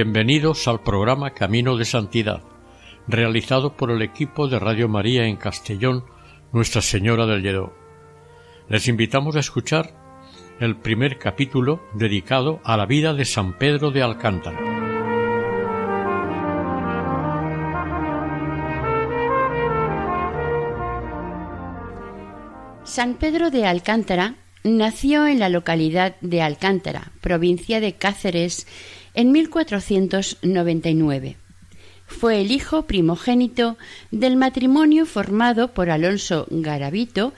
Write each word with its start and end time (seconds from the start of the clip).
Bienvenidos 0.00 0.68
al 0.68 0.80
programa 0.84 1.30
Camino 1.30 1.76
de 1.76 1.84
Santidad, 1.84 2.44
realizado 3.08 3.76
por 3.76 3.90
el 3.90 4.00
equipo 4.00 4.46
de 4.46 4.60
Radio 4.60 4.88
María 4.88 5.26
en 5.26 5.34
Castellón, 5.34 6.04
Nuestra 6.52 6.82
Señora 6.82 7.26
del 7.26 7.42
Lledó. 7.42 7.74
Les 8.68 8.86
invitamos 8.86 9.34
a 9.34 9.40
escuchar 9.40 9.90
el 10.60 10.76
primer 10.76 11.18
capítulo 11.18 11.82
dedicado 11.94 12.60
a 12.62 12.76
la 12.76 12.86
vida 12.86 13.12
de 13.12 13.24
San 13.24 13.58
Pedro 13.58 13.90
de 13.90 14.02
Alcántara. 14.04 14.60
San 22.84 23.14
Pedro 23.14 23.50
de 23.50 23.66
Alcántara 23.66 24.36
nació 24.62 25.26
en 25.26 25.40
la 25.40 25.48
localidad 25.48 26.14
de 26.20 26.40
Alcántara, 26.40 27.10
provincia 27.20 27.80
de 27.80 27.94
Cáceres, 27.94 28.68
en 29.18 29.32
1499. 29.32 31.36
Fue 32.06 32.40
el 32.40 32.52
hijo 32.52 32.86
primogénito 32.86 33.76
del 34.12 34.36
matrimonio 34.36 35.06
formado 35.06 35.74
por 35.74 35.90
Alonso 35.90 36.46
Garavito 36.50 37.32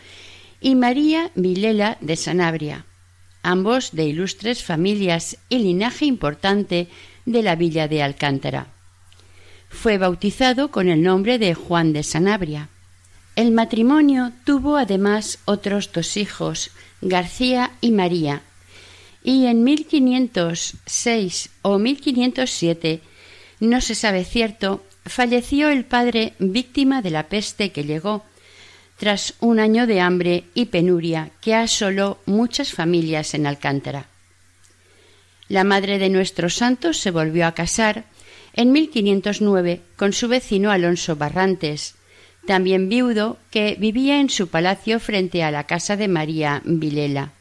y 0.61 0.75
María 0.75 1.31
Vilela 1.37 1.97
de 2.03 2.17
Sanabria, 2.17 2.85
ambos 3.43 3.93
de 3.93 4.05
ilustres 4.05 4.63
familias 4.63 5.39
y 5.49 5.61
linaje 5.61 6.05
importante 6.05 6.89
de 7.25 7.43
la 7.43 7.57
villa 7.57 7.89
de 7.89 8.03
Alcántara. 8.03 8.67
Fue 9.71 9.97
bautizado 9.97 10.71
con 10.71 10.91
el 10.91 11.03
nombre 11.03 11.39
de 11.39 11.55
Juan 11.55 11.95
de 11.95 12.03
Sanabria. 12.03 12.69
El 13.37 13.53
matrimonio 13.53 14.33
tuvo 14.45 14.77
además 14.77 15.39
otros 15.47 15.91
dos 15.95 16.19
hijos, 16.19 16.73
García 17.01 17.71
y 17.81 17.93
María, 17.93 18.43
y 19.23 19.47
en 19.47 19.65
1506 19.65 21.51
o 21.63 21.79
1507, 21.79 23.01
no 23.61 23.81
se 23.81 23.95
sabe 23.95 24.25
cierto, 24.25 24.83
falleció 25.05 25.69
el 25.69 25.85
padre 25.85 26.35
víctima 26.39 27.03
de 27.03 27.11
la 27.11 27.29
peste 27.29 27.73
que 27.73 27.85
llegó 27.85 28.25
tras 28.99 29.35
un 29.41 29.61
año 29.61 29.87
de 29.87 30.01
hambre 30.01 30.45
y 30.55 30.67
penuria 30.67 31.31
que 31.41 31.55
asoló 31.55 32.19
muchas 32.27 32.73
familias 32.73 33.33
en 33.35 33.47
Alcántara. 33.47 34.07
La 35.49 35.65
madre 35.65 35.99
de 35.99 36.11
nuestros 36.11 36.55
santos 36.55 36.99
se 36.99 37.11
volvió 37.11 37.47
a 37.47 37.53
casar 37.53 38.05
en 38.53 38.73
1509 38.73 39.81
con 39.97 40.13
su 40.13 40.29
vecino 40.29 40.71
Alonso 40.71 41.17
Barrantes, 41.17 41.95
también 42.47 42.89
viudo, 42.89 43.39
que 43.51 43.77
vivía 43.79 44.21
en 44.21 44.31
su 44.31 44.49
palacio 44.49 45.01
frente 45.01 45.43
a 45.43 45.51
la 45.51 45.65
casa 45.65 45.97
de 45.97 46.09
María 46.09 46.63
Vilela. 46.65 47.33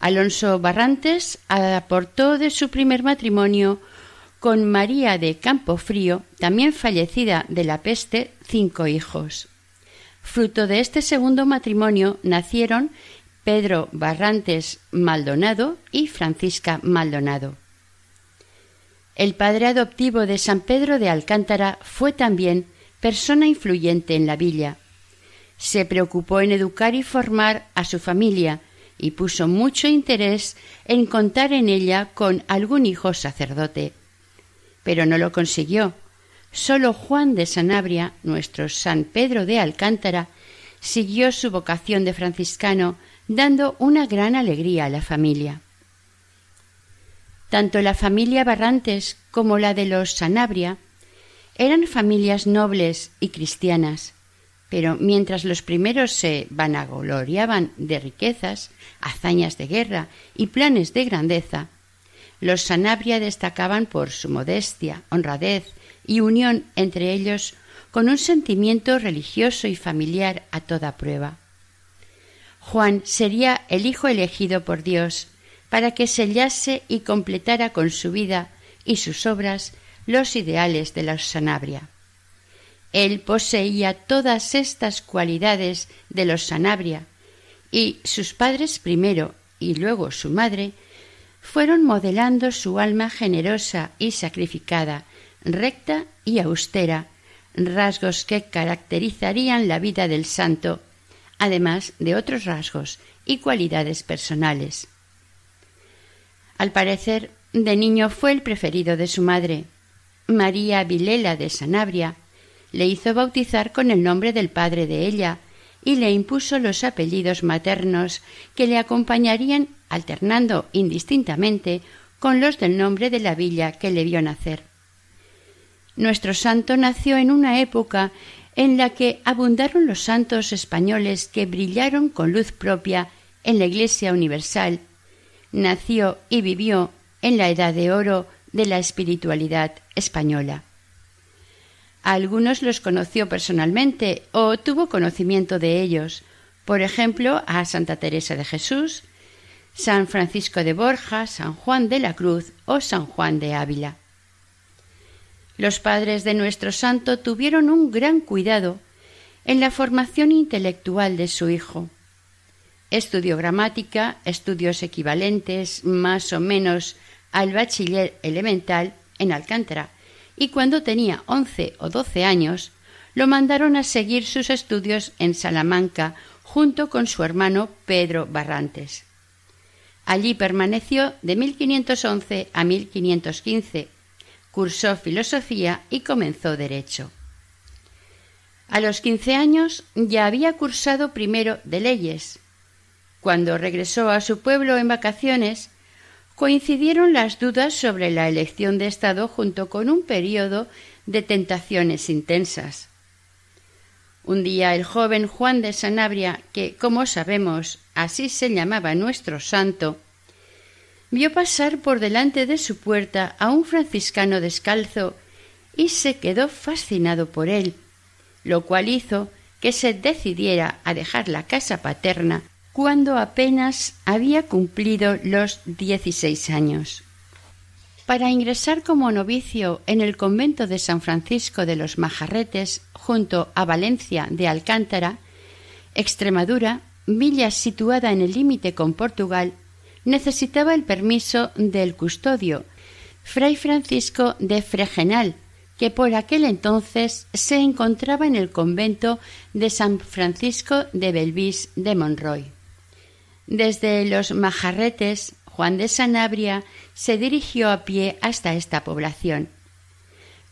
Alonso 0.00 0.58
Barrantes 0.58 1.38
aportó 1.48 2.38
de 2.38 2.50
su 2.50 2.68
primer 2.68 3.02
matrimonio 3.02 3.80
con 4.40 4.70
María 4.70 5.16
de 5.16 5.38
Campofrío, 5.38 6.22
también 6.38 6.72
fallecida 6.72 7.46
de 7.48 7.64
la 7.64 7.78
peste, 7.78 8.32
cinco 8.46 8.86
hijos. 8.86 9.48
Fruto 10.22 10.66
de 10.66 10.80
este 10.80 11.00
segundo 11.00 11.46
matrimonio 11.46 12.18
nacieron 12.22 12.90
Pedro 13.44 13.88
Barrantes 13.92 14.80
Maldonado 14.90 15.76
y 15.92 16.08
Francisca 16.08 16.80
Maldonado. 16.82 17.56
El 19.16 19.34
padre 19.34 19.66
adoptivo 19.66 20.26
de 20.26 20.38
San 20.38 20.60
Pedro 20.60 20.98
de 20.98 21.08
Alcántara 21.08 21.78
fue 21.82 22.12
también 22.12 22.66
persona 23.00 23.46
influyente 23.46 24.16
en 24.16 24.26
la 24.26 24.36
villa. 24.36 24.76
Se 25.56 25.84
preocupó 25.84 26.40
en 26.40 26.52
educar 26.52 26.94
y 26.94 27.02
formar 27.02 27.68
a 27.74 27.84
su 27.84 27.98
familia, 27.98 28.60
y 28.98 29.12
puso 29.12 29.48
mucho 29.48 29.88
interés 29.88 30.56
en 30.84 31.06
contar 31.06 31.52
en 31.52 31.68
ella 31.68 32.10
con 32.14 32.44
algún 32.48 32.86
hijo 32.86 33.14
sacerdote. 33.14 33.92
Pero 34.82 35.06
no 35.06 35.18
lo 35.18 35.32
consiguió. 35.32 35.94
Sólo 36.52 36.92
Juan 36.92 37.34
de 37.34 37.46
Sanabria, 37.46 38.12
nuestro 38.22 38.68
San 38.68 39.04
Pedro 39.04 39.46
de 39.46 39.58
Alcántara, 39.58 40.28
siguió 40.80 41.32
su 41.32 41.50
vocación 41.50 42.04
de 42.04 42.12
franciscano, 42.12 42.96
dando 43.26 43.74
una 43.78 44.06
gran 44.06 44.36
alegría 44.36 44.84
a 44.84 44.90
la 44.90 45.02
familia. 45.02 45.60
Tanto 47.48 47.80
la 47.82 47.94
familia 47.94 48.44
Barrantes 48.44 49.16
como 49.30 49.58
la 49.58 49.74
de 49.74 49.86
los 49.86 50.12
Sanabria 50.12 50.76
eran 51.56 51.86
familias 51.86 52.46
nobles 52.46 53.12
y 53.20 53.28
cristianas, 53.28 54.12
pero 54.68 54.96
mientras 54.96 55.44
los 55.44 55.62
primeros 55.62 56.12
se 56.12 56.46
vanagloriaban 56.50 57.72
de 57.76 58.00
riquezas, 58.00 58.70
hazañas 59.04 59.56
de 59.58 59.66
guerra 59.68 60.08
y 60.34 60.48
planes 60.48 60.92
de 60.92 61.04
grandeza, 61.04 61.68
los 62.40 62.62
Sanabria 62.62 63.20
destacaban 63.20 63.86
por 63.86 64.10
su 64.10 64.28
modestia, 64.28 65.02
honradez 65.10 65.72
y 66.06 66.20
unión 66.20 66.64
entre 66.74 67.12
ellos 67.12 67.54
con 67.90 68.08
un 68.08 68.18
sentimiento 68.18 68.98
religioso 68.98 69.68
y 69.68 69.76
familiar 69.76 70.42
a 70.50 70.60
toda 70.60 70.96
prueba. 70.96 71.36
Juan 72.60 73.02
sería 73.04 73.62
el 73.68 73.86
hijo 73.86 74.08
elegido 74.08 74.64
por 74.64 74.82
Dios 74.82 75.28
para 75.68 75.92
que 75.92 76.06
sellase 76.06 76.82
y 76.88 77.00
completara 77.00 77.72
con 77.72 77.90
su 77.90 78.10
vida 78.10 78.48
y 78.84 78.96
sus 78.96 79.26
obras 79.26 79.72
los 80.06 80.34
ideales 80.34 80.94
de 80.94 81.02
los 81.02 81.24
Sanabria. 81.24 81.88
Él 82.92 83.20
poseía 83.20 83.94
todas 83.94 84.54
estas 84.54 85.02
cualidades 85.02 85.88
de 86.10 86.24
los 86.24 86.44
Sanabria, 86.44 87.06
y 87.74 87.98
sus 88.04 88.34
padres 88.34 88.78
primero 88.78 89.34
y 89.58 89.74
luego 89.74 90.12
su 90.12 90.30
madre 90.30 90.70
fueron 91.40 91.82
modelando 91.82 92.52
su 92.52 92.78
alma 92.78 93.10
generosa 93.10 93.90
y 93.98 94.12
sacrificada, 94.12 95.06
recta 95.42 96.04
y 96.24 96.38
austera, 96.38 97.08
rasgos 97.56 98.24
que 98.24 98.42
caracterizarían 98.44 99.66
la 99.66 99.80
vida 99.80 100.06
del 100.06 100.24
santo, 100.24 100.82
además 101.40 101.94
de 101.98 102.14
otros 102.14 102.44
rasgos 102.44 103.00
y 103.26 103.38
cualidades 103.38 104.04
personales. 104.04 104.86
Al 106.58 106.70
parecer, 106.70 107.32
de 107.52 107.74
niño 107.74 108.08
fue 108.08 108.30
el 108.30 108.42
preferido 108.42 108.96
de 108.96 109.08
su 109.08 109.20
madre. 109.20 109.64
María 110.28 110.84
Vilela 110.84 111.34
de 111.34 111.50
Sanabria 111.50 112.14
le 112.70 112.86
hizo 112.86 113.14
bautizar 113.14 113.72
con 113.72 113.90
el 113.90 114.04
nombre 114.04 114.32
del 114.32 114.48
padre 114.48 114.86
de 114.86 115.08
ella 115.08 115.40
y 115.84 115.96
le 115.96 116.10
impuso 116.10 116.58
los 116.58 116.82
apellidos 116.82 117.42
maternos 117.42 118.22
que 118.54 118.66
le 118.66 118.78
acompañarían 118.78 119.68
alternando 119.88 120.66
indistintamente 120.72 121.82
con 122.18 122.40
los 122.40 122.58
del 122.58 122.76
nombre 122.76 123.10
de 123.10 123.20
la 123.20 123.34
villa 123.34 123.72
que 123.72 123.90
le 123.90 124.04
vio 124.04 124.22
nacer. 124.22 124.62
Nuestro 125.96 126.34
santo 126.34 126.76
nació 126.76 127.16
en 127.18 127.30
una 127.30 127.60
época 127.60 128.10
en 128.56 128.76
la 128.76 128.90
que 128.90 129.20
abundaron 129.24 129.86
los 129.86 130.00
santos 130.00 130.52
españoles 130.52 131.28
que 131.28 131.46
brillaron 131.46 132.08
con 132.08 132.32
luz 132.32 132.52
propia 132.52 133.08
en 133.42 133.58
la 133.58 133.66
Iglesia 133.66 134.12
Universal. 134.12 134.80
Nació 135.52 136.18
y 136.30 136.40
vivió 136.40 136.90
en 137.20 137.36
la 137.36 137.48
edad 137.50 137.74
de 137.74 137.92
oro 137.92 138.26
de 138.52 138.66
la 138.66 138.78
espiritualidad 138.78 139.72
española 139.94 140.62
algunos 142.04 142.60
los 142.60 142.80
conoció 142.80 143.30
personalmente 143.30 144.22
o 144.30 144.58
tuvo 144.58 144.90
conocimiento 144.90 145.58
de 145.58 145.80
ellos, 145.80 146.22
por 146.66 146.82
ejemplo, 146.82 147.42
a 147.46 147.64
Santa 147.64 147.96
Teresa 147.96 148.36
de 148.36 148.44
Jesús, 148.44 149.04
San 149.72 150.06
Francisco 150.06 150.62
de 150.62 150.74
Borja, 150.74 151.26
San 151.26 151.54
Juan 151.54 151.88
de 151.88 152.00
la 152.00 152.14
Cruz 152.14 152.52
o 152.66 152.82
San 152.82 153.06
Juan 153.06 153.40
de 153.40 153.54
Ávila. 153.54 153.96
Los 155.56 155.80
padres 155.80 156.24
de 156.24 156.34
nuestro 156.34 156.72
santo 156.72 157.18
tuvieron 157.18 157.70
un 157.70 157.90
gran 157.90 158.20
cuidado 158.20 158.80
en 159.46 159.60
la 159.60 159.70
formación 159.70 160.30
intelectual 160.30 161.16
de 161.16 161.26
su 161.26 161.48
hijo. 161.48 161.88
Estudió 162.90 163.38
gramática, 163.38 164.18
estudios 164.26 164.82
equivalentes 164.82 165.84
más 165.84 166.34
o 166.34 166.40
menos 166.40 166.96
al 167.32 167.54
bachiller 167.54 168.18
elemental 168.22 168.92
en 169.18 169.32
Alcántara, 169.32 169.88
y 170.36 170.48
cuando 170.48 170.82
tenía 170.82 171.22
once 171.26 171.74
o 171.78 171.90
doce 171.90 172.24
años 172.24 172.72
lo 173.14 173.26
mandaron 173.26 173.76
a 173.76 173.84
seguir 173.84 174.26
sus 174.26 174.50
estudios 174.50 175.12
en 175.18 175.34
Salamanca 175.34 176.14
junto 176.42 176.90
con 176.90 177.06
su 177.06 177.22
hermano 177.22 177.68
Pedro 177.86 178.26
Barrantes. 178.26 179.04
Allí 180.04 180.34
permaneció 180.34 181.14
de 181.22 181.36
1511 181.36 182.48
a 182.52 182.64
1515, 182.64 183.88
cursó 184.50 184.96
filosofía 184.96 185.82
y 185.90 186.00
comenzó 186.00 186.56
derecho. 186.56 187.10
A 188.68 188.80
los 188.80 189.00
quince 189.00 189.34
años 189.34 189.84
ya 189.94 190.26
había 190.26 190.54
cursado 190.54 191.14
primero 191.14 191.58
de 191.64 191.80
leyes. 191.80 192.38
Cuando 193.20 193.56
regresó 193.56 194.10
a 194.10 194.20
su 194.20 194.40
pueblo 194.40 194.76
en 194.76 194.88
vacaciones, 194.88 195.70
coincidieron 196.34 197.12
las 197.12 197.38
dudas 197.38 197.74
sobre 197.74 198.10
la 198.10 198.28
elección 198.28 198.78
de 198.78 198.86
Estado 198.86 199.28
junto 199.28 199.68
con 199.68 199.88
un 199.88 200.02
periodo 200.02 200.66
de 201.06 201.22
tentaciones 201.22 202.10
intensas. 202.10 202.88
Un 204.24 204.42
día 204.42 204.74
el 204.74 204.84
joven 204.84 205.26
Juan 205.26 205.60
de 205.62 205.72
Sanabria, 205.72 206.40
que, 206.52 206.74
como 206.76 207.06
sabemos, 207.06 207.78
así 207.94 208.28
se 208.28 208.50
llamaba 208.50 208.94
nuestro 208.94 209.38
santo, 209.38 209.98
vio 211.10 211.32
pasar 211.32 211.78
por 211.78 212.00
delante 212.00 212.46
de 212.46 212.58
su 212.58 212.78
puerta 212.78 213.36
a 213.38 213.50
un 213.50 213.64
franciscano 213.64 214.40
descalzo 214.40 215.14
y 215.76 215.90
se 215.90 216.16
quedó 216.18 216.48
fascinado 216.48 217.26
por 217.26 217.48
él, 217.48 217.74
lo 218.44 218.62
cual 218.62 218.88
hizo 218.88 219.30
que 219.60 219.72
se 219.72 219.92
decidiera 219.92 220.80
a 220.84 220.94
dejar 220.94 221.28
la 221.28 221.44
casa 221.46 221.82
paterna 221.82 222.42
cuando 222.74 223.18
apenas 223.18 223.94
había 224.04 224.42
cumplido 224.42 225.16
los 225.22 225.60
dieciséis 225.64 226.50
años. 226.50 227.04
Para 228.04 228.30
ingresar 228.30 228.82
como 228.82 229.12
novicio 229.12 229.80
en 229.86 230.00
el 230.00 230.16
convento 230.16 230.66
de 230.66 230.80
San 230.80 231.00
Francisco 231.00 231.66
de 231.66 231.76
los 231.76 231.98
Majarretes, 231.98 232.82
junto 232.92 233.52
a 233.54 233.64
Valencia 233.64 234.26
de 234.28 234.48
Alcántara, 234.48 235.18
Extremadura, 235.94 236.80
villa 237.06 237.52
situada 237.52 238.10
en 238.10 238.20
el 238.22 238.32
límite 238.32 238.74
con 238.74 238.92
Portugal, 238.92 239.52
necesitaba 240.04 240.74
el 240.74 240.82
permiso 240.82 241.52
del 241.54 241.94
custodio, 241.94 242.64
Fray 243.22 243.54
Francisco 243.54 244.34
de 244.40 244.62
Fregenal, 244.62 245.36
que 245.78 245.90
por 245.92 246.12
aquel 246.16 246.44
entonces 246.44 247.28
se 247.32 247.58
encontraba 247.58 248.26
en 248.26 248.34
el 248.34 248.50
convento 248.50 249.20
de 249.52 249.70
San 249.70 250.00
Francisco 250.00 250.86
de 250.92 251.12
Belvis 251.12 251.68
de 251.76 251.94
Monroy. 251.94 252.53
Desde 253.46 254.04
los 254.06 254.32
Majarretes, 254.32 255.34
Juan 255.44 255.76
de 255.76 255.88
Sanabria 255.88 256.64
se 256.94 257.18
dirigió 257.18 257.70
a 257.70 257.84
pie 257.84 258.18
hasta 258.20 258.54
esta 258.54 258.84
población. 258.84 259.48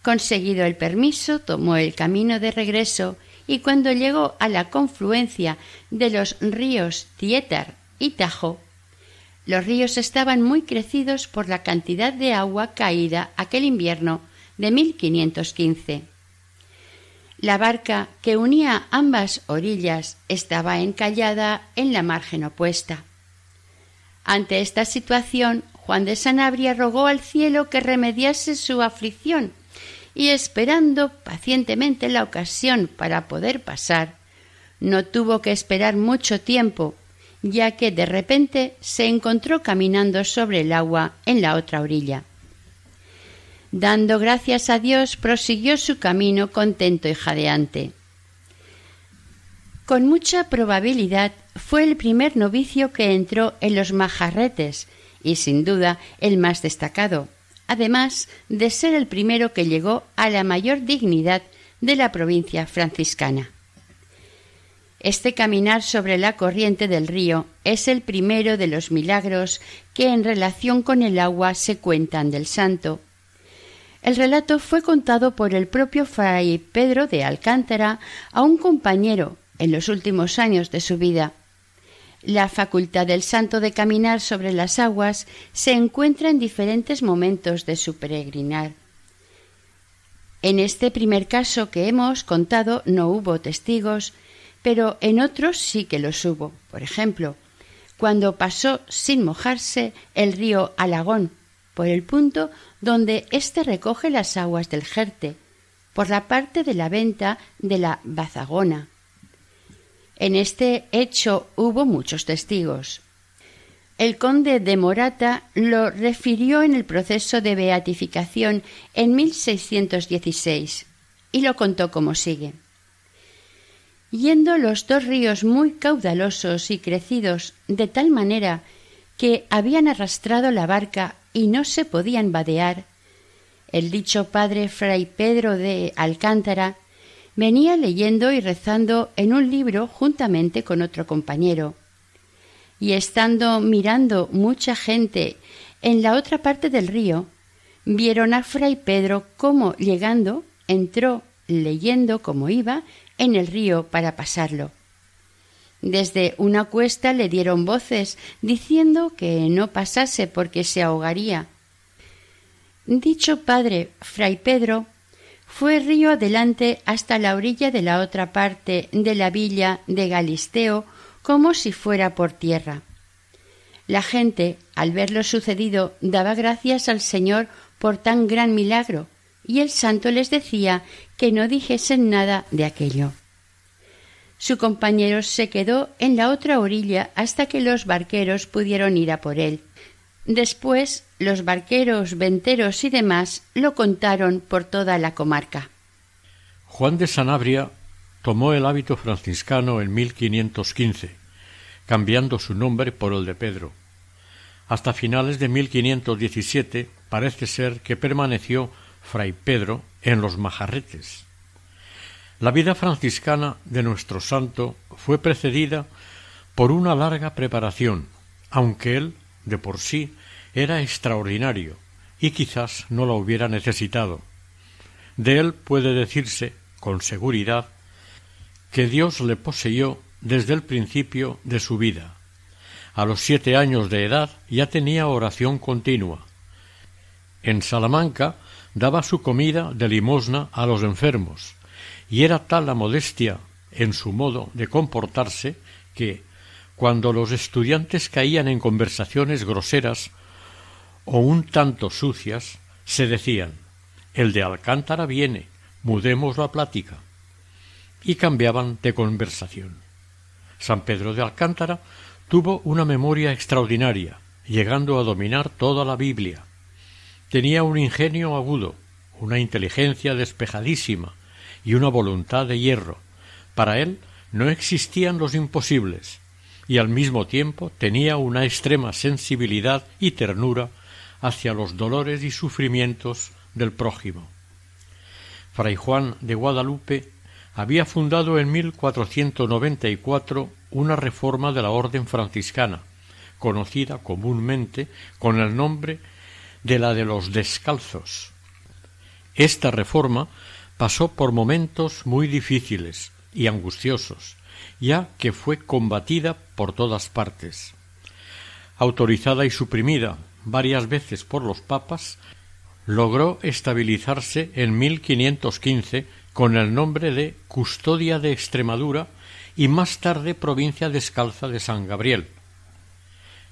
Conseguido 0.03 0.65
el 0.65 0.77
permiso, 0.77 1.39
tomó 1.39 1.77
el 1.77 1.95
camino 1.95 2.41
de 2.41 2.51
regreso 2.51 3.17
y 3.47 3.61
cuando 3.61 3.93
llegó 3.93 4.37
a 4.39 4.49
la 4.49 4.71
confluencia 4.71 5.59
de 5.91 6.11
los 6.11 6.37
ríos 6.41 7.07
Tietar 7.17 7.75
y 7.99 8.11
Tajo, 8.11 8.61
los 9.47 9.67
ríos 9.67 9.99
estaban 9.99 10.41
muy 10.43 10.63
crecidos 10.63 11.27
por 11.27 11.49
la 11.49 11.63
cantidad 11.63 12.13
de 12.13 12.33
agua 12.33 12.75
caída 12.75 13.33
aquel 13.37 13.65
invierno 13.65 14.21
de 14.57 14.71
1515. 14.71 16.12
La 17.43 17.59
barca 17.59 18.09
que 18.23 18.37
unía 18.37 18.87
ambas 18.93 19.43
orillas 19.49 20.17
estaba 20.29 20.79
encallada 20.79 21.63
en 21.75 21.93
la 21.93 22.05
margen 22.05 22.45
opuesta. 22.45 23.03
Ante 24.25 24.61
esta 24.61 24.85
situación, 24.85 25.65
Juan 25.73 26.05
de 26.05 26.15
Sanabria 26.15 26.73
rogó 26.73 27.09
al 27.09 27.19
cielo 27.19 27.69
que 27.69 27.81
remediase 27.81 28.55
su 28.55 28.81
aflicción 28.81 29.53
y 30.15 30.29
esperando 30.29 31.09
pacientemente 31.25 32.09
la 32.09 32.23
ocasión 32.23 32.87
para 32.87 33.27
poder 33.27 33.65
pasar, 33.65 34.15
no 34.79 35.05
tuvo 35.05 35.43
que 35.43 35.51
esperar 35.51 35.97
mucho 35.97 36.41
tiempo, 36.41 36.95
ya 37.43 37.73
que 37.73 37.91
de 37.91 38.07
repente 38.07 38.77
se 38.79 39.07
encontró 39.07 39.65
caminando 39.65 40.23
sobre 40.23 40.61
el 40.61 40.73
agua 40.73 41.15
en 41.27 41.43
la 41.43 41.57
otra 41.57 41.81
orilla. 41.81 42.23
Dando 43.73 44.19
gracias 44.19 44.69
a 44.69 44.79
Dios, 44.79 45.17
prosiguió 45.17 45.79
su 45.79 45.99
camino 45.99 46.51
contento 46.51 47.09
y 47.09 47.15
jadeante. 47.15 47.93
Con 49.87 50.07
mucha 50.07 50.51
probabilidad 50.51 51.33
fue 51.57 51.85
el 51.85 51.97
primer 51.97 52.37
novicio 52.37 52.93
que 52.93 53.15
entró 53.15 53.55
en 53.63 53.75
los 53.75 53.93
majarretes 53.93 54.89
y 55.23 55.37
sin 55.37 55.65
duda 55.65 55.99
el 56.21 56.37
más 56.37 56.61
destacado, 56.61 57.29
además 57.67 58.29
de 58.51 58.69
ser 58.69 58.93
el 58.93 59.07
primero 59.07 59.55
que 59.55 59.65
llegó 59.65 60.05
a 60.17 60.29
la 60.29 60.45
mayor 60.45 60.85
dignidad 60.85 61.43
de 61.81 61.97
la 61.97 62.13
provincia 62.13 62.67
franciscana. 62.67 63.51
Este 65.01 65.33
caminar 65.33 65.83
sobre 65.83 66.19
la 66.19 66.37
corriente 66.37 66.89
del 66.89 67.09
río 67.09 67.47
es 67.65 67.89
el 67.89 68.03
primero 68.03 68.59
de 68.59 68.67
los 68.67 68.91
milagros 68.91 69.63
que 69.95 70.09
en 70.09 70.25
relación 70.25 70.83
con 70.83 71.03
el 71.03 71.19
agua 71.19 71.55
se 71.55 71.79
cuentan 71.79 72.31
del 72.31 72.47
santo, 72.47 73.01
el 74.03 74.17
relato 74.17 74.59
fue 74.59 74.83
contado 74.83 75.37
por 75.37 75.55
el 75.55 75.69
propio 75.69 76.05
fray 76.05 76.59
Pedro 76.59 77.07
de 77.07 77.23
Alcántara 77.23 78.01
a 78.33 78.43
un 78.43 78.59
compañero 78.59 79.39
en 79.59 79.71
los 79.71 79.89
últimos 79.89 80.41
años 80.41 80.73
de 80.73 80.81
su 80.81 80.99
vida. 80.99 81.33
La 82.21 82.49
facultad 82.49 83.07
del 83.07 83.23
santo 83.23 83.61
de 83.61 83.73
caminar 83.73 84.21
sobre 84.21 84.53
las 84.53 84.81
aguas 84.81 85.27
se 85.53 85.73
encuentra 85.73 86.31
en 86.31 86.41
diferentes 86.41 87.03
momentos 87.03 87.65
de 87.65 87.77
su 87.77 87.97
peregrinar. 87.97 88.73
En 90.41 90.59
este 90.59 90.91
primer 90.91 91.29
caso 91.29 91.71
que 91.71 91.87
hemos 91.87 92.25
contado 92.25 92.83
no 92.85 93.09
hubo 93.09 93.41
testigos, 93.41 94.13
pero 94.63 94.99
en 95.01 95.21
otros 95.21 95.59
sí 95.59 95.85
que 95.85 96.01
los 96.01 96.25
hubo. 96.25 96.53
Por 96.73 96.83
ejemplo, 96.83 97.37
cuando 97.99 98.37
pasó 98.37 98.81
sin 98.89 99.23
mojarse 99.23 99.93
el 100.15 100.33
río 100.33 100.73
Alagón 100.77 101.31
por 101.75 101.87
el 101.87 102.03
punto 102.03 102.51
donde 102.81 103.27
éste 103.31 103.63
recoge 103.63 104.11
las 104.11 104.37
aguas 104.37 104.69
del 104.69 104.85
Jerte, 104.85 105.37
por 105.93 106.11
la 106.11 106.29
parte 106.29 106.65
de 106.65 106.75
la 106.75 106.89
venta 106.89 107.39
de 107.59 107.79
la 107.79 108.01
Bazagona. 108.05 108.89
En 110.17 110.37
este 110.37 110.85
hecho 110.93 111.49
hubo 111.57 111.85
muchos 111.85 112.25
testigos. 112.25 113.01
El 113.99 114.19
conde 114.19 114.61
de 114.61 114.77
Morata 114.77 115.45
lo 115.55 115.91
refirió 115.91 116.63
en 116.63 116.75
el 116.75 116.85
proceso 116.85 117.41
de 117.41 117.55
beatificación 117.55 118.63
en 118.95 119.15
1616 119.15 120.87
y 121.31 121.41
lo 121.41 121.57
contó 121.57 121.91
como 121.91 122.15
sigue. 122.15 122.53
Yendo 124.11 124.59
los 124.59 124.87
dos 124.87 125.05
ríos 125.05 125.45
muy 125.45 125.73
caudalosos 125.73 126.71
y 126.71 126.79
crecidos 126.79 127.55
de 127.69 127.87
tal 127.87 128.11
manera 128.11 128.63
que 129.17 129.47
habían 129.51 129.89
arrastrado 129.89 130.51
la 130.51 130.67
barca 130.67 131.17
y 131.33 131.47
no 131.47 131.65
se 131.65 131.85
podían 131.85 132.33
vadear, 132.33 132.85
el 133.73 133.91
dicho 133.91 134.25
padre 134.25 134.69
fray 134.69 135.07
Pedro 135.07 135.57
de 135.57 135.93
Alcántara 135.97 136.77
venía 137.37 137.77
leyendo 137.79 138.31
y 138.31 138.41
rezando 138.41 139.11
en 139.17 139.33
un 139.33 139.51
libro 139.51 139.87
juntamente 139.87 140.63
con 140.63 140.83
otro 140.83 141.07
compañero. 141.07 141.75
Y 142.79 142.93
estando 142.93 143.61
mirando 143.61 144.29
mucha 144.31 144.77
gente 144.77 145.37
en 145.81 146.03
la 146.03 146.15
otra 146.15 146.39
parte 146.39 146.69
del 146.69 146.89
río, 146.89 147.27
vieron 147.87 148.35
a 148.35 148.43
fray 148.43 148.77
Pedro 148.77 149.25
cómo 149.39 149.75
llegando 149.77 150.45
entró 150.69 151.23
leyendo 151.47 152.21
como 152.21 152.51
iba 152.51 152.83
en 153.19 153.37
el 153.37 153.47
río 153.47 153.85
para 153.85 154.17
pasarlo. 154.17 154.71
Desde 155.83 156.35
una 156.39 156.65
cuesta 156.65 157.13
le 157.13 157.29
dieron 157.29 157.65
voces 157.65 158.17
diciendo 158.41 159.13
que 159.17 159.49
no 159.51 159.73
pasase 159.73 160.29
porque 160.29 160.63
se 160.63 160.83
ahogaría. 160.83 161.49
Dicho 162.87 163.41
padre, 163.41 163.91
fray 164.01 164.37
Pedro, 164.37 164.87
fue 165.47 165.81
río 165.81 166.13
adelante 166.13 166.81
hasta 166.87 167.19
la 167.19 167.35
orilla 167.35 167.71
de 167.71 167.83
la 167.83 168.01
otra 168.01 168.33
parte 168.33 168.89
de 168.93 169.15
la 169.15 169.31
villa 169.31 169.81
de 169.87 170.09
Galisteo 170.09 170.85
como 171.21 171.53
si 171.53 171.73
fuera 171.73 172.15
por 172.15 172.33
tierra. 172.33 172.83
La 173.87 174.03
gente, 174.03 174.59
al 174.75 174.93
ver 174.93 175.11
lo 175.11 175.23
sucedido, 175.25 175.95
daba 176.01 176.35
gracias 176.35 176.89
al 176.89 177.01
Señor 177.01 177.49
por 177.79 177.99
tan 177.99 178.29
gran 178.29 178.55
milagro, 178.55 179.09
y 179.45 179.61
el 179.61 179.71
santo 179.71 180.11
les 180.11 180.31
decía 180.31 180.85
que 181.17 181.33
no 181.33 181.49
dijesen 181.49 182.09
nada 182.09 182.47
de 182.53 182.65
aquello. 182.65 183.13
Su 184.43 184.59
compañero 184.59 185.23
se 185.23 185.49
quedó 185.49 185.89
en 186.01 186.17
la 186.17 186.31
otra 186.31 186.59
orilla 186.59 187.13
hasta 187.15 187.47
que 187.47 187.61
los 187.61 187.87
barqueros 187.87 188.49
pudieron 188.49 188.97
ir 188.97 189.13
a 189.13 189.21
por 189.21 189.39
él. 189.39 189.61
Después 190.27 191.05
los 191.21 191.45
barqueros, 191.45 192.19
venteros 192.19 192.83
y 192.83 192.91
demás 192.91 193.45
lo 193.55 193.77
contaron 193.77 194.41
por 194.41 194.65
toda 194.65 194.99
la 194.99 195.15
comarca. 195.15 195.71
Juan 196.67 196.99
de 196.99 197.07
Sanabria 197.07 197.71
tomó 198.23 198.53
el 198.53 198.67
hábito 198.67 198.97
franciscano 198.97 199.81
en 199.81 199.95
1515, 199.95 201.15
cambiando 201.87 202.41
su 202.41 202.57
nombre 202.57 202.91
por 202.91 203.13
el 203.13 203.25
de 203.25 203.37
Pedro. 203.37 203.71
Hasta 204.67 204.93
finales 204.93 205.39
de 205.39 205.47
1517 205.47 206.91
parece 207.09 207.47
ser 207.47 207.81
que 207.81 207.97
permaneció 207.97 208.73
fray 209.03 209.35
Pedro 209.35 209.83
en 210.03 210.21
los 210.21 210.37
majarretes. 210.37 211.27
La 212.43 212.51
vida 212.51 212.75
franciscana 212.75 213.55
de 213.65 213.85
nuestro 213.85 214.21
santo 214.21 214.75
fue 214.97 215.19
precedida 215.19 215.87
por 216.57 216.73
una 216.73 216.97
larga 216.97 217.37
preparación, 217.37 218.09
aunque 218.51 218.97
él 218.97 219.15
de 219.45 219.59
por 219.59 219.79
sí, 219.79 220.13
era 220.53 220.83
extraordinario 220.83 221.77
y 222.19 222.33
quizás 222.33 222.87
no 222.89 223.07
lo 223.07 223.15
hubiera 223.15 223.47
necesitado. 223.47 224.23
De 225.17 225.39
él 225.39 225.55
puede 225.55 225.95
decirse, 225.95 226.53
con 226.81 227.01
seguridad, 227.01 227.69
que 228.73 228.89
Dios 228.89 229.21
le 229.21 229.37
poseyó 229.37 230.03
desde 230.21 230.53
el 230.55 230.65
principio 230.65 231.39
de 231.45 231.61
su 231.61 231.79
vida. 231.79 232.17
A 232.93 233.05
los 233.05 233.21
siete 233.21 233.57
años 233.57 233.89
de 233.89 234.05
edad 234.05 234.31
ya 234.51 234.67
tenía 234.67 235.07
oración 235.07 235.61
continua. 235.61 236.27
En 237.45 237.63
Salamanca 237.63 238.35
daba 238.75 239.05
su 239.05 239.23
comida 239.23 239.73
de 239.73 239.89
limosna 239.89 240.49
a 240.51 240.67
los 240.67 240.83
enfermos, 240.83 241.55
y 242.13 242.25
era 242.25 242.41
tal 242.41 242.67
la 242.67 242.75
modestia 242.75 243.39
en 243.71 243.95
su 243.95 244.13
modo 244.13 244.51
de 244.53 244.67
comportarse 244.67 245.57
que, 245.95 246.23
cuando 246.77 247.11
los 247.11 247.33
estudiantes 247.33 248.11
caían 248.11 248.49
en 248.49 248.59
conversaciones 248.59 249.45
groseras 249.45 250.11
o 251.07 251.21
un 251.21 251.43
tanto 251.43 251.89
sucias, 251.89 252.59
se 252.85 253.07
decían 253.07 253.53
el 254.13 254.35
de 254.35 254.43
Alcántara 254.43 255.07
viene, 255.07 255.47
mudemos 255.83 256.37
la 256.37 256.53
plática. 256.53 256.99
y 258.05 258.17
cambiaban 258.17 258.79
de 258.83 258.93
conversación. 258.93 259.79
San 260.59 260.83
Pedro 260.83 261.15
de 261.15 261.23
Alcántara 261.23 261.81
tuvo 262.29 262.61
una 262.65 262.85
memoria 262.85 263.33
extraordinaria, 263.33 264.19
llegando 264.47 264.99
a 264.99 265.05
dominar 265.05 265.49
toda 265.49 265.85
la 265.87 265.97
Biblia. 265.97 266.45
Tenía 267.31 267.63
un 267.63 267.79
ingenio 267.79 268.37
agudo, 268.37 268.75
una 269.19 269.39
inteligencia 269.39 270.15
despejadísima 270.15 271.15
y 271.65 271.75
una 271.75 271.89
voluntad 271.89 272.47
de 272.47 272.59
hierro. 272.59 272.99
Para 273.55 273.79
él 273.79 273.99
no 274.33 274.49
existían 274.49 275.19
los 275.19 275.35
imposibles, 275.35 276.21
y 276.69 276.79
al 276.79 276.89
mismo 276.89 277.27
tiempo 277.27 277.71
tenía 277.77 278.17
una 278.17 278.45
extrema 278.45 278.93
sensibilidad 278.93 279.85
y 280.01 280.13
ternura 280.13 280.71
hacia 281.21 281.55
los 281.55 281.77
dolores 281.77 282.23
y 282.23 282.31
sufrimientos 282.31 283.33
del 283.55 283.73
prójimo. 283.73 284.29
Fray 285.53 285.77
Juan 285.77 286.17
de 286.21 286.35
Guadalupe 286.35 287.11
había 287.55 287.85
fundado 287.85 288.39
en 288.39 288.51
1494 288.51 290.51
una 290.71 290.97
reforma 290.97 291.53
de 291.53 291.63
la 291.63 291.71
orden 291.71 292.07
franciscana, 292.07 292.81
conocida 293.39 293.99
comúnmente 293.99 294.89
con 295.19 295.39
el 295.39 295.55
nombre 295.55 296.01
de 296.63 296.79
la 296.79 296.95
de 296.95 297.05
los 297.05 297.33
descalzos. 297.33 298.33
Esta 299.35 299.71
reforma 299.71 300.29
pasó 300.83 301.07
por 301.13 301.31
momentos 301.31 302.07
muy 302.07 302.27
difíciles 302.27 303.13
y 303.33 303.47
angustiosos, 303.47 304.35
ya 304.81 305.11
que 305.17 305.31
fue 305.31 305.57
combatida 305.57 306.37
por 306.57 306.73
todas 306.73 307.09
partes. 307.09 307.75
Autorizada 308.79 309.47
y 309.47 309.51
suprimida 309.51 310.19
varias 310.45 310.89
veces 310.89 311.23
por 311.23 311.45
los 311.45 311.61
papas, 311.61 312.19
logró 312.85 313.39
estabilizarse 313.43 314.51
en 314.57 314.77
1515 314.77 316.09
con 316.33 316.57
el 316.57 316.75
nombre 316.75 317.13
de 317.13 317.37
Custodia 317.47 318.19
de 318.19 318.33
Extremadura 318.33 319.07
y 319.55 319.69
más 319.69 320.01
tarde 320.01 320.35
provincia 320.35 320.91
descalza 320.91 321.47
de 321.47 321.61
San 321.61 321.87
Gabriel. 321.87 322.27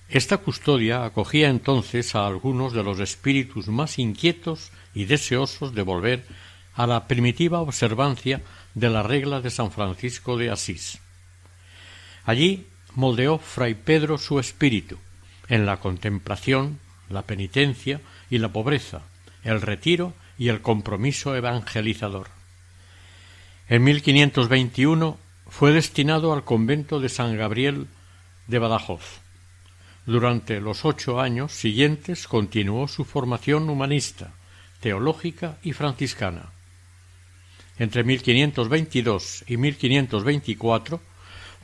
Esta 0.09 0.39
custodia 0.39 1.05
acogía 1.05 1.49
entonces 1.49 2.17
a 2.17 2.27
algunos 2.27 2.73
de 2.73 2.83
los 2.83 2.99
espíritus 2.99 3.69
más 3.69 4.01
inquietos 4.01 4.73
y 4.95 5.05
deseosos 5.05 5.77
de 5.77 5.83
volver 5.83 6.50
a 6.81 6.87
la 6.87 7.07
primitiva 7.07 7.61
observancia 7.61 8.41
de 8.73 8.89
la 8.89 9.03
regla 9.03 9.43
de 9.43 9.51
San 9.51 9.71
Francisco 9.71 10.39
de 10.39 10.49
Asís. 10.49 10.99
Allí 12.25 12.69
moldeó 12.95 13.37
Fray 13.39 13.75
Pedro 13.75 14.17
su 14.17 14.41
espíritu, 14.41 14.97
en 15.49 15.67
la 15.67 15.77
contemplación, 15.77 16.79
la 17.11 17.21
penitencia 17.23 18.01
y 18.31 18.39
la 18.39 18.49
pobreza, 18.49 19.03
el 19.45 19.61
retiro 19.61 20.15
y 20.39 20.49
el 20.49 20.63
compromiso 20.63 21.37
evangelizador. 21.37 22.29
En 23.69 23.85
1521 23.85 25.19
fue 25.51 25.73
destinado 25.73 26.33
al 26.33 26.45
convento 26.45 26.99
de 26.99 27.11
San 27.11 27.37
Gabriel 27.37 27.89
de 28.47 28.59
Badajoz. 28.59 29.21
Durante 30.07 30.63
los 30.63 30.87
ocho 30.87 31.21
años 31.21 31.53
siguientes 31.53 32.27
continuó 32.27 32.89
su 32.89 33.05
formación 33.05 33.69
humanista, 33.69 34.33
teológica 34.81 35.59
y 35.63 35.75
franciscana. 35.75 36.53
Entre 37.81 38.05
1522 38.05 39.45
y 39.49 39.57
1524 39.57 41.01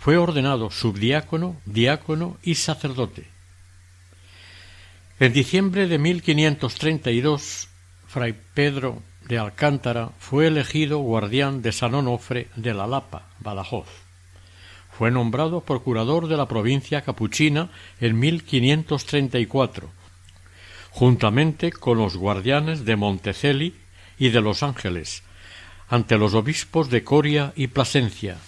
fue 0.00 0.16
ordenado 0.16 0.72
subdiácono, 0.72 1.56
diácono 1.64 2.38
y 2.42 2.56
sacerdote 2.56 3.36
en 5.18 5.32
diciembre 5.32 5.86
de 5.86 5.98
1532, 5.98 7.68
Fray 8.06 8.34
Pedro 8.52 9.02
de 9.26 9.38
Alcántara 9.38 10.10
fue 10.18 10.48
elegido 10.48 10.98
guardián 10.98 11.62
de 11.62 11.72
San 11.72 11.94
Onofre 11.94 12.48
de 12.54 12.74
la 12.74 12.86
Lapa, 12.86 13.26
Badajoz. 13.40 13.86
Fue 14.90 15.10
nombrado 15.10 15.62
procurador 15.62 16.28
de 16.28 16.36
la 16.36 16.46
provincia 16.46 17.00
capuchina 17.00 17.70
en 17.98 18.18
1534, 18.18 19.88
juntamente 20.90 21.72
con 21.72 21.96
los 21.96 22.18
guardianes 22.18 22.84
de 22.84 22.96
Monteceli 22.96 23.74
y 24.18 24.28
de 24.28 24.42
Los 24.42 24.62
Ángeles, 24.62 25.22
ante 25.88 26.18
los 26.18 26.34
obispos 26.34 26.90
de 26.90 27.04
Coria 27.04 27.52
y 27.56 27.68
Plasencia. 27.68 28.38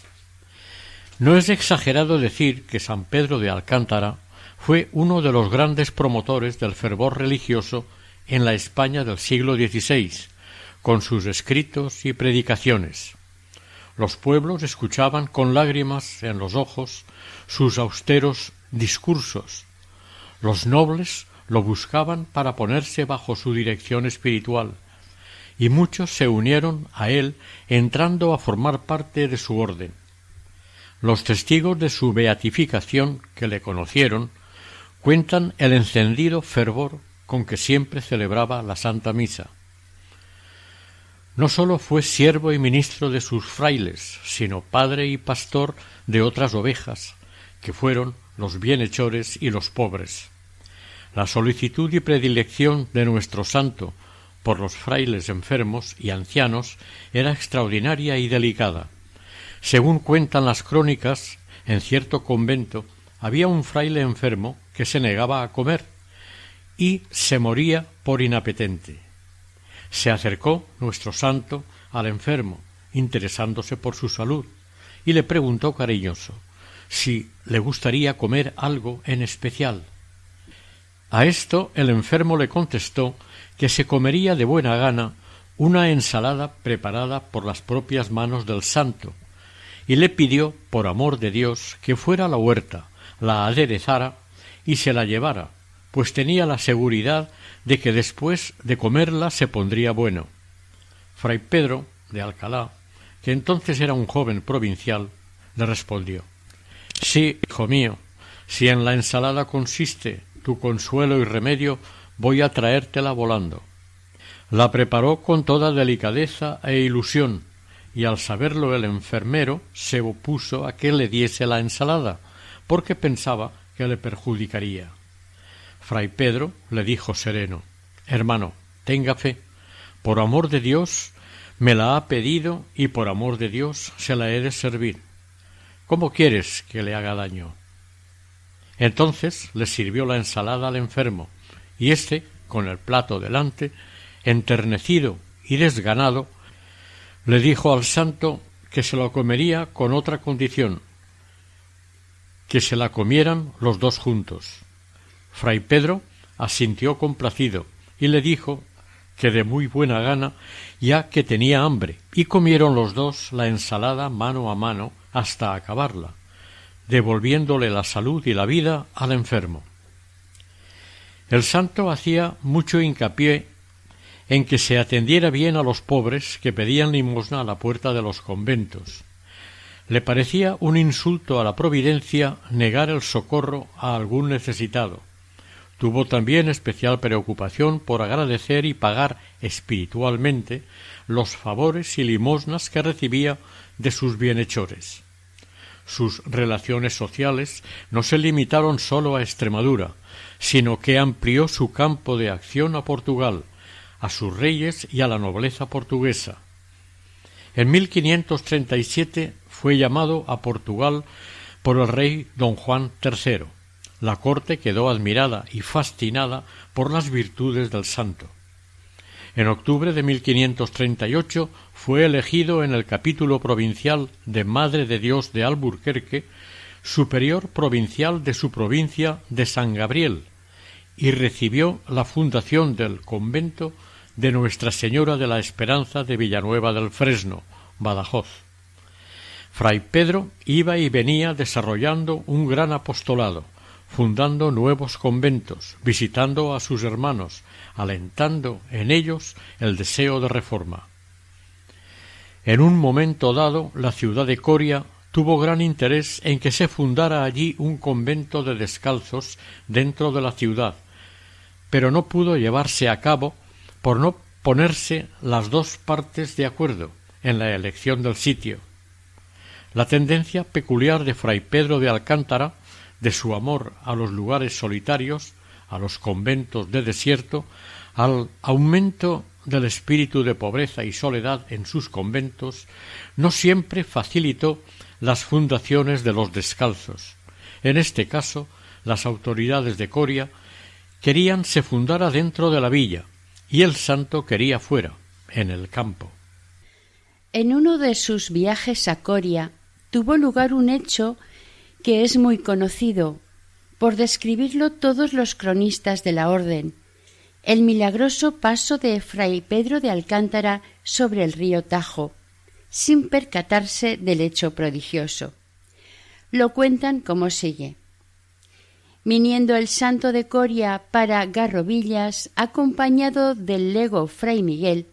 No 1.19 1.37
es 1.37 1.49
exagerado 1.49 2.19
decir 2.19 2.67
que 2.67 2.81
San 2.81 3.05
Pedro 3.05 3.39
de 3.39 3.51
Alcántara 3.51 4.19
fue 4.59 4.89
uno 4.93 5.23
de 5.23 5.33
los 5.33 5.51
grandes 5.51 5.91
promotores 5.91 6.59
del 6.59 6.75
fervor 6.75 7.19
religioso 7.19 7.87
en 8.27 8.45
la 8.45 8.55
España 8.55 9.05
del 9.05 9.19
siglo 9.19 9.55
XVI, 9.55 10.13
con 10.83 11.03
sus 11.03 11.27
escritos 11.27 12.05
y 12.05 12.13
predicaciones. 12.13 13.15
Los 13.97 14.17
pueblos 14.17 14.63
escuchaban 14.63 15.27
con 15.27 15.55
lágrimas 15.55 16.23
en 16.23 16.39
los 16.39 16.55
ojos 16.55 17.05
sus 17.47 17.79
austeros 17.79 18.53
discursos. 18.71 19.65
Los 20.41 20.67
nobles 20.67 21.27
lo 21.49 21.63
buscaban 21.63 22.27
para 22.27 22.55
ponerse 22.55 23.05
bajo 23.07 23.35
su 23.35 23.55
dirección 23.55 24.07
espiritual, 24.07 24.75
y 25.59 25.69
muchos 25.69 26.11
se 26.11 26.29
unieron 26.29 26.87
a 26.93 27.11
él 27.11 27.35
entrando 27.69 28.33
a 28.33 28.39
formar 28.39 28.83
parte 28.83 29.27
de 29.29 29.37
su 29.37 29.59
orden. 29.59 29.93
Los 31.01 31.25
testigos 31.25 31.79
de 31.79 31.91
su 31.91 32.13
beatificación 32.13 33.23
que 33.35 33.49
le 33.49 33.61
conocieron 33.61 34.31
cuentan 35.01 35.55
el 35.59 35.73
encendido 35.73 36.43
fervor 36.43 36.99
con 37.27 37.45
que 37.45 37.57
siempre 37.57 38.01
celebraba 38.01 38.63
la 38.63 38.77
Santa 38.77 39.13
Misa. 39.13 39.51
No 41.37 41.49
sólo 41.49 41.79
fue 41.79 42.03
siervo 42.03 42.53
y 42.53 42.59
ministro 42.59 43.11
de 43.11 43.21
sus 43.21 43.45
frailes, 43.45 44.19
sino 44.25 44.61
padre 44.61 45.07
y 45.07 45.19
pastor 45.19 45.77
de 46.07 46.23
otras 46.23 46.55
ovejas, 46.55 47.15
que 47.61 47.73
fueron 47.73 48.15
los 48.37 48.59
bienhechores 48.59 49.41
y 49.41 49.51
los 49.51 49.71
pobres. 49.71 50.31
La 51.15 51.27
solicitud 51.27 51.93
y 51.93 52.01
predilección 52.01 52.89
de 52.93 53.05
nuestro 53.05 53.45
santo 53.45 53.93
por 54.49 54.61
los 54.61 54.77
frailes 54.77 55.29
enfermos 55.29 55.95
y 55.99 56.09
ancianos 56.09 56.79
era 57.13 57.33
extraordinaria 57.33 58.17
y 58.17 58.29
delicada. 58.29 58.89
Según 59.61 59.99
cuentan 59.99 60.47
las 60.47 60.63
crónicas, 60.63 61.37
en 61.67 61.83
cierto 61.83 62.25
convento 62.25 62.87
había 63.21 63.47
un 63.47 63.63
fraile 63.63 64.01
enfermo 64.01 64.57
que 64.73 64.87
se 64.87 65.01
negaba 65.01 65.43
a 65.43 65.53
comer 65.53 65.85
y 66.79 67.03
se 67.11 67.39
moría 67.39 67.85
por 68.03 68.23
inapetente. 68.23 68.99
Se 69.91 70.11
acercó 70.11 70.67
nuestro 70.81 71.13
santo 71.13 71.63
al 71.93 72.07
enfermo, 72.07 72.59
interesándose 72.95 73.77
por 73.77 73.97
su 73.97 74.09
salud, 74.09 74.47
y 75.05 75.13
le 75.13 75.25
preguntó 75.25 75.75
cariñoso 75.75 76.33
si 76.89 77.31
le 77.45 77.59
gustaría 77.59 78.17
comer 78.17 78.55
algo 78.57 79.03
en 79.05 79.21
especial. 79.21 79.85
A 81.11 81.27
esto 81.27 81.71
el 81.75 81.91
enfermo 81.91 82.39
le 82.39 82.49
contestó 82.49 83.15
que 83.59 83.69
se 83.69 83.87
comería 83.87 84.35
de 84.35 84.45
buena 84.45 84.77
gana 84.77 85.13
una 85.57 85.91
ensalada 85.91 86.55
preparada 86.63 87.21
por 87.21 87.45
las 87.45 87.61
propias 87.61 88.11
manos 88.11 88.47
del 88.47 88.63
santo, 88.63 89.13
y 89.87 89.97
le 89.97 90.09
pidió, 90.09 90.55
por 90.71 90.87
amor 90.87 91.19
de 91.19 91.31
Dios, 91.31 91.77
que 91.83 91.97
fuera 91.97 92.27
a 92.27 92.29
la 92.29 92.37
huerta, 92.37 92.89
la 93.21 93.47
aderezara 93.47 94.17
y 94.65 94.77
se 94.77 94.93
la 94.93 95.05
llevara, 95.05 95.51
pues 95.91 96.13
tenía 96.13 96.47
la 96.47 96.59
seguridad 96.59 97.31
de 97.65 97.81
que 97.81 97.93
después 97.93 98.55
de 98.63 98.79
comerla 98.79 99.31
se 99.31 99.49
pondría 99.49 99.91
bueno. 99.91 100.27
Fray 101.17 101.39
Pedro 101.39 101.87
de 102.11 102.23
Alcalá, 102.23 102.71
que 103.23 103.33
entonces 103.33 103.81
era 103.81 103.95
un 103.95 104.07
joven 104.07 104.41
provincial, 104.41 105.09
le 105.57 105.67
respondió 105.67 106.23
Sí, 107.01 107.39
hijo 107.49 107.67
mío, 107.67 107.99
si 108.47 108.69
en 108.69 108.85
la 108.85 108.95
ensalada 108.95 109.47
consiste 109.47 110.23
tu 110.45 110.59
consuelo 110.59 111.19
y 111.19 111.25
remedio, 111.25 111.79
voy 112.19 112.43
a 112.43 112.51
traértela 112.51 113.13
volando. 113.13 113.63
La 114.51 114.71
preparó 114.71 115.23
con 115.23 115.45
toda 115.45 115.73
delicadeza 115.73 116.61
e 116.63 116.79
ilusión, 116.81 117.45
y 117.95 118.05
al 118.05 118.19
saberlo 118.19 118.77
el 118.77 118.85
enfermero 118.85 119.63
se 119.73 120.01
opuso 120.01 120.67
a 120.67 120.77
que 120.77 120.93
le 120.93 121.09
diese 121.09 121.47
la 121.47 121.61
ensalada, 121.61 122.21
porque 122.67 122.95
pensaba 122.95 123.53
que 123.77 123.89
le 123.89 123.97
perjudicaría. 123.97 124.91
Fray 125.81 126.09
Pedro 126.09 126.53
le 126.71 126.85
dijo 126.85 127.15
sereno 127.15 127.63
Hermano, 128.07 128.53
tenga 128.85 129.15
fe. 129.15 129.39
Por 130.03 130.21
amor 130.21 130.49
de 130.49 130.61
Dios 130.61 131.13
me 131.59 131.75
la 131.75 131.97
ha 131.97 132.09
pedido 132.09 132.65
y 132.75 132.89
por 132.89 133.09
amor 133.09 133.37
de 133.37 133.49
Dios 133.49 133.93
se 133.97 134.17
la 134.17 134.31
he 134.31 134.41
de 134.41 134.51
servir. 134.51 135.01
¿Cómo 135.87 136.13
quieres 136.13 136.63
que 136.69 136.83
le 136.83 136.95
haga 136.95 137.15
daño? 137.15 137.55
Entonces 138.79 139.51
le 139.55 139.67
sirvió 139.67 140.07
la 140.07 140.17
ensalada 140.17 140.69
al 140.69 140.77
enfermo, 140.77 141.29
y 141.79 141.93
éste, 141.93 142.27
con 142.49 142.69
el 142.69 142.79
plato 142.79 143.21
delante, 143.21 143.73
enternecido 144.25 145.19
y 145.45 145.57
desganado, 145.57 146.29
le 147.25 147.41
dijo 147.41 147.73
al 147.73 147.85
santo 147.85 148.41
que 148.71 148.83
se 148.83 148.97
lo 148.97 149.13
comería 149.13 149.67
con 149.67 149.93
otra 149.93 150.19
condición, 150.19 150.81
que 152.49 152.61
se 152.61 152.77
la 152.77 152.91
comieran 152.91 153.53
los 153.61 153.79
dos 153.79 153.99
juntos. 153.99 154.61
Fray 155.33 155.61
Pedro 155.61 156.03
asintió 156.37 156.99
complacido 156.99 157.67
y 157.99 158.09
le 158.09 158.23
dijo 158.23 158.63
que 159.19 159.31
de 159.31 159.45
muy 159.45 159.67
buena 159.67 160.01
gana, 160.01 160.33
ya 160.81 161.09
que 161.09 161.25
tenía 161.25 161.63
hambre, 161.63 161.99
y 162.15 162.27
comieron 162.27 162.75
los 162.75 162.95
dos 162.95 163.33
la 163.33 163.49
ensalada 163.49 164.09
mano 164.09 164.51
a 164.51 164.55
mano 164.55 164.93
hasta 165.13 165.55
acabarla, 165.55 166.15
devolviéndole 166.87 167.69
la 167.69 167.83
salud 167.83 168.25
y 168.27 168.35
la 168.35 168.47
vida 168.47 168.87
al 168.95 169.13
enfermo. 169.13 169.65
El 171.31 171.43
santo 171.43 171.91
hacía 171.91 172.37
mucho 172.43 172.81
hincapié 172.81 173.47
en 174.29 174.45
que 174.45 174.59
se 174.59 174.79
atendiera 174.79 175.31
bien 175.31 175.57
a 175.57 175.63
los 175.63 175.81
pobres 175.81 176.39
que 176.43 176.53
pedían 176.53 176.93
limosna 176.93 177.41
a 177.41 177.45
la 177.45 177.59
puerta 177.59 177.93
de 177.93 178.03
los 178.03 178.21
conventos. 178.21 179.05
Le 179.89 180.01
parecía 180.01 180.57
un 180.61 180.77
insulto 180.77 181.41
a 181.41 181.45
la 181.45 181.57
providencia 181.57 182.37
negar 182.51 182.91
el 182.91 183.01
socorro 183.01 183.69
a 183.79 183.97
algún 183.97 184.29
necesitado, 184.29 185.01
Tuvo 185.79 186.07
también 186.07 186.49
especial 186.49 186.99
preocupación 186.99 187.79
por 187.79 188.03
agradecer 188.03 188.65
y 188.65 188.75
pagar 188.75 189.17
espiritualmente 189.41 190.65
los 191.07 191.37
favores 191.37 191.99
y 191.99 192.05
limosnas 192.05 192.69
que 192.69 192.83
recibía 192.83 193.39
de 193.79 193.93
sus 193.93 194.19
bienhechores. 194.19 195.03
Sus 195.87 196.23
relaciones 196.25 196.95
sociales 196.95 197.63
no 197.93 198.03
se 198.03 198.19
limitaron 198.19 198.81
sólo 198.81 199.15
a 199.15 199.23
Extremadura, 199.23 199.95
sino 200.39 200.81
que 200.81 200.99
amplió 200.99 201.49
su 201.49 201.73
campo 201.73 202.17
de 202.17 202.31
acción 202.31 202.77
a 202.77 202.85
Portugal, 202.85 203.45
a 204.01 204.09
sus 204.09 204.37
reyes 204.37 204.87
y 204.91 205.01
a 205.01 205.09
la 205.09 205.19
nobleza 205.19 205.67
portuguesa. 205.67 206.39
En 207.57 207.71
1537 207.71 209.35
fue 209.49 209.77
llamado 209.79 210.25
a 210.29 210.43
Portugal 210.43 211.05
por 211.63 211.79
el 211.79 211.89
rey 211.89 212.29
don 212.37 212.55
Juan 212.55 212.93
III 213.03 213.47
la 214.01 214.17
corte 214.17 214.59
quedó 214.59 214.89
admirada 214.89 215.45
y 215.53 215.61
fascinada 215.61 216.45
por 216.73 216.93
las 216.93 217.11
virtudes 217.11 217.71
del 217.71 217.85
santo. 217.85 218.29
En 219.35 219.49
octubre 219.49 219.93
de 219.93 220.03
1538 220.03 221.51
fue 221.75 222.05
elegido 222.05 222.65
en 222.65 222.75
el 222.75 222.85
capítulo 222.85 223.41
provincial 223.41 224.09
de 224.25 224.45
Madre 224.45 224.87
de 224.87 224.99
Dios 224.99 225.33
de 225.33 225.45
Alburquerque 225.45 226.25
superior 226.89 227.49
provincial 227.49 228.25
de 228.25 228.33
su 228.33 228.51
provincia 228.51 229.21
de 229.29 229.45
San 229.45 229.75
Gabriel 229.75 230.25
y 230.97 231.11
recibió 231.11 231.81
la 231.87 232.07
fundación 232.07 232.77
del 232.77 233.03
convento 233.03 233.75
de 234.17 234.33
Nuestra 234.33 234.73
Señora 234.73 235.19
de 235.19 235.27
la 235.27 235.39
Esperanza 235.39 236.03
de 236.03 236.17
Villanueva 236.17 236.73
del 236.73 236.91
Fresno, 236.91 237.43
Badajoz. 237.79 238.27
Fray 239.53 239.81
Pedro 239.81 240.29
iba 240.47 240.79
y 240.79 240.89
venía 240.89 241.35
desarrollando 241.35 242.25
un 242.27 242.49
gran 242.49 242.73
apostolado, 242.73 243.45
fundando 243.87 244.51
nuevos 244.51 244.97
conventos, 244.97 245.77
visitando 245.85 246.55
a 246.55 246.61
sus 246.61 246.85
hermanos, 246.85 247.43
alentando 247.75 248.63
en 248.71 248.91
ellos 248.91 249.37
el 249.61 249.77
deseo 249.77 250.21
de 250.21 250.29
reforma. 250.29 250.89
En 252.47 252.61
un 252.61 252.79
momento 252.79 253.35
dado, 253.35 253.73
la 253.75 253.93
ciudad 253.93 254.27
de 254.27 254.39
Coria 254.39 254.85
tuvo 255.19 255.37
gran 255.37 255.61
interés 255.61 256.21
en 256.23 256.39
que 256.39 256.53
se 256.53 256.69
fundara 256.69 257.25
allí 257.25 257.57
un 257.59 257.77
convento 257.77 258.45
de 258.45 258.55
descalzos 258.55 259.37
dentro 259.67 260.13
de 260.13 260.21
la 260.21 260.31
ciudad, 260.31 260.77
pero 261.71 261.91
no 261.91 262.07
pudo 262.07 262.37
llevarse 262.37 262.89
a 262.89 263.01
cabo 263.01 263.35
por 263.83 263.99
no 263.99 264.15
ponerse 264.45 265.09
las 265.21 265.51
dos 265.51 265.77
partes 265.77 266.37
de 266.37 266.47
acuerdo 266.47 266.93
en 267.25 267.41
la 267.41 267.53
elección 267.53 268.01
del 268.01 268.15
sitio. 268.15 268.61
La 269.75 269.87
tendencia 269.87 270.45
peculiar 270.45 271.03
de 271.03 271.15
fray 271.15 271.41
Pedro 271.41 271.81
de 271.81 271.89
Alcántara 271.89 272.55
de 273.01 273.11
su 273.11 273.35
amor 273.35 273.73
a 273.83 273.97
los 273.97 274.13
lugares 274.13 274.57
solitarios, 274.57 275.33
a 275.69 275.81
los 275.81 275.99
conventos 275.99 276.71
de 276.71 276.83
desierto, 276.83 277.45
al 277.97 278.29
aumento 278.41 279.25
del 279.47 279.65
espíritu 279.65 280.23
de 280.23 280.37
pobreza 280.37 280.85
y 280.85 280.93
soledad 280.93 281.45
en 281.51 281.67
sus 281.67 281.89
conventos, 281.89 282.69
no 283.17 283.33
siempre 283.33 283.83
facilitó 283.83 284.63
las 285.01 285.25
fundaciones 285.25 286.05
de 286.05 286.13
los 286.13 286.33
descalzos. 286.33 287.17
En 287.63 287.77
este 287.77 288.09
caso, 288.09 288.49
las 288.85 289.07
autoridades 289.07 289.79
de 289.79 289.89
Coria 289.89 290.31
querían 291.01 291.45
se 291.45 291.63
fundara 291.63 292.11
dentro 292.11 292.51
de 292.51 292.61
la 292.61 292.69
villa 292.69 293.05
y 293.49 293.63
el 293.63 293.77
santo 293.77 294.27
quería 294.27 294.59
fuera, 294.59 294.95
en 295.31 295.51
el 295.51 295.69
campo. 295.69 296.11
En 297.33 297.55
uno 297.55 297.79
de 297.79 297.95
sus 297.95 298.31
viajes 298.31 298.89
a 298.89 298.97
Coria 298.97 299.53
tuvo 299.91 300.17
lugar 300.17 300.53
un 300.53 300.69
hecho 300.69 301.17
que 301.83 302.03
es 302.03 302.17
muy 302.17 302.39
conocido, 302.39 303.21
por 303.79 303.97
describirlo 303.97 304.73
todos 304.73 305.13
los 305.13 305.35
cronistas 305.35 306.03
de 306.03 306.13
la 306.13 306.31
orden, 306.31 306.75
el 307.45 307.63
milagroso 307.63 308.37
paso 308.37 308.79
de 308.79 309.01
Fray 309.01 309.41
Pedro 309.41 309.81
de 309.81 309.91
Alcántara 309.91 310.63
sobre 310.83 311.23
el 311.23 311.33
río 311.33 311.63
Tajo, 311.63 312.13
sin 312.71 313.09
percatarse 313.09 313.97
del 313.97 314.21
hecho 314.21 314.55
prodigioso. 314.55 315.33
Lo 316.31 316.53
cuentan 316.53 317.01
como 317.01 317.31
sigue. 317.31 317.77
Viniendo 319.05 319.57
el 319.57 319.69
santo 319.69 320.13
de 320.13 320.29
Coria 320.29 320.83
para 320.91 321.25
Garrobillas, 321.27 322.31
acompañado 322.37 323.35
del 323.35 323.73
lego 323.73 324.07
Fray 324.07 324.43
Miguel, 324.43 324.87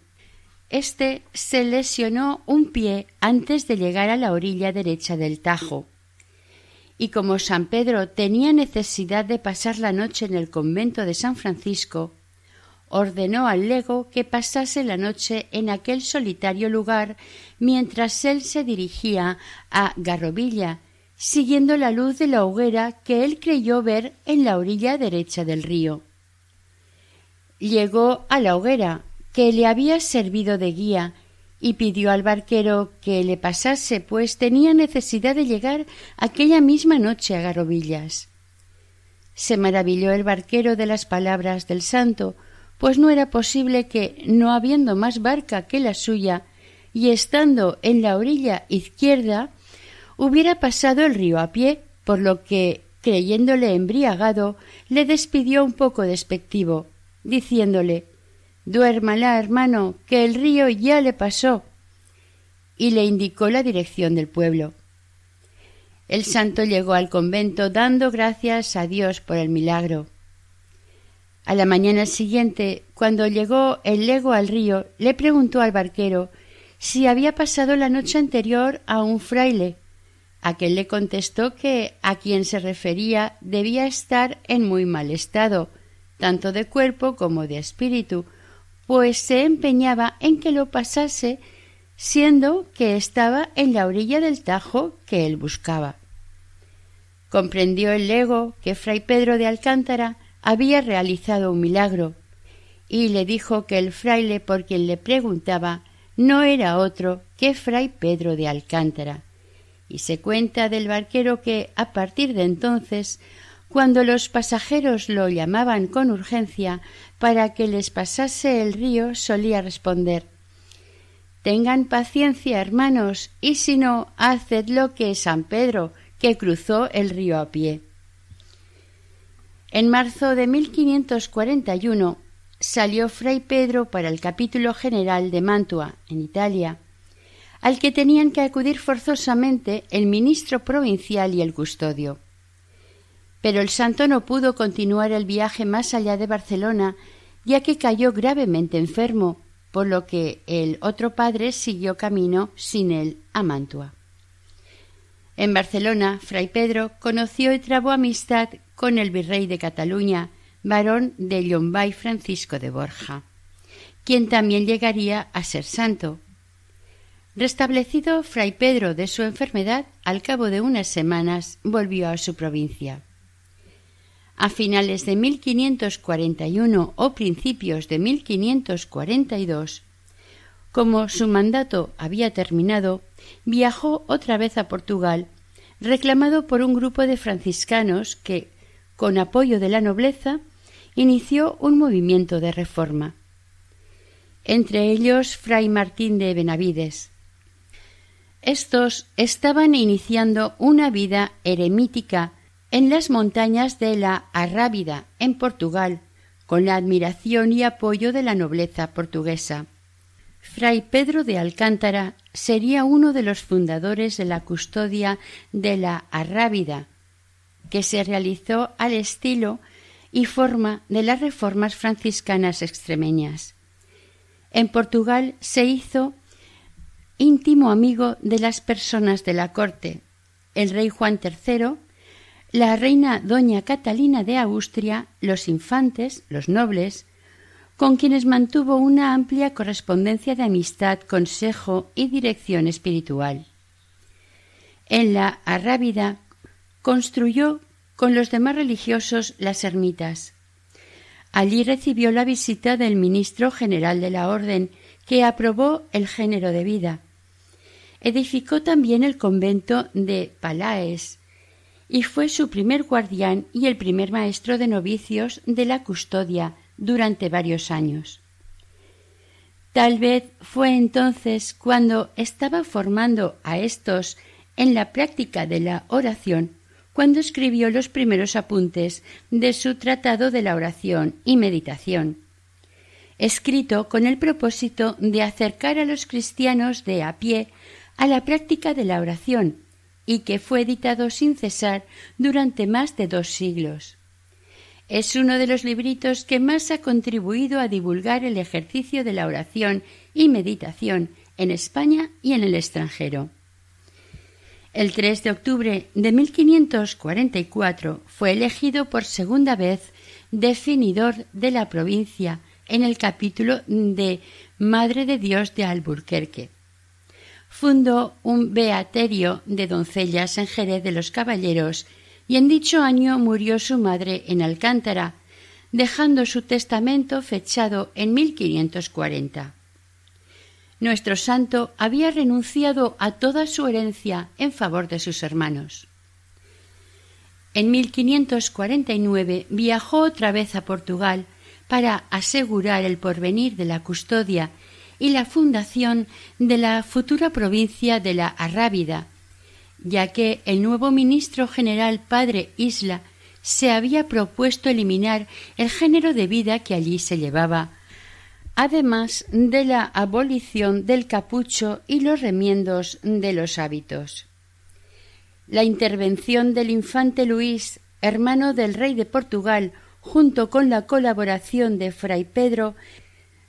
este 0.70 1.22
se 1.34 1.64
lesionó 1.64 2.42
un 2.46 2.72
pie 2.72 3.08
antes 3.20 3.68
de 3.68 3.78
llegar 3.78 4.10
a 4.10 4.18
la 4.18 4.32
orilla 4.32 4.72
derecha 4.72 5.18
del 5.18 5.40
Tajo 5.40 5.86
y 6.98 7.10
como 7.10 7.40
San 7.40 7.66
Pedro 7.66 8.10
tenía 8.10 8.54
necesidad 8.54 9.26
de 9.26 9.40
pasar 9.40 9.80
la 9.80 9.92
noche 9.92 10.26
en 10.26 10.36
el 10.36 10.50
convento 10.50 11.06
de 11.06 11.14
San 11.14 11.36
Francisco, 11.36 12.14
ordenó 12.88 13.48
al 13.48 13.68
lego 13.68 14.10
que 14.10 14.24
pasase 14.24 14.84
la 14.84 14.96
noche 14.96 15.48
en 15.52 15.70
aquel 15.70 16.02
solitario 16.02 16.70
lugar 16.70 17.18
mientras 17.60 18.26
él 18.26 18.41
se 18.41 18.63
dirigía 18.63 19.38
a 19.72 19.94
Garrovilla, 19.96 20.80
siguiendo 21.18 21.78
la 21.78 21.91
luz 21.91 22.20
de 22.20 22.28
la 22.28 22.46
hoguera 22.46 22.91
que 23.04 23.24
él 23.24 23.39
creyó 23.39 23.82
ver 23.82 24.13
en 24.26 24.44
la 24.44 24.58
orilla 24.58 24.98
derecha 24.98 25.46
del 25.46 25.63
río. 25.63 26.02
Llegó 27.60 28.26
a 28.30 28.39
la 28.39 28.56
hoguera, 28.56 29.04
que 29.34 29.52
le 29.52 29.65
había 29.65 30.00
servido 30.00 30.58
de 30.58 30.72
guía, 30.72 31.13
y 31.60 31.74
pidió 31.74 32.12
al 32.12 32.22
barquero 32.22 32.91
que 33.02 33.24
le 33.24 33.38
pasase, 33.38 34.02
pues 34.02 34.38
tenía 34.38 34.74
necesidad 34.74 35.36
de 35.36 35.46
llegar 35.46 35.86
aquella 36.18 36.62
misma 36.62 37.00
noche 37.00 37.36
a 37.36 37.41
Garobillas. 37.41 38.28
Se 39.34 39.58
maravilló 39.58 40.12
el 40.12 40.24
barquero 40.24 40.76
de 40.76 40.86
las 40.86 41.06
palabras 41.06 41.68
del 41.68 41.82
santo, 41.82 42.36
pues 42.78 42.98
no 42.98 43.10
era 43.10 43.30
posible 43.30 43.88
que, 43.88 44.24
no 44.28 44.52
habiendo 44.52 44.96
más 44.96 45.22
barca 45.22 45.63
que 45.63 45.80
la 45.80 45.94
suya, 45.94 46.44
y 46.96 47.10
estando 47.10 47.78
en 47.82 48.02
la 48.02 48.16
orilla 48.16 48.64
izquierda, 48.70 49.50
hubiera 50.16 50.62
pasado 50.62 51.06
el 51.06 51.14
río 51.14 51.40
a 51.40 51.52
pie, 51.52 51.82
por 52.06 52.20
lo 52.20 52.46
que, 52.46 52.84
creyéndole 53.02 53.76
embriagado, 53.76 54.56
le 54.88 55.04
despidió 55.04 55.66
un 55.66 55.74
poco 55.74 56.04
despectivo, 56.04 56.88
diciéndole 57.26 58.06
Duérmala, 58.64 59.38
hermano, 59.38 59.96
que 60.06 60.24
el 60.24 60.36
río 60.36 60.70
ya 60.70 61.02
le 61.02 61.12
pasó. 61.12 61.64
Y 62.78 62.92
le 62.92 63.04
indicó 63.04 63.50
la 63.50 63.62
dirección 63.62 64.16
del 64.16 64.30
pueblo. 64.30 64.74
El 66.08 66.24
santo 66.24 66.64
llegó 66.64 66.94
al 66.94 67.10
convento 67.10 67.70
dando 67.70 68.10
gracias 68.10 68.78
a 68.78 68.88
Dios 68.88 69.20
por 69.20 69.36
el 69.36 69.50
milagro. 69.50 70.08
A 71.44 71.56
la 71.56 71.66
mañana 71.66 72.06
siguiente, 72.06 72.84
cuando 72.94 73.28
llegó 73.28 73.80
el 73.84 74.08
lego 74.08 74.32
al 74.32 74.48
río, 74.48 74.86
le 74.98 75.14
preguntó 75.14 75.60
al 75.60 75.74
barquero 75.74 76.30
si 76.78 77.08
había 77.08 77.36
pasado 77.36 77.76
la 77.76 77.90
noche 77.90 78.18
anterior 78.18 78.82
a 78.86 79.04
un 79.04 79.20
fraile. 79.20 79.78
Aquel 80.42 80.76
le 80.76 80.88
contestó 80.88 81.56
que 81.56 81.96
a 82.02 82.16
quien 82.16 82.46
se 82.46 82.60
refería 82.60 83.38
debía 83.42 83.88
estar 83.88 84.40
en 84.48 84.68
muy 84.68 84.86
mal 84.86 85.10
estado, 85.10 85.70
tanto 86.18 86.52
de 86.52 86.66
cuerpo 86.66 87.16
como 87.16 87.48
de 87.48 87.58
espíritu, 87.58 88.26
pues 88.86 89.18
se 89.18 89.44
empeñaba 89.44 90.18
en 90.20 90.40
que 90.40 90.52
lo 90.52 90.68
pasase, 90.68 91.40
siendo 91.96 92.70
que 92.74 92.96
estaba 92.96 93.50
en 93.56 93.74
la 93.74 93.88
orilla 93.88 94.20
del 94.20 94.44
Tajo 94.44 94.98
que 95.06 95.26
él 95.26 95.38
buscaba. 95.38 95.96
Comprendió 97.30 97.92
el 97.92 98.08
lego 98.08 98.54
que 98.62 98.76
fray 98.76 99.00
Pedro 99.00 99.38
de 99.38 99.48
Alcántara 99.48 100.18
había 100.42 100.82
realizado 100.82 101.52
un 101.52 101.60
milagro, 101.60 102.14
y 102.88 103.10
le 103.10 103.26
dijo 103.26 103.66
que 103.66 103.80
el 103.80 103.92
fraile 103.92 104.40
por 104.40 104.66
quien 104.66 104.86
le 104.86 104.98
preguntaba 104.98 105.84
no 106.17 106.43
era 106.43 106.78
otro 106.78 107.21
que 107.38 107.54
fray 107.54 107.89
Pedro 107.89 108.36
de 108.36 108.47
Alcántara, 108.47 109.23
y 109.88 109.99
se 109.99 110.19
cuenta 110.19 110.69
del 110.69 110.88
barquero 110.88 111.41
que 111.41 111.69
a 111.75 111.91
partir 111.93 112.34
de 112.34 112.43
entonces, 112.43 113.19
cuando 113.69 114.04
los 114.04 114.30
pasajeros 114.30 115.10
lo 115.10 115.28
llamaban 115.30 115.88
con 115.88 116.12
urgencia 116.12 116.82
para 117.19 117.54
que 117.54 117.67
les 117.67 117.89
pasase 117.89 118.62
el 118.62 118.73
río, 118.73 119.15
solía 119.15 119.62
responder 119.62 120.23
Tengan 121.45 121.86
paciencia, 121.86 122.60
hermanos, 122.60 123.30
y 123.39 123.54
si 123.54 123.78
no, 123.78 124.08
haced 124.17 124.67
lo 124.67 124.95
que 124.95 125.13
San 125.13 125.43
Pedro, 125.43 125.93
que 126.17 126.39
cruzó 126.39 126.89
el 126.89 127.12
río 127.12 127.38
a 127.38 127.51
pie. 127.51 127.82
En 129.69 129.88
marzo 129.88 130.34
de 130.34 130.47
1541 130.47 132.17
salió 132.65 133.10
Fray 133.10 133.41
Pedro 133.41 133.86
para 133.86 134.10
el 134.10 134.19
capítulo 134.19 134.73
general 134.73 135.30
de 135.30 135.39
Mantua, 135.39 135.95
en 136.10 136.19
Italia, 136.19 136.80
al 137.62 137.78
que 137.78 137.91
tenían 137.91 138.32
que 138.32 138.41
acudir 138.41 138.80
forzosamente 138.80 139.84
el 139.91 140.08
ministro 140.08 140.65
provincial 140.65 141.36
y 141.36 141.43
el 141.43 141.54
custodio. 141.54 142.17
Pero 143.41 143.62
el 143.62 143.69
santo 143.69 144.08
no 144.08 144.25
pudo 144.25 144.56
continuar 144.56 145.12
el 145.12 145.25
viaje 145.25 145.63
más 145.63 145.93
allá 145.93 146.17
de 146.17 146.25
Barcelona, 146.25 146.95
ya 147.45 147.62
que 147.62 147.78
cayó 147.78 148.12
gravemente 148.12 148.80
enfermo, 148.80 149.39
por 149.71 149.86
lo 149.86 150.08
que 150.08 150.41
el 150.47 150.80
otro 150.82 151.13
padre 151.13 151.51
siguió 151.51 151.97
camino 151.97 152.49
sin 152.56 152.91
él 152.91 153.19
a 153.34 153.43
Mantua. 153.43 153.93
En 155.38 155.54
Barcelona, 155.54 156.19
Fray 156.19 156.47
Pedro 156.47 156.91
conoció 156.99 157.54
y 157.54 157.60
trabó 157.60 157.91
amistad 157.91 158.49
con 158.73 158.97
el 158.97 159.12
virrey 159.12 159.45
de 159.45 159.60
Cataluña, 159.60 160.32
varón 160.65 161.13
de 161.19 161.45
Llombay 161.45 161.93
Francisco 161.93 162.58
de 162.58 162.71
Borja, 162.71 163.21
quien 164.04 164.28
también 164.30 164.65
llegaría 164.65 165.28
a 165.32 165.43
ser 165.43 165.63
santo. 165.63 166.19
Restablecido 167.36 168.23
Fray 168.23 168.51
Pedro 168.54 168.95
de 168.95 169.06
su 169.06 169.21
enfermedad, 169.21 169.86
al 170.04 170.23
cabo 170.23 170.45
de 170.45 170.62
unas 170.62 170.88
semanas 170.88 171.60
volvió 171.63 172.10
a 172.10 172.17
su 172.17 172.34
provincia. 172.34 173.04
A 174.38 174.49
finales 174.49 175.06
de 175.06 175.15
1541 175.15 176.93
o 176.95 177.13
principios 177.13 177.88
de 177.88 177.99
1542, 177.99 179.84
como 180.71 181.10
su 181.10 181.28
mandato 181.28 181.93
había 181.99 182.34
terminado, 182.34 183.01
viajó 183.45 184.04
otra 184.08 184.38
vez 184.38 184.58
a 184.58 184.67
Portugal, 184.67 185.28
reclamado 185.80 186.47
por 186.47 186.63
un 186.63 186.73
grupo 186.73 187.04
de 187.04 187.17
franciscanos 187.17 188.15
que, 188.15 188.49
con 188.95 189.19
apoyo 189.19 189.60
de 189.60 189.69
la 189.69 189.80
nobleza, 189.80 190.39
inició 190.96 191.58
un 191.60 191.78
movimiento 191.78 192.40
de 192.40 192.52
reforma. 192.52 193.14
Entre 194.44 194.92
ellos 194.92 195.38
Fray 195.38 195.70
Martín 195.70 196.18
de 196.18 196.34
Benavides. 196.34 197.12
Estos 198.42 199.08
estaban 199.18 199.76
iniciando 199.76 200.54
una 200.60 200.90
vida 200.90 201.32
eremítica 201.44 202.34
en 202.72 202.90
las 202.90 203.10
montañas 203.10 203.80
de 203.80 203.96
la 203.96 204.26
Arrábida, 204.34 205.06
en 205.20 205.38
Portugal, 205.38 206.00
con 206.46 206.66
la 206.66 206.76
admiración 206.76 207.52
y 207.52 207.64
apoyo 207.64 208.14
de 208.14 208.22
la 208.22 208.36
nobleza 208.36 208.94
portuguesa. 208.94 209.66
Fray 210.40 210.82
Pedro 210.82 211.24
de 211.24 211.40
Alcántara 211.40 212.16
sería 212.34 212.84
uno 212.84 213.14
de 213.14 213.24
los 213.24 213.42
fundadores 213.42 214.18
de 214.18 214.26
la 214.26 214.42
custodia 214.42 215.18
de 215.52 215.76
la 215.78 216.06
Arrábida, 216.12 216.88
que 217.72 217.82
se 217.82 218.04
realizó 218.04 218.70
al 218.78 218.94
estilo 218.94 219.60
y 220.15 220.23
forma 220.23 220.82
de 220.88 221.04
las 221.04 221.19
reformas 221.19 221.75
franciscanas 221.75 222.62
extremeñas. 222.62 223.54
En 224.49 224.69
Portugal 224.69 225.36
se 225.41 225.65
hizo 225.65 226.13
íntimo 227.17 227.69
amigo 227.69 228.15
de 228.21 228.39
las 228.39 228.62
personas 228.62 229.25
de 229.25 229.34
la 229.34 229.51
corte, 229.51 230.04
el 230.54 230.69
rey 230.69 230.88
Juan 230.88 231.19
III, 231.21 231.75
la 232.54 232.78
reina 232.78 233.19
doña 233.19 233.63
Catalina 233.63 234.23
de 234.23 234.38
Austria, 234.38 235.08
los 235.19 235.49
infantes, 235.49 236.23
los 236.30 236.47
nobles, 236.47 237.06
con 237.75 237.97
quienes 237.97 238.23
mantuvo 238.23 238.78
una 238.78 239.13
amplia 239.13 239.54
correspondencia 239.54 240.34
de 240.34 240.43
amistad, 240.43 240.99
consejo 240.99 241.91
y 241.93 242.08
dirección 242.08 242.67
espiritual. 242.67 243.47
En 244.88 245.13
la 245.13 245.41
Arrábida 245.43 246.19
construyó 246.82 247.60
con 247.96 248.16
los 248.16 248.32
demás 248.32 248.56
religiosos 248.56 249.36
las 249.38 249.64
ermitas. 249.64 250.34
Allí 251.32 251.64
recibió 251.64 252.12
la 252.12 252.26
visita 252.26 252.78
del 252.78 252.96
ministro 252.96 253.52
general 253.52 254.00
de 254.00 254.10
la 254.10 254.30
Orden, 254.30 254.72
que 255.06 255.24
aprobó 255.24 255.84
el 255.92 256.08
género 256.08 256.52
de 256.52 256.64
vida. 256.64 257.02
Edificó 258.02 258.62
también 258.62 259.04
el 259.04 259.18
convento 259.18 259.90
de 259.94 260.32
Palaes 260.40 261.20
y 261.90 262.04
fue 262.04 262.30
su 262.30 262.50
primer 262.50 262.84
guardián 262.84 263.46
y 263.54 263.68
el 263.68 263.78
primer 263.78 264.12
maestro 264.12 264.58
de 264.58 264.68
novicios 264.68 265.42
de 265.46 265.66
la 265.66 265.84
custodia 265.84 266.56
durante 266.78 267.30
varios 267.30 267.70
años. 267.70 268.22
Tal 269.74 270.00
vez 270.00 270.24
fue 270.40 270.76
entonces 270.76 271.54
cuando 271.54 272.10
estaba 272.16 272.64
formando 272.64 273.38
a 273.44 273.58
estos 273.58 274.18
en 274.56 274.74
la 274.74 274.94
práctica 274.94 275.46
de 275.46 275.60
la 275.60 275.84
oración 275.90 276.55
cuando 276.96 277.20
escribió 277.20 277.70
los 277.72 277.90
primeros 277.90 278.38
apuntes 278.38 279.04
de 279.30 279.52
su 279.52 279.76
Tratado 279.76 280.32
de 280.32 280.42
la 280.42 280.56
Oración 280.56 281.16
y 281.26 281.36
Meditación, 281.36 282.20
escrito 283.18 283.90
con 283.90 284.08
el 284.08 284.18
propósito 284.18 284.96
de 285.00 285.22
acercar 285.22 285.78
a 285.78 285.84
los 285.84 286.06
cristianos 286.06 286.86
de 286.86 287.04
a 287.04 287.20
pie 287.20 287.50
a 287.98 288.08
la 288.08 288.24
práctica 288.24 288.74
de 288.74 288.86
la 288.86 289.02
oración 289.02 289.58
y 290.06 290.20
que 290.20 290.40
fue 290.40 290.62
editado 290.62 291.10
sin 291.10 291.36
cesar 291.36 291.84
durante 292.18 292.66
más 292.66 292.96
de 292.96 293.08
dos 293.08 293.28
siglos. 293.28 293.98
Es 294.88 295.18
uno 295.18 295.38
de 295.38 295.48
los 295.48 295.66
libritos 295.66 296.24
que 296.24 296.40
más 296.40 296.72
ha 296.72 296.78
contribuido 296.78 297.60
a 297.60 297.68
divulgar 297.68 298.24
el 298.24 298.38
ejercicio 298.38 299.04
de 299.04 299.12
la 299.12 299.28
oración 299.28 299.84
y 300.14 300.30
meditación 300.30 301.10
en 301.36 301.52
España 301.52 302.10
y 302.22 302.32
en 302.32 302.46
el 302.46 302.56
extranjero. 302.56 303.32
El 304.76 304.92
3 304.92 305.24
de 305.24 305.32
octubre 305.32 305.88
de 305.96 306.12
1544 306.12 308.02
fue 308.08 308.34
elegido 308.34 308.90
por 308.90 309.06
segunda 309.06 309.56
vez 309.56 309.94
definidor 310.32 311.16
de 311.32 311.52
la 311.52 311.70
provincia 311.70 312.42
en 312.68 312.84
el 312.84 312.98
capítulo 312.98 313.62
de 313.68 314.20
Madre 314.58 315.06
de 315.06 315.18
Dios 315.18 315.56
de 315.56 315.64
Alburquerque. 315.64 316.50
Fundó 317.48 318.16
un 318.22 318.54
beaterio 318.54 319.42
de 319.46 319.68
doncellas 319.68 320.38
en 320.38 320.48
Jerez 320.48 320.84
de 320.84 320.92
los 320.92 321.10
Caballeros 321.10 321.86
y 322.28 322.36
en 322.36 322.50
dicho 322.50 322.82
año 322.82 323.18
murió 323.18 323.60
su 323.60 323.78
madre 323.78 324.26
en 324.28 324.42
Alcántara, 324.42 325.14
dejando 325.72 326.26
su 326.26 326.42
testamento 326.42 327.22
fechado 327.22 327.94
en 327.96 328.14
1540. 328.14 329.55
Nuestro 330.80 331.16
santo 331.16 331.74
había 331.78 332.12
renunciado 332.12 332.96
a 333.00 333.12
toda 333.12 333.48
su 333.48 333.66
herencia 333.68 334.30
en 334.38 334.52
favor 334.52 334.88
de 334.88 335.00
sus 335.00 335.24
hermanos. 335.24 335.88
En 337.54 337.72
1549 337.72 339.48
viajó 339.50 340.00
otra 340.00 340.34
vez 340.34 340.56
a 340.56 340.66
Portugal 340.66 341.26
para 341.70 342.04
asegurar 342.10 342.84
el 342.84 342.98
porvenir 342.98 343.56
de 343.56 343.66
la 343.66 343.82
custodia 343.82 344.52
y 345.00 345.10
la 345.10 345.26
fundación 345.26 346.08
de 346.40 346.58
la 346.58 346.84
futura 346.84 347.30
provincia 347.30 348.00
de 348.00 348.14
la 348.14 348.28
Arrábida, 348.28 349.08
ya 349.84 350.08
que 350.08 350.42
el 350.46 350.62
nuevo 350.62 350.92
ministro 350.92 351.48
general 351.48 352.02
padre 352.02 352.50
Isla 352.58 353.02
se 353.42 353.72
había 353.72 354.08
propuesto 354.08 354.70
eliminar 354.70 355.28
el 355.58 355.70
género 355.70 356.14
de 356.14 356.28
vida 356.28 356.60
que 356.60 356.74
allí 356.74 357.00
se 357.00 357.18
llevaba 357.18 357.70
además 358.56 359.26
de 359.32 359.65
la 359.65 359.84
abolición 359.84 360.86
del 360.86 361.08
capucho 361.08 361.82
y 361.88 362.00
los 362.00 362.22
remiendos 362.22 363.00
de 363.04 363.34
los 363.34 363.58
hábitos. 363.60 364.28
La 365.48 365.63
intervención 365.63 366.54
del 366.54 366.70
infante 366.70 367.26
Luis, 367.26 367.80
hermano 368.02 368.54
del 368.54 368.74
rey 368.74 368.96
de 368.96 369.06
Portugal, 369.06 369.74
junto 370.00 370.50
con 370.50 370.70
la 370.70 370.88
colaboración 370.88 371.78
de 371.78 371.91
Fray 371.91 372.24
Pedro, 372.24 372.76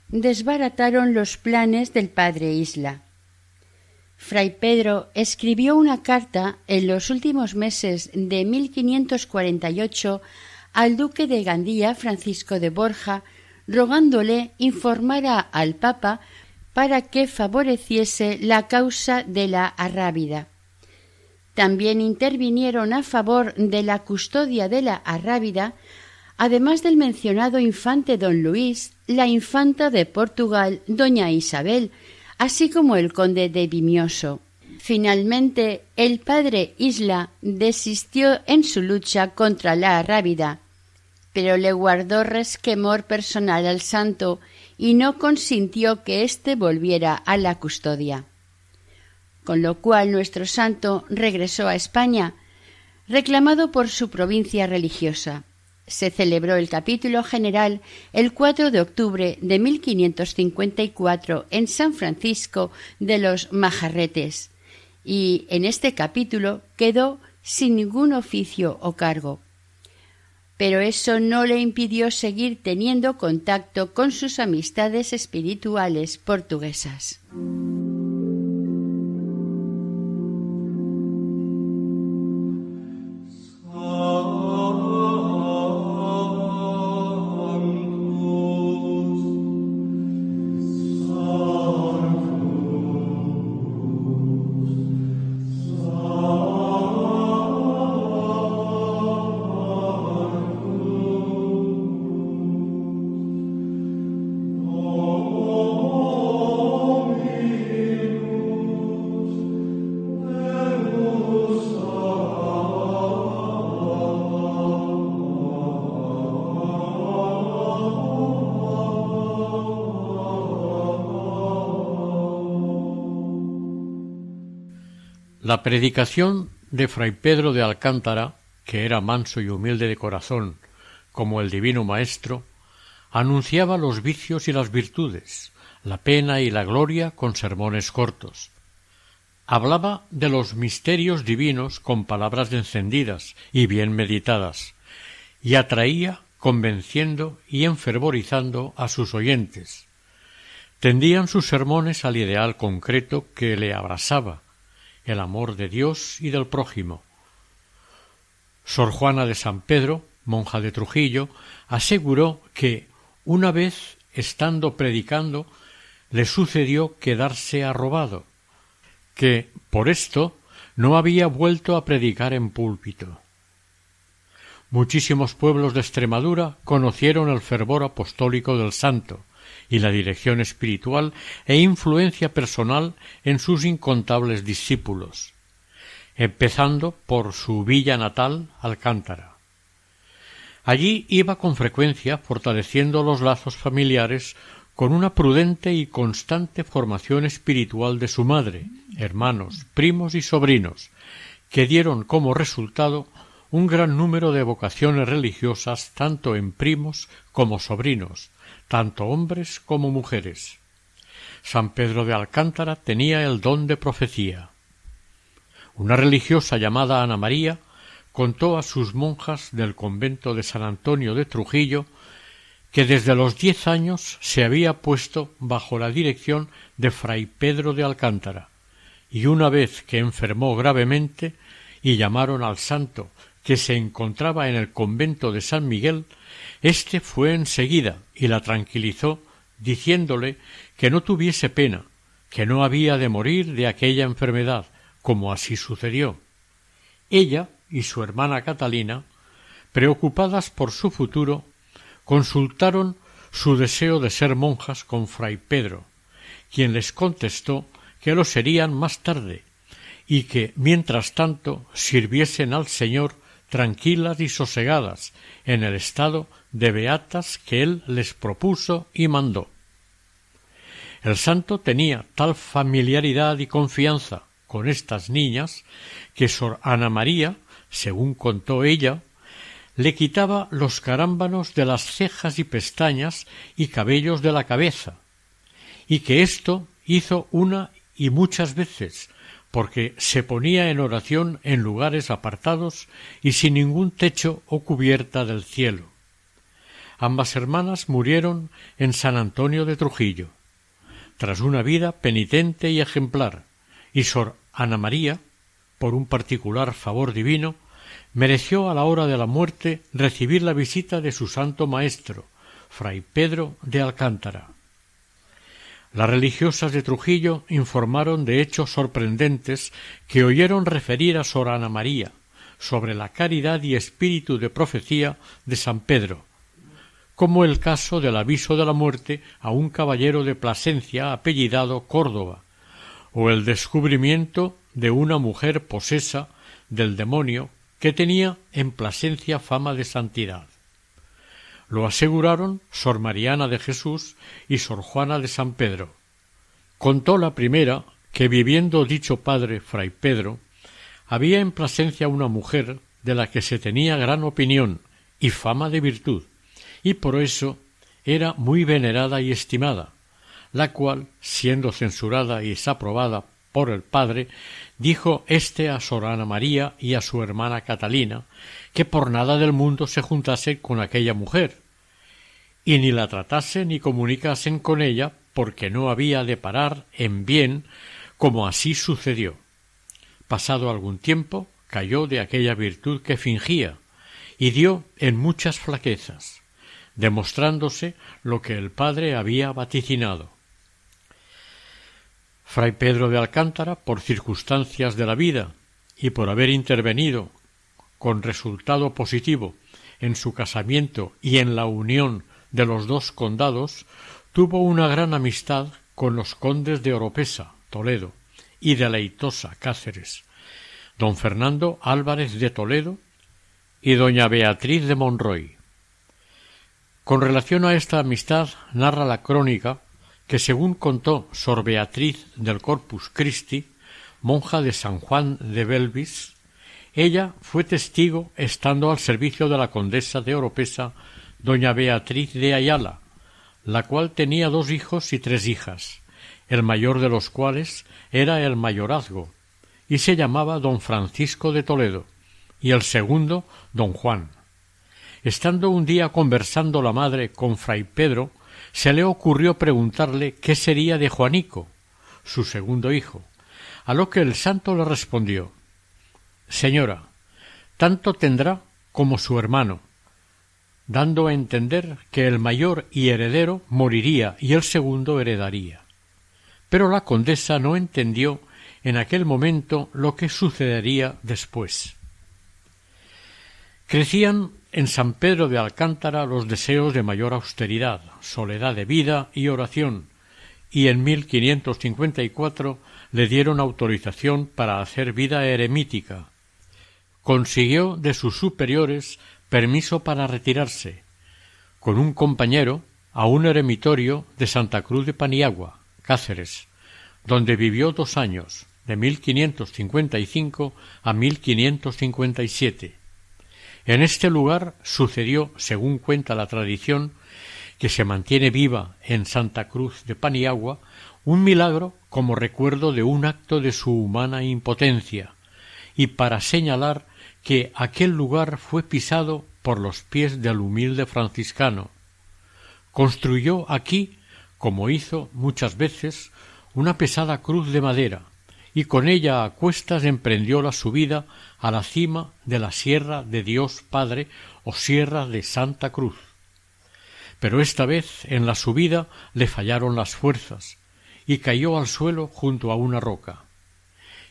desbarataron 0.09 1.13
los 1.13 1.37
planes 1.37 1.93
del 1.93 2.09
padre 2.09 2.53
Isla. 2.53 3.03
Fray 4.17 4.57
Pedro 4.59 5.09
escribió 5.13 5.75
una 5.75 6.01
carta 6.01 6.57
en 6.67 6.87
los 6.87 7.09
últimos 7.09 7.55
meses 7.55 8.09
de 8.13 8.45
1548 8.45 10.21
al 10.73 10.97
duque 10.97 11.27
de 11.27 11.43
Gandía 11.43 11.95
Francisco 11.95 12.59
de 12.59 12.69
Borja 12.69 13.23
rogándole 13.67 14.51
informara 14.57 15.39
al 15.39 15.75
Papa 15.75 16.21
para 16.73 17.01
que 17.01 17.27
favoreciese 17.27 18.39
la 18.41 18.67
causa 18.67 19.23
de 19.23 19.47
la 19.47 19.67
Arrábida. 19.67 20.47
También 21.53 22.01
intervinieron 22.01 22.93
a 22.93 23.03
favor 23.03 23.53
de 23.55 23.83
la 23.83 23.99
custodia 23.99 24.69
de 24.69 24.81
la 24.83 24.95
Arrábida 24.95 25.73
además 26.37 26.83
del 26.83 26.97
mencionado 26.97 27.59
infante 27.59 28.17
don 28.17 28.43
Luis, 28.43 28.93
la 29.07 29.27
infanta 29.27 29.89
de 29.89 30.05
Portugal, 30.05 30.81
doña 30.87 31.31
Isabel, 31.31 31.91
así 32.37 32.69
como 32.69 32.95
el 32.95 33.11
conde 33.11 33.49
de 33.49 33.67
Vimioso. 33.67 34.39
Finalmente, 34.79 35.81
el 35.95 36.19
padre 36.19 36.75
Isla 36.77 37.31
desistió 37.41 38.39
en 38.45 38.63
su 38.63 38.81
lucha 38.81 39.31
contra 39.31 39.75
la 39.75 40.01
Rábida, 40.03 40.59
pero 41.37 41.55
le 41.55 41.71
guardó 41.71 42.23
resquemor 42.23 43.03
personal 43.03 43.67
al 43.67 43.79
santo 43.79 44.39
y 44.75 44.95
no 44.95 45.19
consintió 45.19 46.03
que 46.03 46.23
éste 46.23 46.55
volviera 46.55 47.13
a 47.13 47.37
la 47.37 47.59
custodia. 47.59 48.25
Con 49.43 49.61
lo 49.61 49.75
cual 49.75 50.11
nuestro 50.11 50.47
santo 50.47 51.05
regresó 51.09 51.67
a 51.67 51.75
España, 51.75 52.33
reclamado 53.07 53.71
por 53.71 53.87
su 53.87 54.09
provincia 54.09 54.65
religiosa. 54.65 55.43
Se 55.85 56.09
celebró 56.09 56.55
el 56.55 56.69
capítulo 56.69 57.21
general 57.21 57.81
el 58.13 58.33
4 58.33 58.71
de 58.71 58.81
octubre 58.81 59.37
de 59.39 59.59
1554 59.59 61.45
en 61.51 61.67
San 61.67 61.93
Francisco 61.93 62.71
de 62.99 63.19
los 63.19 63.53
Majarretes, 63.53 64.49
y 65.05 65.45
en 65.51 65.65
este 65.65 65.93
capítulo 65.93 66.63
quedó 66.77 67.19
sin 67.43 67.75
ningún 67.75 68.13
oficio 68.13 68.79
o 68.81 68.93
cargo. 68.93 69.39
Pero 70.57 70.79
eso 70.79 71.19
no 71.19 71.45
le 71.45 71.59
impidió 71.59 72.09
seguir 72.09 72.61
teniendo 72.63 73.17
contacto 73.17 73.93
con 73.93 74.11
sus 74.11 74.39
amistades 74.39 75.13
espirituales 75.13 76.17
portuguesas. 76.17 77.21
La 125.57 125.63
predicación 125.63 126.51
de 126.69 126.87
Fray 126.87 127.09
Pedro 127.09 127.51
de 127.51 127.63
Alcántara, 127.63 128.35
que 128.63 128.85
era 128.85 129.01
manso 129.01 129.41
y 129.41 129.49
humilde 129.49 129.87
de 129.87 129.95
corazón, 129.95 130.59
como 131.11 131.41
el 131.41 131.49
divino 131.49 131.83
Maestro, 131.83 132.43
anunciaba 133.09 133.75
los 133.75 134.03
vicios 134.03 134.47
y 134.47 134.53
las 134.53 134.71
virtudes, 134.71 135.51
la 135.83 135.97
pena 135.97 136.41
y 136.41 136.51
la 136.51 136.63
gloria 136.63 137.09
con 137.09 137.35
sermones 137.35 137.91
cortos. 137.91 138.51
Hablaba 139.47 140.05
de 140.11 140.29
los 140.29 140.53
misterios 140.53 141.25
divinos 141.25 141.79
con 141.79 142.05
palabras 142.05 142.53
encendidas 142.53 143.35
y 143.51 143.65
bien 143.65 143.93
meditadas, 143.93 144.75
y 145.41 145.55
atraía 145.55 146.21
convenciendo 146.37 147.39
y 147.47 147.65
enfervorizando 147.65 148.75
a 148.77 148.89
sus 148.89 149.15
oyentes. 149.15 149.87
Tendían 150.79 151.27
sus 151.27 151.47
sermones 151.47 152.05
al 152.05 152.15
ideal 152.15 152.57
concreto 152.57 153.25
que 153.33 153.57
le 153.57 153.73
abrasaba, 153.73 154.43
el 155.07 155.19
amor 155.21 155.55
de 155.55 155.69
Dios 155.69 156.21
y 156.21 156.29
del 156.29 156.45
prójimo. 156.45 157.01
Sor 158.65 158.91
Juana 158.91 159.25
de 159.25 159.33
San 159.33 159.61
Pedro, 159.61 160.05
monja 160.25 160.59
de 160.59 160.73
Trujillo, 160.73 161.29
aseguró 161.69 162.41
que 162.53 162.87
una 163.23 163.51
vez, 163.51 163.97
estando 164.13 164.75
predicando, 164.75 165.47
le 166.11 166.25
sucedió 166.25 166.97
quedarse 166.99 167.63
arrobado, 167.63 168.25
que 169.15 169.49
por 169.69 169.87
esto 169.87 170.37
no 170.75 170.97
había 170.97 171.27
vuelto 171.27 171.77
a 171.77 171.85
predicar 171.85 172.33
en 172.33 172.49
púlpito. 172.49 173.21
Muchísimos 174.69 175.33
pueblos 175.33 175.73
de 175.73 175.79
Extremadura 175.79 176.57
conocieron 176.65 177.29
el 177.29 177.39
fervor 177.39 177.83
apostólico 177.83 178.57
del 178.57 178.73
santo, 178.73 179.21
y 179.69 179.79
la 179.79 179.91
dirección 179.91 180.41
espiritual 180.41 181.13
e 181.45 181.57
influencia 181.57 182.33
personal 182.33 182.93
en 183.23 183.39
sus 183.39 183.65
incontables 183.65 184.43
discípulos, 184.43 185.33
empezando 186.15 186.95
por 187.05 187.33
su 187.33 187.63
villa 187.63 187.97
natal, 187.97 188.47
Alcántara. 188.61 189.37
Allí 190.63 191.05
iba 191.07 191.37
con 191.37 191.55
frecuencia 191.55 192.17
fortaleciendo 192.17 193.03
los 193.03 193.21
lazos 193.21 193.55
familiares 193.55 194.35
con 194.75 194.93
una 194.93 195.15
prudente 195.15 195.73
y 195.73 195.87
constante 195.87 196.63
formación 196.63 197.25
espiritual 197.25 197.97
de 197.99 198.07
su 198.07 198.25
madre, 198.25 198.65
hermanos, 198.97 199.65
primos 199.73 200.13
y 200.13 200.21
sobrinos, 200.21 200.91
que 201.49 201.65
dieron 201.65 202.03
como 202.03 202.33
resultado 202.33 203.07
un 203.49 203.65
gran 203.67 203.97
número 203.97 204.31
de 204.33 204.43
vocaciones 204.43 205.07
religiosas 205.07 205.93
tanto 205.95 206.35
en 206.35 206.51
primos 206.51 207.09
como 207.31 207.59
sobrinos, 207.59 208.29
tanto 208.67 209.05
hombres 209.05 209.59
como 209.59 209.91
mujeres. 209.91 210.59
San 211.41 211.73
Pedro 211.73 212.05
de 212.05 212.13
Alcántara 212.13 212.75
tenía 212.75 213.23
el 213.23 213.41
don 213.41 213.67
de 213.67 213.77
profecía. 213.77 214.49
Una 215.75 215.95
religiosa 215.95 216.57
llamada 216.57 217.03
Ana 217.03 217.17
María 217.17 217.59
contó 218.11 218.57
a 218.57 218.63
sus 218.63 218.95
monjas 218.95 219.49
del 219.51 219.75
convento 219.75 220.33
de 220.33 220.43
San 220.43 220.63
Antonio 220.63 221.13
de 221.13 221.25
Trujillo 221.25 221.85
que 222.71 222.85
desde 222.85 223.15
los 223.15 223.37
diez 223.37 223.67
años 223.67 224.17
se 224.21 224.43
había 224.43 224.81
puesto 224.81 225.33
bajo 225.39 225.79
la 225.79 225.89
dirección 225.89 226.49
de 226.77 226.91
fray 226.91 227.25
Pedro 227.25 227.73
de 227.73 227.83
Alcántara, 227.83 228.49
y 229.09 229.25
una 229.27 229.49
vez 229.49 229.83
que 229.83 229.99
enfermó 229.99 230.55
gravemente 230.55 231.33
y 231.81 231.97
llamaron 231.97 232.43
al 232.43 232.57
santo 232.57 233.09
que 233.43 233.55
se 233.55 233.75
encontraba 233.75 234.49
en 234.49 234.55
el 234.55 234.73
convento 234.73 235.31
de 235.31 235.41
San 235.41 235.67
Miguel, 235.67 236.05
éste 236.61 236.99
fue 236.99 237.33
enseguida 237.33 237.97
y 238.15 238.27
la 238.27 238.41
tranquilizó, 238.41 239.21
diciéndole 239.59 240.37
que 240.77 240.89
no 240.89 241.01
tuviese 241.01 241.49
pena, 241.49 241.85
que 242.29 242.45
no 242.45 242.63
había 242.63 242.97
de 242.97 243.09
morir 243.09 243.53
de 243.53 243.67
aquella 243.67 244.03
enfermedad, 244.03 244.65
como 245.01 245.31
así 245.31 245.55
sucedió. 245.55 246.19
Ella 247.09 247.49
y 247.69 247.83
su 247.83 248.03
hermana 248.03 248.41
Catalina, 248.43 249.03
preocupadas 249.71 250.49
por 250.49 250.71
su 250.71 250.91
futuro, 250.91 251.45
consultaron 252.03 252.97
su 253.31 253.57
deseo 253.57 253.99
de 253.99 254.09
ser 254.09 254.35
monjas 254.35 254.83
con 254.83 255.07
fray 255.07 255.37
Pedro, 255.37 255.85
quien 256.53 256.73
les 256.73 256.91
contestó 256.91 257.65
que 258.01 258.15
lo 258.15 258.23
serían 258.23 258.73
más 258.73 258.99
tarde, 258.99 259.43
y 260.07 260.23
que, 260.23 260.53
mientras 260.55 261.13
tanto, 261.13 261.65
sirviesen 261.73 262.53
al 262.53 262.67
Señor 262.67 263.15
tranquilas 263.49 264.19
y 264.19 264.29
sosegadas 264.29 265.13
en 265.45 265.63
el 265.63 265.75
estado 265.75 266.27
de 266.51 266.71
beatas 266.71 267.37
que 267.37 267.63
él 267.63 267.83
les 267.87 268.13
propuso 268.13 268.87
y 268.93 269.07
mandó. 269.07 269.49
El 271.03 271.15
santo 271.17 271.59
tenía 271.59 272.05
tal 272.15 272.35
familiaridad 272.35 273.37
y 273.37 273.47
confianza 273.47 274.23
con 274.47 274.67
estas 274.67 275.09
niñas 275.09 275.63
que 276.15 276.27
Sor 276.27 276.59
Ana 276.63 276.89
María, 276.89 277.35
según 277.69 278.13
contó 278.13 278.63
ella, 278.63 279.03
le 279.75 279.93
quitaba 279.93 280.47
los 280.49 280.81
carámbanos 280.81 281.53
de 281.53 281.65
las 281.65 281.85
cejas 281.85 282.39
y 282.39 282.43
pestañas 282.43 283.27
y 283.55 283.67
cabellos 283.67 284.21
de 284.21 284.31
la 284.31 284.45
cabeza, 284.45 284.95
y 285.87 285.99
que 285.99 286.23
esto 286.23 286.67
hizo 286.85 287.27
una 287.31 287.71
y 287.95 288.09
muchas 288.09 288.55
veces, 288.55 289.09
porque 289.57 289.95
se 289.97 290.21
ponía 290.21 290.69
en 290.69 290.79
oración 290.79 291.39
en 291.41 291.63
lugares 291.63 292.11
apartados 292.11 292.87
y 293.23 293.31
sin 293.31 293.55
ningún 293.55 293.89
techo 293.89 294.43
o 294.45 294.59
cubierta 294.59 295.25
del 295.25 295.43
cielo. 295.43 295.85
Ambas 296.99 297.35
hermanas 297.35 297.89
murieron 297.89 298.51
en 298.77 298.93
San 298.93 299.17
Antonio 299.17 299.65
de 299.65 299.75
Trujillo, 299.75 300.27
tras 301.17 301.39
una 301.39 301.63
vida 301.63 301.91
penitente 301.91 302.69
y 302.69 302.81
ejemplar, 302.81 303.45
y 303.93 304.03
Sor 304.03 304.35
Ana 304.53 304.77
María, 304.77 305.21
por 305.79 305.95
un 305.95 306.05
particular 306.05 306.75
favor 306.75 307.11
divino, 307.11 307.55
mereció 308.13 308.69
a 308.69 308.75
la 308.75 308.83
hora 308.83 309.07
de 309.07 309.17
la 309.17 309.25
muerte 309.25 309.81
recibir 309.91 310.43
la 310.43 310.53
visita 310.53 311.01
de 311.01 311.11
su 311.11 311.27
santo 311.27 311.65
maestro, 311.65 312.27
fray 312.69 313.01
Pedro 313.01 313.57
de 313.63 313.81
Alcántara. 313.81 314.49
Las 315.97 316.11
religiosas 316.11 316.73
de 316.73 316.83
Trujillo 316.83 317.43
informaron 317.49 318.23
de 318.23 318.39
hechos 318.39 318.71
sorprendentes 318.71 319.73
que 320.07 320.23
oyeron 320.23 320.67
referir 320.67 321.17
a 321.17 321.23
Sor 321.23 321.49
Ana 321.49 321.69
María, 321.69 322.11
sobre 322.59 322.93
la 322.93 323.09
caridad 323.09 323.63
y 323.63 323.73
espíritu 323.73 324.37
de 324.37 324.51
profecía 324.51 325.17
de 325.47 325.55
San 325.55 325.79
Pedro, 325.79 326.23
como 327.15 327.43
el 327.43 327.57
caso 327.57 327.99
del 327.99 328.15
aviso 328.15 328.55
de 328.55 328.65
la 328.65 328.73
muerte 328.73 329.23
a 329.39 329.49
un 329.49 329.71
caballero 329.71 330.23
de 330.23 330.35
Plasencia 330.35 331.13
apellidado 331.13 331.87
Córdoba, 331.87 332.43
o 333.11 333.31
el 333.31 333.43
descubrimiento 333.43 334.55
de 334.75 334.91
una 334.91 335.17
mujer 335.17 335.65
posesa 335.65 336.29
del 336.69 336.95
demonio 336.95 337.49
que 337.79 337.91
tenía 337.91 338.37
en 338.53 338.69
Plasencia 338.69 339.39
fama 339.39 339.73
de 339.73 339.83
santidad. 339.83 340.45
Lo 341.69 341.85
aseguraron 341.85 342.61
Sor 342.71 342.99
Mariana 342.99 343.47
de 343.47 343.59
Jesús 343.59 344.15
y 344.47 344.59
Sor 344.59 344.81
Juana 344.81 345.19
de 345.19 345.27
San 345.27 345.53
Pedro. 345.53 345.93
Contó 346.77 347.17
la 347.17 347.35
primera 347.35 347.83
que 348.13 348.27
viviendo 348.27 348.85
dicho 348.85 349.17
padre 349.17 349.59
Fray 349.59 349.89
Pedro, 349.89 350.39
había 351.07 351.39
en 351.39 351.51
Plasencia 351.51 352.07
una 352.07 352.27
mujer 352.27 352.79
de 353.03 353.15
la 353.15 353.31
que 353.31 353.41
se 353.41 353.59
tenía 353.59 353.97
gran 353.97 354.23
opinión 354.23 354.81
y 355.19 355.29
fama 355.29 355.69
de 355.69 355.81
virtud, 355.81 356.23
y 356.83 356.95
por 356.95 357.15
eso 357.21 357.57
era 358.05 358.33
muy 358.33 358.63
venerada 358.63 359.21
y 359.21 359.31
estimada, 359.31 359.93
la 360.53 360.71
cual, 360.73 361.07
siendo 361.21 361.71
censurada 361.71 362.43
y 362.43 362.49
desaprobada 362.49 363.25
por 363.51 363.69
el 363.69 363.81
padre, 363.81 364.27
dijo 364.77 365.23
éste 365.27 365.69
a 365.69 365.79
Sor 365.79 366.05
Ana 366.05 366.25
María 366.25 366.75
y 366.79 366.93
a 366.93 367.01
su 367.01 367.23
hermana 367.23 367.61
Catalina 367.61 368.25
que 368.73 368.85
por 368.85 369.09
nada 369.09 369.37
del 369.37 369.53
mundo 369.53 369.87
se 369.87 370.01
juntase 370.01 370.59
con 370.59 370.79
aquella 370.79 371.13
mujer, 371.13 371.61
y 372.63 372.79
ni 372.79 372.91
la 372.91 373.07
tratasen 373.07 373.69
ni 373.69 373.79
comunicasen 373.79 374.59
con 374.59 374.81
ella 374.81 375.13
porque 375.33 375.69
no 375.69 375.89
había 375.89 376.23
de 376.23 376.37
parar 376.37 376.85
en 376.93 377.25
bien 377.25 377.63
como 378.17 378.47
así 378.47 378.73
sucedió. 378.73 379.37
Pasado 380.27 380.69
algún 380.69 380.97
tiempo 380.97 381.47
cayó 381.67 382.07
de 382.07 382.19
aquella 382.19 382.55
virtud 382.55 383.01
que 383.01 383.17
fingía 383.17 383.77
y 384.37 384.51
dio 384.51 384.83
en 384.97 385.15
muchas 385.15 385.59
flaquezas, 385.59 386.41
demostrándose 386.95 387.95
lo 388.23 388.41
que 388.41 388.57
el 388.57 388.71
padre 388.71 389.15
había 389.15 389.51
vaticinado. 389.51 390.36
Fray 392.49 392.71
Pedro 392.71 393.09
de 393.09 393.17
Alcántara, 393.17 393.75
por 393.75 393.99
circunstancias 393.99 394.95
de 394.95 395.05
la 395.05 395.15
vida 395.15 395.51
y 395.97 396.11
por 396.11 396.29
haber 396.29 396.49
intervenido 396.49 397.29
con 397.99 398.23
resultado 398.23 398.93
positivo 398.93 399.53
en 399.99 400.15
su 400.15 400.33
casamiento 400.33 401.11
y 401.21 401.39
en 401.39 401.57
la 401.57 401.65
unión 401.65 402.23
de 402.51 402.65
los 402.65 402.87
dos 402.87 403.11
condados, 403.11 403.85
tuvo 404.31 404.63
una 404.63 404.87
gran 404.87 405.13
amistad 405.13 405.67
con 405.93 406.15
los 406.15 406.35
condes 406.35 406.81
de 406.83 406.93
Oropesa, 406.93 407.51
Toledo, 407.69 408.13
y 408.61 408.75
de 408.75 408.89
Leitosa, 408.89 409.55
Cáceres, 409.59 410.23
don 410.97 411.17
Fernando 411.17 411.79
Álvarez 411.81 412.39
de 412.39 412.49
Toledo 412.49 412.97
y 413.81 413.95
doña 413.95 414.29
Beatriz 414.29 414.87
de 414.87 414.95
Monroy. 414.95 415.57
Con 417.03 417.19
relación 417.19 417.65
a 417.65 417.73
esta 417.73 417.99
amistad 417.99 418.49
narra 418.73 419.05
la 419.05 419.21
crónica 419.21 419.81
que 420.27 420.39
según 420.39 420.73
contó 420.73 421.27
Sor 421.31 421.63
Beatriz 421.63 422.27
del 422.35 422.61
Corpus 422.61 423.09
Christi, 423.09 423.67
monja 424.21 424.61
de 424.61 424.73
San 424.73 424.99
Juan 424.99 425.37
de 425.39 425.63
Belvis, 425.63 426.35
ella 426.93 427.33
fue 427.41 427.63
testigo 427.63 428.31
estando 428.35 428.91
al 428.91 428.99
servicio 428.99 429.47
de 429.47 429.57
la 429.57 429.71
condesa 429.71 430.21
de 430.21 430.35
Oropesa, 430.35 430.93
doña 431.39 431.71
Beatriz 431.71 432.33
de 432.33 432.53
Ayala, 432.53 432.99
la 433.63 433.83
cual 433.83 434.11
tenía 434.11 434.49
dos 434.49 434.71
hijos 434.71 435.13
y 435.13 435.19
tres 435.19 435.47
hijas, 435.47 436.01
el 436.49 436.63
mayor 436.63 436.99
de 436.99 437.09
los 437.09 437.29
cuales 437.29 437.85
era 438.11 438.43
el 438.43 438.55
mayorazgo, 438.55 439.31
y 439.87 439.99
se 439.99 440.15
llamaba 440.15 440.59
don 440.59 440.81
Francisco 440.81 441.53
de 441.53 441.63
Toledo, 441.63 442.05
y 442.59 442.71
el 442.71 442.81
segundo 442.81 443.45
don 443.73 443.93
Juan. 443.93 444.31
Estando 445.23 445.69
un 445.69 445.85
día 445.85 446.09
conversando 446.09 446.81
la 446.81 446.93
madre 446.93 447.31
con 447.31 447.57
fray 447.57 447.83
Pedro, 447.83 448.31
se 448.77 448.93
le 448.93 449.03
ocurrió 449.03 449.57
preguntarle 449.57 450.35
qué 450.35 450.53
sería 450.53 450.99
de 450.99 451.09
Juanico, 451.09 451.67
su 452.23 452.43
segundo 452.43 452.91
hijo, 452.91 453.23
a 453.85 453.95
lo 453.95 454.11
que 454.11 454.19
el 454.19 454.35
santo 454.35 454.75
le 454.75 454.85
respondió 454.85 455.51
Señora, 456.47 457.07
tanto 457.77 458.13
tendrá 458.13 458.61
como 458.91 459.17
su 459.17 459.39
hermano, 459.39 459.79
dando 460.85 461.25
a 461.25 461.33
entender 461.33 461.97
que 462.11 462.27
el 462.27 462.37
mayor 462.37 462.85
y 462.91 463.09
heredero 463.09 463.63
moriría 463.67 464.37
y 464.39 464.53
el 464.53 464.61
segundo 464.61 465.19
heredaría. 465.19 465.81
Pero 466.69 466.87
la 466.87 467.01
condesa 467.01 467.57
no 467.57 467.75
entendió 467.75 468.41
en 468.83 468.97
aquel 468.97 469.25
momento 469.25 469.89
lo 469.91 470.15
que 470.15 470.29
sucedería 470.29 471.15
después. 471.23 471.96
Crecían 473.87 474.51
en 474.73 474.87
San 474.87 475.13
Pedro 475.13 475.47
de 475.47 475.57
Alcántara 475.57 476.25
los 476.25 476.49
deseos 476.49 476.93
de 476.93 477.03
mayor 477.03 477.33
austeridad, 477.33 478.01
soledad 478.19 478.75
de 478.75 478.83
vida 478.83 479.29
y 479.33 479.47
oración, 479.47 480.09
y 480.69 480.89
en 480.89 481.05
1554 481.05 482.79
le 483.13 483.27
dieron 483.29 483.61
autorización 483.61 484.45
para 484.45 484.81
hacer 484.81 485.13
vida 485.13 485.45
eremítica. 485.45 486.27
Consiguió 487.23 487.95
de 487.95 488.13
sus 488.13 488.37
superiores 488.37 489.19
permiso 489.47 490.01
para 490.03 490.27
retirarse, 490.27 491.03
con 491.79 491.97
un 491.97 492.11
compañero, 492.11 492.83
a 493.13 493.25
un 493.25 493.45
eremitorio 493.45 494.25
de 494.37 494.47
Santa 494.47 494.81
Cruz 494.81 495.05
de 495.05 495.13
Paniagua, 495.13 495.79
Cáceres, 496.01 496.67
donde 497.25 497.55
vivió 497.55 497.93
dos 497.93 498.17
años, 498.17 498.65
de 498.85 498.97
1555 498.97 500.73
a 501.03 501.13
1557. 501.13 503.06
En 503.87 504.01
este 504.01 504.29
lugar 504.29 504.75
sucedió, 504.83 505.49
según 505.55 505.97
cuenta 505.97 506.35
la 506.35 506.47
tradición, 506.47 507.13
que 507.79 507.87
se 507.87 508.03
mantiene 508.03 508.49
viva 508.49 508.97
en 509.01 509.25
Santa 509.25 509.69
Cruz 509.69 510.03
de 510.05 510.13
Paniagua, 510.13 510.79
un 511.23 511.45
milagro 511.45 511.93
como 512.09 512.35
recuerdo 512.35 512.91
de 512.91 513.03
un 513.03 513.23
acto 513.23 513.61
de 513.61 513.71
su 513.71 513.93
humana 513.93 514.43
impotencia, 514.43 515.35
y 515.95 516.07
para 516.07 516.41
señalar 516.41 517.05
que 517.43 517.71
aquel 517.75 518.11
lugar 518.11 518.57
fue 518.57 518.83
pisado 518.83 519.45
por 519.61 519.79
los 519.79 520.01
pies 520.01 520.41
del 520.41 520.59
humilde 520.59 521.05
franciscano. 521.05 521.89
Construyó 522.91 523.71
aquí, 523.71 524.19
como 524.57 524.89
hizo 524.89 525.29
muchas 525.31 525.77
veces, 525.77 526.31
una 526.73 526.97
pesada 526.97 527.41
cruz 527.41 527.71
de 527.71 527.79
madera, 527.79 528.23
y 528.73 528.83
con 528.83 529.07
ella 529.07 529.45
a 529.45 529.51
cuestas 529.51 530.03
emprendió 530.03 530.61
la 530.61 530.73
subida 530.73 531.25
a 531.59 531.71
la 531.71 531.83
cima 531.83 532.33
de 532.45 532.59
la 532.59 532.71
Sierra 532.71 533.23
de 533.23 533.43
Dios 533.43 533.83
Padre 533.89 534.27
o 534.63 534.73
Sierra 534.73 535.25
de 535.25 535.43
Santa 535.43 535.91
Cruz. 535.91 536.15
Pero 537.39 537.61
esta 537.61 537.85
vez 537.85 538.25
en 538.25 538.45
la 538.45 538.55
subida 538.55 539.07
le 539.33 539.47
fallaron 539.47 539.95
las 539.95 540.15
fuerzas 540.15 540.77
y 541.25 541.39
cayó 541.39 541.77
al 541.77 541.87
suelo 541.87 542.27
junto 542.27 542.71
a 542.71 542.75
una 542.75 542.99
roca. 542.99 543.43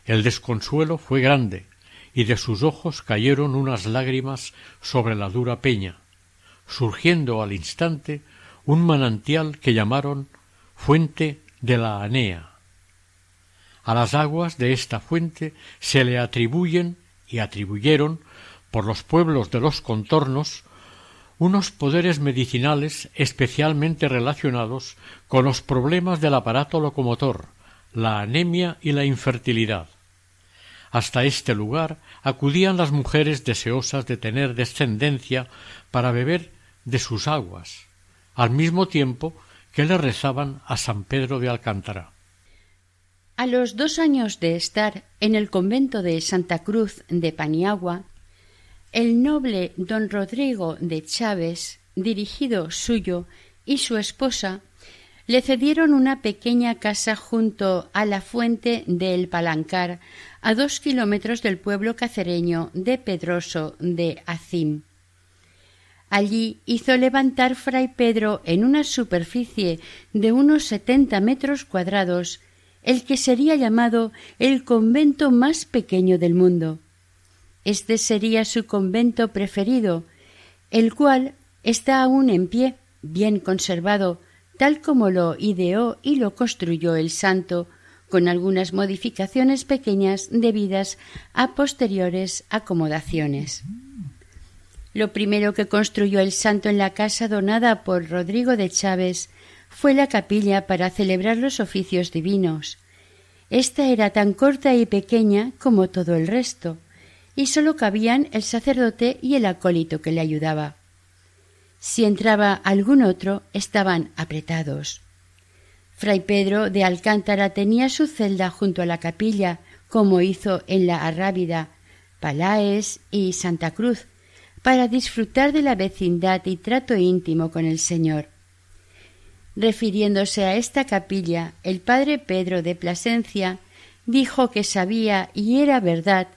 El 0.05 0.23
desconsuelo 0.23 0.99
fue 0.99 1.21
grande 1.21 1.67
y 2.15 2.25
de 2.25 2.37
sus 2.37 2.63
ojos 2.63 3.03
cayeron 3.03 3.55
unas 3.55 3.87
lágrimas 3.87 4.55
sobre 4.81 5.15
la 5.15 5.29
dura 5.29 5.61
peña, 5.61 5.99
surgiendo 6.67 7.43
al 7.43 7.53
instante 7.53 8.23
un 8.65 8.85
manantial 8.85 9.59
que 9.59 9.75
llamaron 9.75 10.29
fuente 10.75 11.41
de 11.61 11.77
la 11.77 12.03
Anea. 12.03 12.51
A 13.85 13.95
las 13.95 14.15
aguas 14.15 14.59
de 14.59 14.73
esta 14.73 14.99
fuente 14.99 15.55
se 15.79 16.05
le 16.05 16.19
atribuyen 16.19 16.97
y 17.29 17.39
atribuyeron 17.39 18.21
por 18.71 18.85
los 18.85 19.03
pueblos 19.03 19.51
de 19.51 19.61
los 19.61 19.81
contornos 19.81 20.65
unos 21.39 21.71
poderes 21.71 22.19
medicinales 22.19 23.11
especialmente 23.15 24.09
relacionados 24.09 24.97
con 25.29 25.45
los 25.45 25.61
problemas 25.61 26.21
del 26.21 26.35
aparato 26.35 26.81
locomotor, 26.81 27.47
la 27.93 28.21
anemia 28.21 28.79
y 28.81 28.93
la 28.93 29.05
infertilidad. 29.05 29.89
Hasta 30.91 31.25
este 31.25 31.55
lugar 31.55 31.99
acudían 32.23 32.77
las 32.77 32.91
mujeres 32.91 33.45
deseosas 33.45 34.07
de 34.07 34.17
tener 34.17 34.55
descendencia 34.55 35.49
para 35.91 36.11
beber 36.11 36.53
de 36.85 36.99
sus 36.99 37.29
aguas, 37.29 37.87
al 38.35 38.51
mismo 38.51 38.87
tiempo 38.87 39.35
que 39.73 39.85
le 39.85 39.99
rezaban 39.99 40.63
a 40.65 40.79
San 40.79 41.05
Pedro 41.05 41.39
de 41.39 41.51
Alcántara. 41.51 42.16
A 43.39 43.47
los 43.47 43.77
dos 43.77 43.99
años 43.99 44.41
de 44.41 44.57
estar 44.57 45.05
en 45.21 45.35
el 45.35 45.51
convento 45.51 46.01
de 46.01 46.23
Santa 46.23 46.61
Cruz 46.61 47.05
de 47.09 47.33
Paniagua, 47.33 48.05
el 48.93 49.23
noble 49.23 49.73
don 49.77 50.09
Rodrigo 50.09 50.79
de 50.81 51.05
Chávez, 51.05 51.79
dirigido 51.97 52.71
suyo, 52.71 53.27
y 53.67 53.77
su 53.79 53.99
esposa 53.99 54.61
le 55.27 55.43
cedieron 55.43 55.93
una 55.93 56.23
pequeña 56.23 56.77
casa 56.77 57.15
junto 57.15 57.91
a 57.93 58.07
la 58.07 58.23
fuente 58.23 58.85
del 58.87 59.29
Palancar, 59.29 60.01
a 60.41 60.55
dos 60.55 60.81
kilómetros 60.81 61.43
del 61.43 61.59
pueblo 61.59 61.95
cacereño 61.95 62.71
de 62.73 62.97
Pedroso 62.97 63.77
de 63.81 64.23
Acim. 64.25 64.83
Allí 66.09 66.61
hizo 66.65 66.97
levantar 66.97 67.55
fray 67.55 67.89
Pedro 67.89 68.41
en 68.45 68.65
una 68.65 68.83
superficie 68.83 69.81
de 70.15 70.33
unos 70.33 70.65
setenta 70.65 71.21
metros 71.21 71.67
cuadrados 71.67 72.41
el 72.87 73.03
que 73.03 73.19
sería 73.19 73.57
llamado 73.57 74.13
el 74.39 74.65
convento 74.65 75.31
más 75.31 75.67
pequeño 75.67 76.19
del 76.19 76.35
mundo. 76.35 76.79
este 77.65 77.99
sería 77.99 78.45
su 78.45 78.65
convento 78.65 79.29
preferido, 79.29 80.05
el 80.71 80.95
cual 80.95 81.35
está 81.65 82.01
aún 82.01 82.31
en 82.31 82.47
pie, 82.47 82.77
bien 83.03 83.41
conservado, 83.41 84.21
tal 84.57 84.81
como 84.81 85.11
lo 85.11 85.35
ideó 85.37 85.99
y 86.01 86.17
lo 86.17 86.37
construyó 86.37 86.95
el 86.95 87.11
santo, 87.11 87.67
con 88.09 88.29
algunas 88.29 88.73
modificaciones 88.73 89.65
pequeñas 89.65 90.29
debidas 90.31 90.97
a 91.35 91.57
posteriores 91.57 92.45
acomodaciones. 92.51 93.65
Lo 94.95 95.13
primero 95.13 95.55
que 95.55 95.67
construyó 95.67 96.21
el 96.21 96.31
santo 96.31 96.69
en 96.69 96.79
la 96.79 96.91
casa 96.91 97.27
donada 97.27 97.83
por 97.83 98.09
Rodrigo 98.09 98.57
de 98.57 98.71
Chávez 98.71 99.29
fue 99.79 99.93
la 99.93 100.07
capilla 100.07 100.67
para 100.67 100.89
celebrar 100.89 101.37
los 101.37 101.61
oficios 101.61 102.11
divinos. 102.11 102.79
Esta 103.51 103.89
era 103.89 104.09
tan 104.09 104.33
corta 104.33 104.75
y 104.75 104.87
pequeña 104.87 105.53
como 105.59 105.91
todo 105.91 106.15
el 106.15 106.29
resto, 106.29 106.79
y 107.35 107.49
sólo 107.49 107.77
cabían 107.77 108.29
el 108.33 108.43
sacerdote 108.43 109.19
y 109.21 109.35
el 109.35 109.45
acólito 109.45 110.01
que 110.01 110.13
le 110.13 110.23
ayudaba. 110.23 110.77
Si 111.79 112.07
entraba 112.07 112.55
algún 112.55 113.03
otro, 113.03 113.43
estaban 113.53 114.13
apretados. 114.17 115.03
Fray 115.95 116.21
Pedro 116.21 116.71
de 116.71 116.83
Alcántara 116.83 117.51
tenía 117.51 117.91
su 117.91 118.07
celda 118.07 118.49
junto 118.49 118.81
a 118.81 118.87
la 118.87 118.97
capilla, 118.97 119.59
como 119.91 120.23
hizo 120.23 120.63
en 120.69 120.87
la 120.87 121.07
Arrábida, 121.07 121.69
Palaes 122.21 123.01
y 123.11 123.35
Santa 123.35 123.73
Cruz, 123.73 124.07
para 124.63 124.89
disfrutar 124.89 125.53
de 125.53 125.61
la 125.61 125.75
vecindad 125.75 126.41
y 126.47 126.57
trato 126.57 126.97
íntimo 126.97 127.51
con 127.51 127.67
el 127.67 127.79
Señor. 127.79 128.36
Refiriéndose 129.57 130.45
a 130.45 130.57
esta 130.57 130.85
capilla, 130.85 131.55
el 131.63 131.81
padre 131.81 132.19
Pedro 132.19 132.63
de 132.63 132.75
Plasencia 132.75 133.59
dijo 134.05 134.51
que 134.51 134.63
sabía 134.63 135.31
y 135.33 135.61
era 135.61 135.81
verdad 135.81 136.29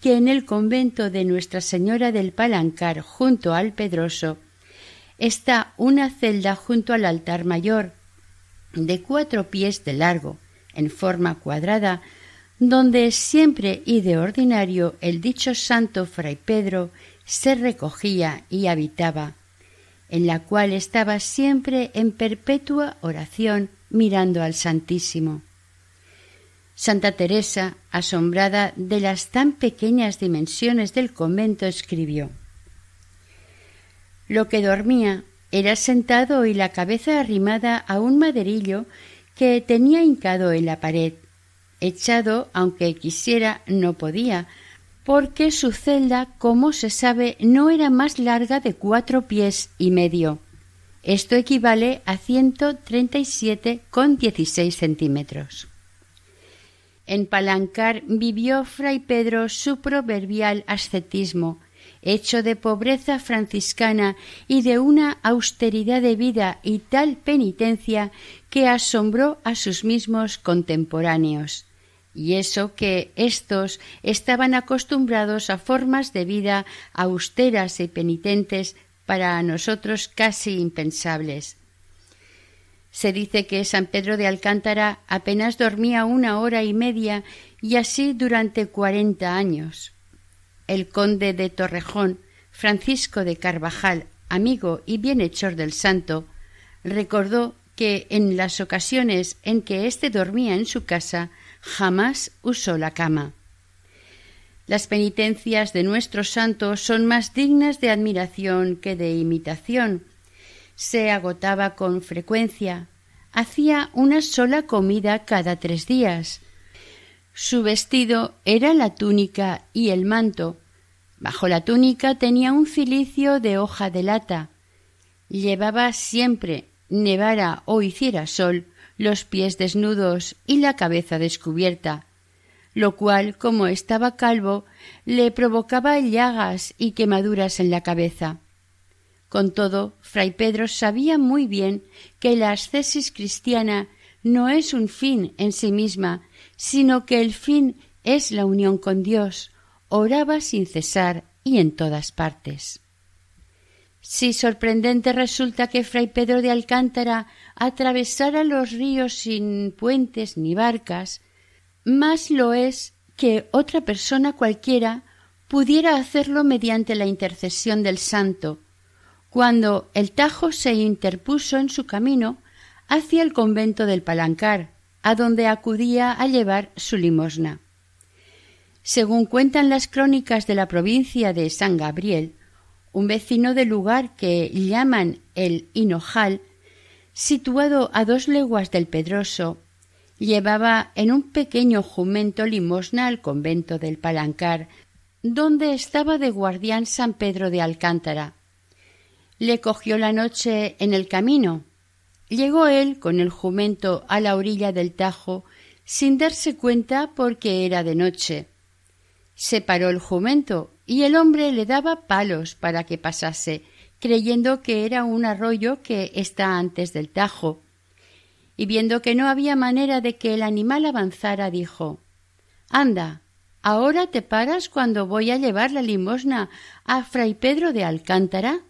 que 0.00 0.16
en 0.16 0.28
el 0.28 0.44
convento 0.44 1.10
de 1.10 1.24
Nuestra 1.24 1.62
Señora 1.62 2.12
del 2.12 2.32
Palancar, 2.32 3.00
junto 3.00 3.54
al 3.54 3.72
Pedroso, 3.72 4.36
está 5.18 5.72
una 5.78 6.10
celda 6.10 6.54
junto 6.54 6.92
al 6.92 7.06
altar 7.06 7.46
mayor, 7.46 7.92
de 8.74 9.00
cuatro 9.00 9.48
pies 9.48 9.84
de 9.84 9.94
largo, 9.94 10.36
en 10.74 10.90
forma 10.90 11.36
cuadrada, 11.36 12.02
donde 12.58 13.10
siempre 13.10 13.82
y 13.86 14.02
de 14.02 14.18
ordinario 14.18 14.96
el 15.00 15.22
dicho 15.22 15.54
santo 15.54 16.04
fray 16.04 16.36
Pedro 16.36 16.90
se 17.24 17.54
recogía 17.54 18.44
y 18.50 18.66
habitaba, 18.66 19.34
en 20.08 20.26
la 20.26 20.40
cual 20.40 20.72
estaba 20.72 21.20
siempre 21.20 21.90
en 21.94 22.12
perpetua 22.12 22.96
oración 23.00 23.70
mirando 23.90 24.42
al 24.42 24.54
Santísimo. 24.54 25.42
Santa 26.74 27.12
Teresa, 27.12 27.76
asombrada 27.90 28.72
de 28.76 29.00
las 29.00 29.28
tan 29.28 29.52
pequeñas 29.52 30.20
dimensiones 30.20 30.92
del 30.92 31.12
convento, 31.12 31.64
escribió 31.66 32.30
Lo 34.28 34.48
que 34.48 34.60
dormía 34.60 35.24
era 35.52 35.74
sentado 35.74 36.44
y 36.44 36.52
la 36.52 36.70
cabeza 36.70 37.18
arrimada 37.18 37.78
a 37.78 38.00
un 38.00 38.18
maderillo 38.18 38.84
que 39.34 39.60
tenía 39.60 40.02
hincado 40.02 40.52
en 40.52 40.66
la 40.66 40.80
pared. 40.80 41.14
Echado, 41.80 42.50
aunque 42.52 42.94
quisiera, 42.94 43.62
no 43.66 43.94
podía, 43.94 44.48
porque 45.06 45.52
su 45.52 45.70
celda, 45.70 46.34
como 46.36 46.72
se 46.72 46.90
sabe, 46.90 47.36
no 47.38 47.70
era 47.70 47.90
más 47.90 48.18
larga 48.18 48.58
de 48.58 48.74
cuatro 48.74 49.28
pies 49.28 49.70
y 49.78 49.92
medio. 49.92 50.40
Esto 51.04 51.36
equivale 51.36 52.02
a 52.06 52.16
ciento 52.16 52.74
treinta 52.74 53.16
y 53.18 53.24
siete 53.24 53.82
con 53.90 54.16
dieciséis 54.16 54.76
centímetros. 54.76 55.68
En 57.06 57.26
Palancar 57.26 58.02
vivió 58.08 58.64
fray 58.64 58.98
Pedro 58.98 59.48
su 59.48 59.76
proverbial 59.76 60.64
ascetismo, 60.66 61.60
hecho 62.02 62.42
de 62.42 62.56
pobreza 62.56 63.20
franciscana 63.20 64.16
y 64.48 64.62
de 64.62 64.80
una 64.80 65.18
austeridad 65.22 66.02
de 66.02 66.16
vida 66.16 66.58
y 66.64 66.80
tal 66.80 67.16
penitencia 67.16 68.10
que 68.50 68.66
asombró 68.66 69.38
a 69.44 69.54
sus 69.54 69.84
mismos 69.84 70.36
contemporáneos. 70.36 71.65
Y 72.16 72.36
eso 72.36 72.74
que 72.74 73.12
éstos 73.14 73.78
estaban 74.02 74.54
acostumbrados 74.54 75.50
a 75.50 75.58
formas 75.58 76.14
de 76.14 76.24
vida 76.24 76.64
austeras 76.94 77.78
y 77.78 77.88
penitentes 77.88 78.74
para 79.04 79.40
nosotros 79.42 80.08
casi 80.08 80.58
impensables. 80.58 81.58
Se 82.90 83.12
dice 83.12 83.46
que 83.46 83.66
San 83.66 83.84
Pedro 83.84 84.16
de 84.16 84.26
Alcántara 84.26 85.00
apenas 85.08 85.58
dormía 85.58 86.06
una 86.06 86.40
hora 86.40 86.64
y 86.64 86.72
media 86.72 87.22
y 87.60 87.76
así 87.76 88.14
durante 88.14 88.66
cuarenta 88.66 89.36
años 89.36 89.92
el 90.66 90.88
conde 90.88 91.34
de 91.34 91.50
Torrejón, 91.50 92.18
Francisco 92.50 93.24
de 93.24 93.36
Carvajal, 93.36 94.06
amigo 94.30 94.80
y 94.86 94.96
bienhechor 94.96 95.54
del 95.54 95.74
santo, 95.74 96.26
recordó 96.82 97.54
que 97.76 98.06
en 98.08 98.36
las 98.38 98.60
ocasiones 98.60 99.36
en 99.42 99.60
que 99.60 99.86
éste 99.86 100.08
dormía 100.08 100.54
en 100.54 100.64
su 100.64 100.86
casa 100.86 101.30
jamás 101.66 102.30
usó 102.42 102.78
la 102.78 102.92
cama. 102.92 103.32
Las 104.66 104.86
penitencias 104.86 105.72
de 105.72 105.82
nuestro 105.82 106.24
santo 106.24 106.76
son 106.76 107.06
más 107.06 107.34
dignas 107.34 107.80
de 107.80 107.90
admiración 107.90 108.76
que 108.76 108.96
de 108.96 109.12
imitación. 109.12 110.04
Se 110.74 111.10
agotaba 111.10 111.74
con 111.74 112.02
frecuencia, 112.02 112.88
hacía 113.32 113.90
una 113.92 114.22
sola 114.22 114.62
comida 114.62 115.24
cada 115.24 115.56
tres 115.56 115.86
días, 115.86 116.40
su 117.38 117.62
vestido 117.62 118.34
era 118.46 118.72
la 118.72 118.94
túnica 118.94 119.66
y 119.74 119.90
el 119.90 120.06
manto. 120.06 120.56
Bajo 121.18 121.48
la 121.48 121.66
túnica 121.66 122.14
tenía 122.14 122.50
un 122.54 122.66
cilicio 122.66 123.40
de 123.40 123.58
hoja 123.58 123.90
de 123.90 124.02
lata. 124.02 124.48
Llevaba 125.28 125.92
siempre, 125.92 126.64
nevara 126.88 127.62
o 127.66 127.82
hiciera 127.82 128.26
sol, 128.26 128.64
los 128.98 129.24
pies 129.24 129.58
desnudos 129.58 130.36
y 130.46 130.58
la 130.58 130.76
cabeza 130.76 131.18
descubierta, 131.18 132.06
lo 132.74 132.96
cual, 132.96 133.38
como 133.38 133.66
estaba 133.66 134.16
calvo, 134.16 134.64
le 135.04 135.30
provocaba 135.30 135.98
llagas 135.98 136.74
y 136.78 136.92
quemaduras 136.92 137.60
en 137.60 137.70
la 137.70 137.82
cabeza. 137.82 138.38
Con 139.28 139.52
todo, 139.52 139.94
fray 140.02 140.30
Pedro 140.32 140.68
sabía 140.68 141.18
muy 141.18 141.46
bien 141.46 141.82
que 142.20 142.36
la 142.36 142.52
ascesis 142.52 143.10
cristiana 143.10 143.88
no 144.22 144.48
es 144.48 144.74
un 144.74 144.88
fin 144.88 145.34
en 145.38 145.52
sí 145.52 145.72
misma, 145.72 146.22
sino 146.56 147.06
que 147.06 147.20
el 147.20 147.32
fin 147.32 147.76
es 148.02 148.30
la 148.30 148.44
unión 148.44 148.78
con 148.78 149.02
Dios. 149.02 149.52
Oraba 149.88 150.40
sin 150.40 150.66
cesar 150.66 151.24
y 151.44 151.58
en 151.58 151.74
todas 151.74 152.12
partes. 152.12 152.80
Si 154.08 154.32
sorprendente 154.32 155.12
resulta 155.12 155.66
que 155.66 155.82
fray 155.82 156.06
Pedro 156.06 156.40
de 156.40 156.52
Alcántara 156.52 157.26
atravesara 157.56 158.44
los 158.44 158.70
ríos 158.70 159.14
sin 159.14 159.72
puentes 159.72 160.36
ni 160.36 160.54
barcas, 160.54 161.22
más 161.84 162.30
lo 162.30 162.54
es 162.54 162.94
que 163.16 163.48
otra 163.50 163.80
persona 163.80 164.32
cualquiera 164.32 165.02
pudiera 165.48 165.96
hacerlo 165.96 166.44
mediante 166.44 166.94
la 166.94 167.06
intercesión 167.06 167.82
del 167.82 167.98
santo, 167.98 168.60
cuando 169.28 169.90
el 169.92 170.12
Tajo 170.12 170.52
se 170.52 170.74
interpuso 170.74 171.58
en 171.58 171.68
su 171.68 171.84
camino 171.84 172.38
hacia 172.86 173.24
el 173.24 173.32
convento 173.32 173.86
del 173.86 174.02
Palancar, 174.02 174.70
a 175.02 175.16
donde 175.16 175.48
acudía 175.48 176.12
a 176.12 176.28
llevar 176.28 176.70
su 176.76 176.96
limosna. 176.96 177.58
Según 178.84 179.26
cuentan 179.26 179.68
las 179.68 179.88
crónicas 179.88 180.46
de 180.46 180.54
la 180.54 180.68
provincia 180.68 181.32
de 181.32 181.50
San 181.50 181.76
Gabriel, 181.76 182.36
un 182.96 183.08
vecino 183.08 183.52
del 183.52 183.68
lugar 183.68 184.16
que 184.16 184.48
llaman 184.48 185.18
el 185.34 185.68
Hinojal, 185.74 186.40
situado 187.12 187.90
a 187.92 188.06
dos 188.06 188.26
leguas 188.26 188.70
del 188.70 188.86
Pedroso, 188.86 189.58
llevaba 190.18 190.92
en 190.94 191.12
un 191.12 191.30
pequeño 191.30 191.82
jumento 191.82 192.46
limosna 192.46 193.06
al 193.06 193.20
convento 193.20 193.78
del 193.78 193.98
Palancar, 193.98 194.68
donde 195.22 195.74
estaba 195.74 196.16
de 196.16 196.30
guardián 196.30 196.86
San 196.86 197.12
Pedro 197.12 197.50
de 197.50 197.60
Alcántara. 197.60 198.32
Le 199.38 199.60
cogió 199.60 199.98
la 199.98 200.14
noche 200.14 200.76
en 200.78 200.94
el 200.94 201.06
camino 201.06 201.64
Llegó 202.30 202.66
él 202.66 202.98
con 202.98 203.20
el 203.20 203.28
jumento 203.28 204.06
a 204.08 204.20
la 204.20 204.36
orilla 204.36 204.72
del 204.72 204.94
Tajo 204.94 205.44
sin 205.84 206.16
darse 206.16 206.56
cuenta 206.56 207.10
porque 207.14 207.66
era 207.66 207.84
de 207.84 207.94
noche. 207.94 208.46
Se 209.34 209.60
paró 209.60 209.90
el 209.90 209.98
jumento 209.98 210.70
y 210.86 211.02
el 211.02 211.16
hombre 211.16 211.52
le 211.52 211.66
daba 211.66 212.06
palos 212.06 212.54
para 212.54 212.84
que 212.84 212.96
pasase, 212.96 213.64
creyendo 213.98 214.62
que 214.62 214.86
era 214.86 215.04
un 215.04 215.24
arroyo 215.24 215.82
que 215.82 216.12
está 216.14 216.58
antes 216.58 216.92
del 216.92 217.08
Tajo. 217.08 217.60
Y 218.56 218.66
viendo 218.66 219.02
que 219.02 219.14
no 219.14 219.28
había 219.28 219.56
manera 219.56 220.00
de 220.00 220.16
que 220.16 220.32
el 220.32 220.42
animal 220.42 220.86
avanzara, 220.86 221.50
dijo 221.50 221.98
Anda, 222.70 223.20
ahora 223.62 224.06
te 224.06 224.22
paras 224.22 224.68
cuando 224.68 225.06
voy 225.06 225.30
a 225.30 225.36
llevar 225.36 225.72
la 225.72 225.82
limosna 225.82 226.48
a 226.84 227.02
fray 227.02 227.34
Pedro 227.34 227.72
de 227.72 227.84
Alcántara. 227.84 228.60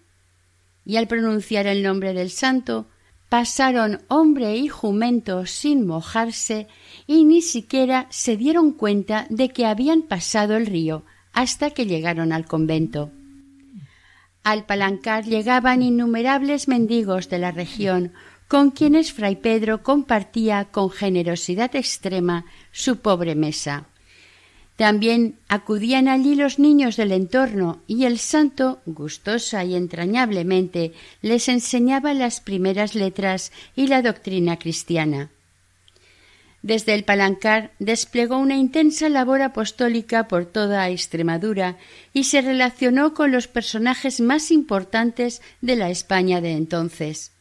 Y 0.84 0.96
al 0.96 1.06
pronunciar 1.06 1.66
el 1.66 1.82
nombre 1.82 2.14
del 2.14 2.30
santo, 2.30 2.86
Pasaron 3.28 4.02
hombre 4.06 4.56
y 4.56 4.68
jumento 4.68 5.46
sin 5.46 5.84
mojarse 5.84 6.68
y 7.08 7.24
ni 7.24 7.42
siquiera 7.42 8.06
se 8.08 8.36
dieron 8.36 8.70
cuenta 8.70 9.26
de 9.30 9.48
que 9.48 9.66
habían 9.66 10.02
pasado 10.02 10.56
el 10.56 10.66
río 10.66 11.04
hasta 11.36 11.70
que 11.70 11.84
llegaron 11.86 12.32
al 12.32 12.46
convento. 12.46 13.12
Al 14.42 14.64
palancar 14.64 15.24
llegaban 15.24 15.82
innumerables 15.82 16.66
mendigos 16.66 17.28
de 17.28 17.38
la 17.38 17.52
región, 17.52 18.12
con 18.48 18.70
quienes 18.70 19.12
fray 19.12 19.36
Pedro 19.36 19.82
compartía 19.82 20.64
con 20.64 20.90
generosidad 20.90 21.76
extrema 21.76 22.46
su 22.72 23.00
pobre 23.00 23.34
mesa. 23.34 23.86
También 24.76 25.38
acudían 25.48 26.08
allí 26.08 26.36
los 26.36 26.58
niños 26.58 26.96
del 26.96 27.12
entorno 27.12 27.82
y 27.86 28.04
el 28.04 28.18
santo, 28.18 28.80
gustosa 28.86 29.62
y 29.64 29.74
entrañablemente, 29.74 30.94
les 31.20 31.48
enseñaba 31.48 32.14
las 32.14 32.40
primeras 32.40 32.94
letras 32.94 33.52
y 33.74 33.88
la 33.88 34.00
doctrina 34.00 34.58
cristiana. 34.58 35.30
Desde 36.62 36.94
el 36.94 37.04
Palancar 37.04 37.72
desplegó 37.78 38.38
una 38.38 38.56
intensa 38.56 39.08
labor 39.08 39.42
apostólica 39.42 40.26
por 40.26 40.46
toda 40.46 40.88
Extremadura 40.88 41.76
y 42.12 42.24
se 42.24 42.40
relacionó 42.40 43.14
con 43.14 43.30
los 43.30 43.46
personajes 43.46 44.20
más 44.20 44.50
importantes 44.50 45.42
de 45.60 45.76
la 45.76 45.90
España 45.90 46.40
de 46.40 46.52
entonces. 46.52 47.32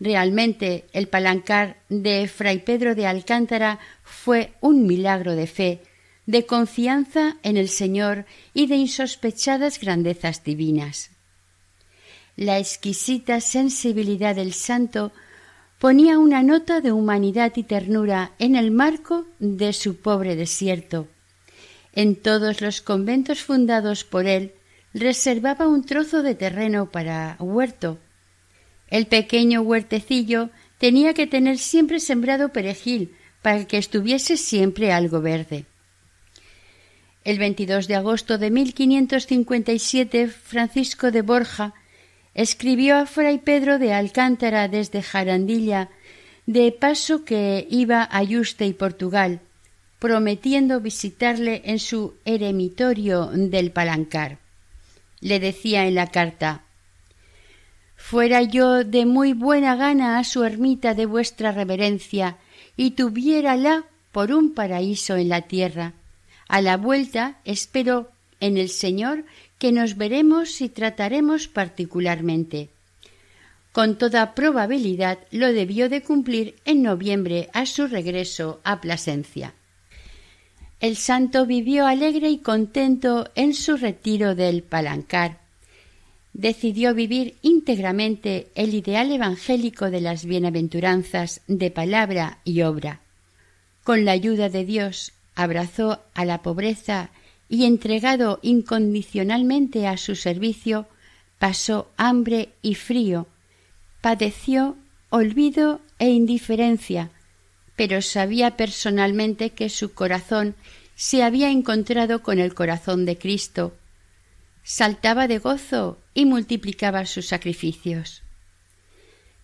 Realmente 0.00 0.86
el 0.92 1.06
Palancar 1.06 1.76
de 1.88 2.26
Fray 2.26 2.58
Pedro 2.58 2.96
de 2.96 3.06
Alcántara 3.06 3.78
fue 4.02 4.52
un 4.60 4.86
milagro 4.86 5.36
de 5.36 5.46
fe, 5.46 5.82
de 6.26 6.44
confianza 6.44 7.36
en 7.44 7.56
el 7.56 7.68
Señor 7.68 8.26
y 8.54 8.66
de 8.66 8.74
insospechadas 8.76 9.78
grandezas 9.78 10.42
divinas. 10.42 11.10
La 12.34 12.58
exquisita 12.58 13.40
sensibilidad 13.40 14.34
del 14.34 14.54
santo 14.54 15.12
ponía 15.82 16.20
una 16.20 16.44
nota 16.44 16.80
de 16.80 16.92
humanidad 16.92 17.54
y 17.56 17.64
ternura 17.64 18.30
en 18.38 18.54
el 18.54 18.70
marco 18.70 19.26
de 19.40 19.72
su 19.72 19.96
pobre 19.96 20.36
desierto. 20.36 21.08
En 21.92 22.14
todos 22.14 22.60
los 22.60 22.80
conventos 22.80 23.42
fundados 23.42 24.04
por 24.04 24.26
él 24.26 24.52
reservaba 24.94 25.66
un 25.66 25.84
trozo 25.84 26.22
de 26.22 26.36
terreno 26.36 26.88
para 26.88 27.34
huerto. 27.40 27.98
El 28.90 29.06
pequeño 29.06 29.62
huertecillo 29.62 30.50
tenía 30.78 31.14
que 31.14 31.26
tener 31.26 31.58
siempre 31.58 31.98
sembrado 31.98 32.50
perejil 32.50 33.16
para 33.42 33.64
que 33.64 33.78
estuviese 33.78 34.36
siempre 34.36 34.92
algo 34.92 35.20
verde. 35.20 35.64
El 37.24 37.40
22 37.40 37.88
de 37.88 37.96
agosto 37.96 38.38
de 38.38 38.52
1557, 38.52 40.28
Francisco 40.28 41.10
de 41.10 41.22
Borja 41.22 41.74
escribió 42.34 42.96
a 42.96 43.06
Fray 43.06 43.38
Pedro 43.38 43.78
de 43.78 43.92
Alcántara 43.92 44.68
desde 44.68 45.02
Jarandilla, 45.02 45.90
de 46.46 46.72
paso 46.72 47.24
que 47.24 47.66
iba 47.70 48.08
a 48.10 48.22
Yuste 48.22 48.66
y 48.66 48.72
Portugal, 48.72 49.40
prometiendo 49.98 50.80
visitarle 50.80 51.62
en 51.64 51.78
su 51.78 52.14
eremitorio 52.24 53.26
del 53.26 53.70
Palancar. 53.70 54.38
Le 55.20 55.38
decía 55.38 55.86
en 55.86 55.94
la 55.94 56.08
carta 56.08 56.62
Fuera 57.94 58.42
yo 58.42 58.82
de 58.82 59.06
muy 59.06 59.32
buena 59.32 59.76
gana 59.76 60.18
a 60.18 60.24
su 60.24 60.42
ermita 60.42 60.94
de 60.94 61.06
vuestra 61.06 61.52
reverencia 61.52 62.36
y 62.76 62.92
tuviérala 62.92 63.84
por 64.10 64.32
un 64.32 64.54
paraíso 64.54 65.16
en 65.16 65.28
la 65.28 65.42
tierra 65.42 65.94
a 66.52 66.60
la 66.60 66.76
vuelta 66.76 67.38
espero 67.46 68.10
en 68.38 68.58
el 68.58 68.68
Señor 68.68 69.24
que 69.62 69.70
nos 69.70 69.96
veremos 69.96 70.60
y 70.60 70.68
trataremos 70.68 71.46
particularmente. 71.46 72.70
Con 73.70 73.96
toda 73.96 74.34
probabilidad 74.34 75.20
lo 75.30 75.52
debió 75.52 75.88
de 75.88 76.02
cumplir 76.02 76.56
en 76.64 76.82
noviembre 76.82 77.48
a 77.52 77.64
su 77.64 77.86
regreso 77.86 78.60
a 78.64 78.80
Plasencia. 78.80 79.54
El 80.80 80.96
santo 80.96 81.46
vivió 81.46 81.86
alegre 81.86 82.28
y 82.28 82.38
contento 82.38 83.30
en 83.36 83.54
su 83.54 83.76
retiro 83.76 84.34
del 84.34 84.64
Palancar. 84.64 85.38
Decidió 86.32 86.92
vivir 86.92 87.36
íntegramente 87.42 88.48
el 88.56 88.74
ideal 88.74 89.12
evangélico 89.12 89.92
de 89.92 90.00
las 90.00 90.24
bienaventuranzas 90.24 91.40
de 91.46 91.70
palabra 91.70 92.38
y 92.42 92.62
obra. 92.62 92.98
Con 93.84 94.04
la 94.04 94.10
ayuda 94.10 94.48
de 94.48 94.64
Dios 94.64 95.12
abrazó 95.36 96.02
a 96.14 96.24
la 96.24 96.42
pobreza 96.42 97.10
y 97.52 97.66
entregado 97.66 98.38
incondicionalmente 98.40 99.86
a 99.86 99.98
su 99.98 100.16
servicio, 100.16 100.86
pasó 101.38 101.90
hambre 101.98 102.48
y 102.62 102.76
frío, 102.76 103.26
padeció 104.00 104.74
olvido 105.10 105.82
e 105.98 106.08
indiferencia, 106.08 107.10
pero 107.76 108.00
sabía 108.00 108.56
personalmente 108.56 109.50
que 109.50 109.68
su 109.68 109.92
corazón 109.92 110.54
se 110.94 111.22
había 111.22 111.50
encontrado 111.50 112.22
con 112.22 112.38
el 112.38 112.54
corazón 112.54 113.04
de 113.04 113.18
Cristo. 113.18 113.76
Saltaba 114.62 115.28
de 115.28 115.38
gozo 115.38 115.98
y 116.14 116.24
multiplicaba 116.24 117.04
sus 117.04 117.26
sacrificios. 117.26 118.22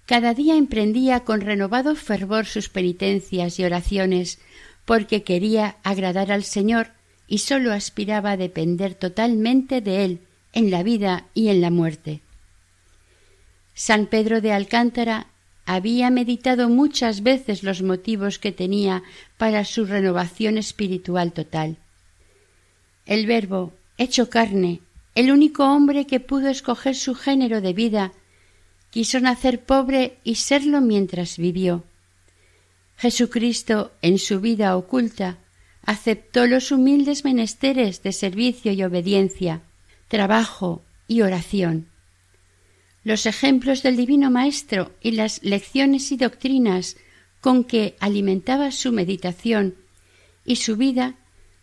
Cada 0.07 0.33
día 0.33 0.57
emprendía 0.57 1.21
con 1.27 1.43
renovado 1.43 1.95
fervor 1.95 2.47
sus 2.47 2.71
penitencias 2.71 3.59
y 3.59 3.65
oraciones, 3.65 4.39
porque 4.87 5.25
quería 5.25 5.77
agradar 5.83 6.33
al 6.33 6.45
Señor 6.45 6.97
y 7.29 7.39
sólo 7.39 7.73
aspiraba 7.73 8.33
a 8.33 8.37
depender 8.37 8.95
totalmente 8.95 9.81
de 9.81 10.05
Él 10.05 10.21
en 10.53 10.71
la 10.71 10.83
vida 10.83 11.27
y 11.35 11.49
en 11.49 11.61
la 11.61 11.71
muerte. 11.71 12.23
San 13.75 14.07
Pedro 14.07 14.41
de 14.41 14.53
Alcántara 14.53 15.29
había 15.67 16.09
meditado 16.11 16.71
muchas 16.71 17.23
veces 17.23 17.63
los 17.63 17.83
motivos 17.83 18.39
que 18.39 18.51
tenía 18.51 19.03
para 19.37 19.65
su 19.67 19.85
renovación 19.85 20.57
espiritual 20.57 21.33
total. 21.33 21.77
El 23.05 23.27
Verbo, 23.27 23.75
hecho 23.99 24.31
carne, 24.31 24.81
el 25.15 25.31
único 25.31 25.65
hombre 25.65 26.07
que 26.07 26.21
pudo 26.21 26.49
escoger 26.49 26.97
su 26.97 27.15
género 27.15 27.61
de 27.61 27.75
vida, 27.75 28.13
quiso 28.91 29.21
nacer 29.21 29.61
pobre 29.61 30.19
y 30.25 30.37
serlo 30.37 30.81
mientras 30.81 31.37
vivió. 31.37 31.85
Jesucristo, 32.97 33.93
en 34.01 34.19
su 34.19 34.41
vida 34.41 34.77
oculta, 34.77 35.39
aceptó 35.89 36.47
los 36.47 36.71
humildes 36.71 37.25
menesteres 37.25 38.03
de 38.03 38.13
servicio 38.13 38.73
y 38.73 38.83
obediencia, 38.83 39.63
trabajo 40.09 40.83
y 41.07 41.23
oración. 41.23 41.87
Los 43.05 43.25
ejemplos 43.25 43.83
del 43.83 43.97
Divino 43.97 44.31
Maestro 44.31 44.93
y 45.01 45.13
las 45.13 45.43
lecciones 45.43 46.13
y 46.13 46.19
doctrinas 46.19 46.99
con 47.41 47.65
que 47.65 47.97
alimentaba 48.01 48.71
su 48.71 48.93
meditación 48.93 49.77
y 50.45 50.57
su 50.57 50.77
vida 50.77 51.15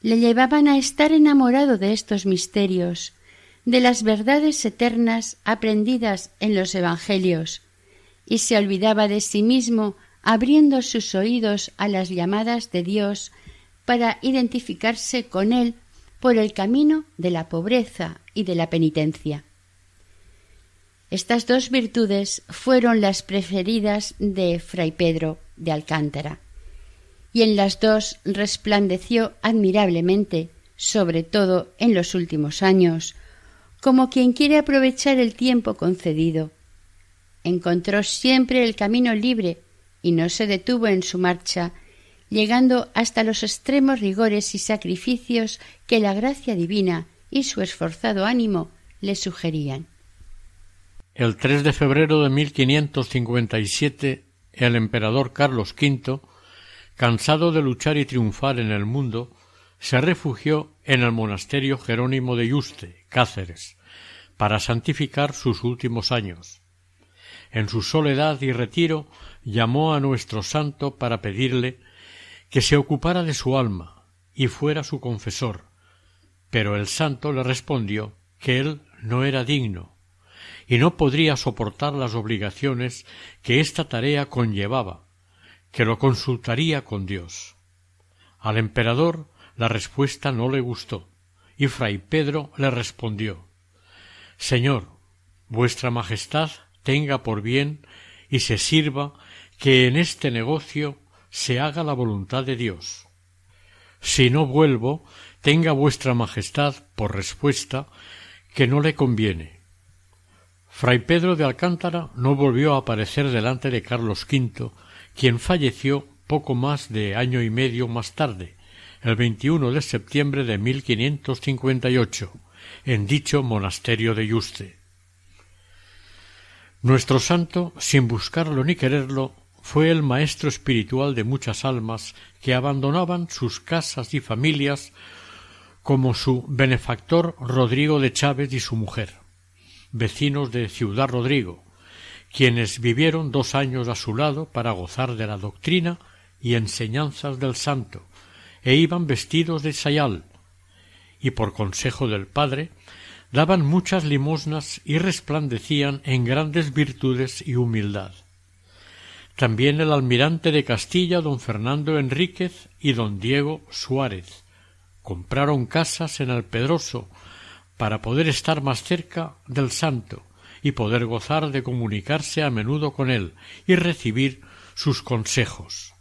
le 0.02 0.18
llevaban 0.18 0.68
a 0.68 0.80
estar 0.80 1.12
enamorado 1.12 1.78
de 1.78 1.94
estos 1.94 2.26
misterios, 2.26 3.14
de 3.64 3.80
las 3.80 4.02
verdades 4.02 4.66
eternas 4.66 5.38
aprendidas 5.44 6.32
en 6.40 6.56
los 6.56 6.74
Evangelios, 6.74 7.62
y 8.26 8.40
se 8.40 8.58
olvidaba 8.58 9.08
de 9.08 9.22
sí 9.22 9.44
mismo 9.44 9.96
abriendo 10.24 10.82
sus 10.82 11.14
oídos 11.14 11.72
a 11.78 11.88
las 11.88 12.10
llamadas 12.10 12.72
de 12.72 12.82
Dios 12.82 13.32
para 13.86 14.18
identificarse 14.22 15.26
con 15.26 15.54
Él 15.54 15.76
por 16.20 16.38
el 16.38 16.54
camino 16.54 17.06
de 17.18 17.30
la 17.30 17.50
pobreza 17.50 18.20
y 18.34 18.44
de 18.44 18.56
la 18.56 18.70
penitencia. 18.70 19.44
Estas 21.12 21.46
dos 21.46 21.70
virtudes 21.70 22.42
fueron 22.50 23.00
las 23.00 23.22
preferidas 23.22 24.16
de 24.20 24.60
Fray 24.60 24.92
Pedro 24.92 25.38
de 25.56 25.72
Alcántara, 25.72 26.40
y 27.32 27.44
en 27.44 27.56
las 27.56 27.80
dos 27.80 28.18
resplandeció 28.26 29.34
admirablemente, 29.42 30.50
sobre 30.78 31.24
todo 31.24 31.74
en 31.78 31.94
los 31.94 32.16
últimos 32.16 32.64
años, 32.64 33.16
como 33.82 34.10
quien 34.10 34.34
quiere 34.34 34.58
aprovechar 34.58 35.20
el 35.20 35.36
tiempo 35.36 35.76
concedido. 35.76 36.52
Encontró 37.44 38.02
siempre 38.04 38.64
el 38.64 38.76
camino 38.76 39.14
libre 39.14 39.60
y 40.02 40.12
no 40.12 40.30
se 40.30 40.48
detuvo 40.48 40.88
en 40.88 41.04
su 41.04 41.20
marcha, 41.20 41.72
llegando 42.30 42.90
hasta 42.94 43.24
los 43.24 43.44
extremos 43.44 44.00
rigores 44.00 44.56
y 44.56 44.60
sacrificios 44.60 45.60
que 45.88 46.00
la 46.00 46.14
gracia 46.14 46.56
divina 46.56 47.08
y 47.30 47.44
su 47.44 47.62
esforzado 47.62 48.26
ánimo 48.26 48.70
le 49.02 49.16
sugerían. 49.16 49.88
El 51.14 51.38
3 51.38 51.64
de 51.64 51.74
febrero 51.74 52.24
de 52.24 52.30
1557, 52.30 54.26
el 54.54 54.76
emperador 54.76 55.32
Carlos 55.34 55.74
V, 55.80 56.20
cansado 56.96 57.52
de 57.52 57.62
luchar 57.62 57.98
y 57.98 58.06
triunfar 58.06 58.60
en 58.60 58.72
el 58.72 58.86
mundo, 58.86 59.32
se 59.80 60.02
refugió 60.02 60.72
en 60.84 61.04
el 61.04 61.12
monasterio 61.12 61.78
Jerónimo 61.78 62.36
de 62.36 62.48
Yuste, 62.48 63.06
Cáceres, 63.10 63.78
para 64.38 64.60
santificar 64.60 65.34
sus 65.34 65.64
últimos 65.64 66.12
años. 66.12 66.62
En 67.52 67.70
su 67.70 67.82
soledad 67.82 68.42
y 68.42 68.52
retiro 68.52 69.08
llamó 69.44 69.94
a 69.94 70.00
nuestro 70.00 70.44
santo 70.44 70.98
para 70.98 71.22
pedirle 71.22 71.80
que 72.56 72.62
se 72.62 72.78
ocupara 72.78 73.24
de 73.24 73.34
su 73.34 73.58
alma 73.58 74.06
y 74.34 74.47
fuera 74.47 74.86
su 74.86 75.01
confesor, 75.01 75.66
pero 76.49 76.78
el 76.78 76.88
santo 76.88 77.34
le 77.34 77.43
respondió 77.43 78.16
que 78.39 78.60
él 78.60 78.82
no 79.01 79.26
era 79.26 79.43
digno 79.43 79.97
y 80.66 80.78
no 80.78 80.95
podría 80.95 81.36
soportar 81.36 81.91
las 81.91 82.16
obligaciones 82.16 83.06
que 83.41 83.60
esta 83.60 83.89
tarea 83.89 84.28
conllevaba, 84.28 85.10
que 85.74 85.84
lo 85.84 85.99
consultaría 85.99 86.86
con 86.86 87.06
Dios. 87.06 87.58
Al 88.39 88.56
emperador 88.56 89.30
la 89.58 89.68
respuesta 89.68 90.32
no 90.32 90.49
le 90.49 90.62
gustó, 90.62 91.10
y 91.58 91.68
fray 91.68 91.97
Pedro 91.97 92.53
le 92.56 92.72
respondió 92.72 93.49
Señor, 94.38 94.88
vuestra 95.49 95.91
Majestad 95.91 96.51
tenga 96.84 97.22
por 97.22 97.41
bien 97.41 97.86
y 98.30 98.39
se 98.39 98.58
sirva 98.58 99.12
que 99.58 99.88
en 99.88 99.97
este 99.97 100.32
negocio 100.32 101.01
se 101.36 101.60
haga 101.60 101.84
la 101.84 101.92
voluntad 101.92 102.46
de 102.46 102.56
Dios. 102.56 103.10
Si 104.00 104.30
no 104.30 104.46
vuelvo, 104.46 105.04
tenga 105.42 105.74
vuestra 105.74 106.14
Majestad 106.14 106.76
por 106.96 107.14
respuesta 107.14 107.88
que 108.54 108.68
no 108.68 108.80
le 108.80 108.96
conviene. 108.96 109.60
Fray 110.70 111.00
Pedro 111.00 111.36
de 111.36 111.44
Alcántara 111.44 112.10
no 112.16 112.36
volvió 112.36 112.74
a 112.74 112.78
aparecer 112.78 113.32
delante 113.32 113.70
de 113.70 113.82
Carlos 113.82 114.26
V, 114.32 114.72
quien 115.14 115.38
falleció 115.40 116.08
poco 116.26 116.56
más 116.56 116.88
de 116.88 117.18
año 117.18 117.42
y 117.42 117.50
medio 117.50 117.90
más 117.90 118.14
tarde, 118.14 118.56
el 119.02 119.18
21 119.18 119.74
de 119.74 119.82
septiembre 119.82 120.46
de 120.46 120.58
1558, 120.58 122.32
en 122.86 123.08
dicho 123.08 123.44
monasterio 123.44 124.16
de 124.16 124.26
Yuste. 124.26 124.78
Nuestro 126.82 127.20
santo, 127.20 127.74
sin 127.78 128.08
buscarlo 128.08 128.64
ni 128.64 128.76
quererlo, 128.76 129.36
fue 129.66 129.89
el 129.89 130.03
maestro 130.03 130.47
espiritual 130.47 131.16
de 131.16 131.24
muchas 131.24 131.66
almas 131.66 132.13
que 132.39 132.53
abandonaban 132.53 133.32
sus 133.32 133.59
casas 133.59 134.13
y 134.13 134.20
familias 134.20 134.93
como 135.82 136.13
su 136.13 136.45
benefactor 136.47 137.36
Rodrigo 137.39 137.99
de 137.99 138.13
Chávez 138.13 138.53
y 138.53 138.59
su 138.59 138.76
mujer, 138.76 139.16
vecinos 139.91 140.51
de 140.51 140.70
Ciudad 140.70 141.09
Rodrigo, 141.09 141.63
quienes 142.32 142.80
vivieron 142.80 143.32
dos 143.32 143.55
años 143.55 143.88
a 143.88 143.95
su 143.95 144.16
lado 144.16 144.45
para 144.51 144.70
gozar 144.70 145.16
de 145.16 145.26
la 145.26 145.38
doctrina 145.38 145.97
y 146.39 146.53
enseñanzas 146.53 147.39
del 147.39 147.55
santo, 147.55 148.05
e 148.61 148.76
iban 148.76 149.07
vestidos 149.07 149.63
de 149.63 149.74
sayal, 149.74 150.26
y 151.20 151.32
por 151.32 151.53
consejo 151.53 152.07
del 152.07 152.28
Padre 152.28 152.70
daban 153.32 153.66
muchas 153.66 154.03
limosnas 154.03 154.80
y 154.86 154.99
resplandecían 154.99 156.01
en 156.05 156.24
grandes 156.24 156.72
virtudes 156.72 157.45
y 157.45 157.55
humildad. 157.55 158.13
También 159.36 159.82
el 159.82 159.92
almirante 159.92 160.52
de 160.52 160.64
Castilla, 160.64 161.20
don 161.20 161.42
Fernando 161.42 162.00
Enríquez 162.00 162.70
y 162.80 162.94
don 162.94 163.20
Diego 163.20 163.66
Suárez, 163.70 164.46
compraron 165.02 165.66
casas 165.66 166.22
en 166.22 166.30
el 166.30 166.46
Pedroso 166.46 167.10
para 167.76 168.02
poder 168.02 168.30
estar 168.30 168.62
más 168.62 168.82
cerca 168.82 169.36
del 169.46 169.72
santo 169.72 170.24
y 170.62 170.72
poder 170.72 171.06
gozar 171.06 171.52
de 171.52 171.64
comunicarse 171.64 172.44
a 172.44 172.50
menudo 172.50 172.94
con 172.94 173.12
él 173.12 173.34
y 173.68 173.76
recibir 173.76 174.42
sus 174.74 175.02
consejos. 175.02 175.94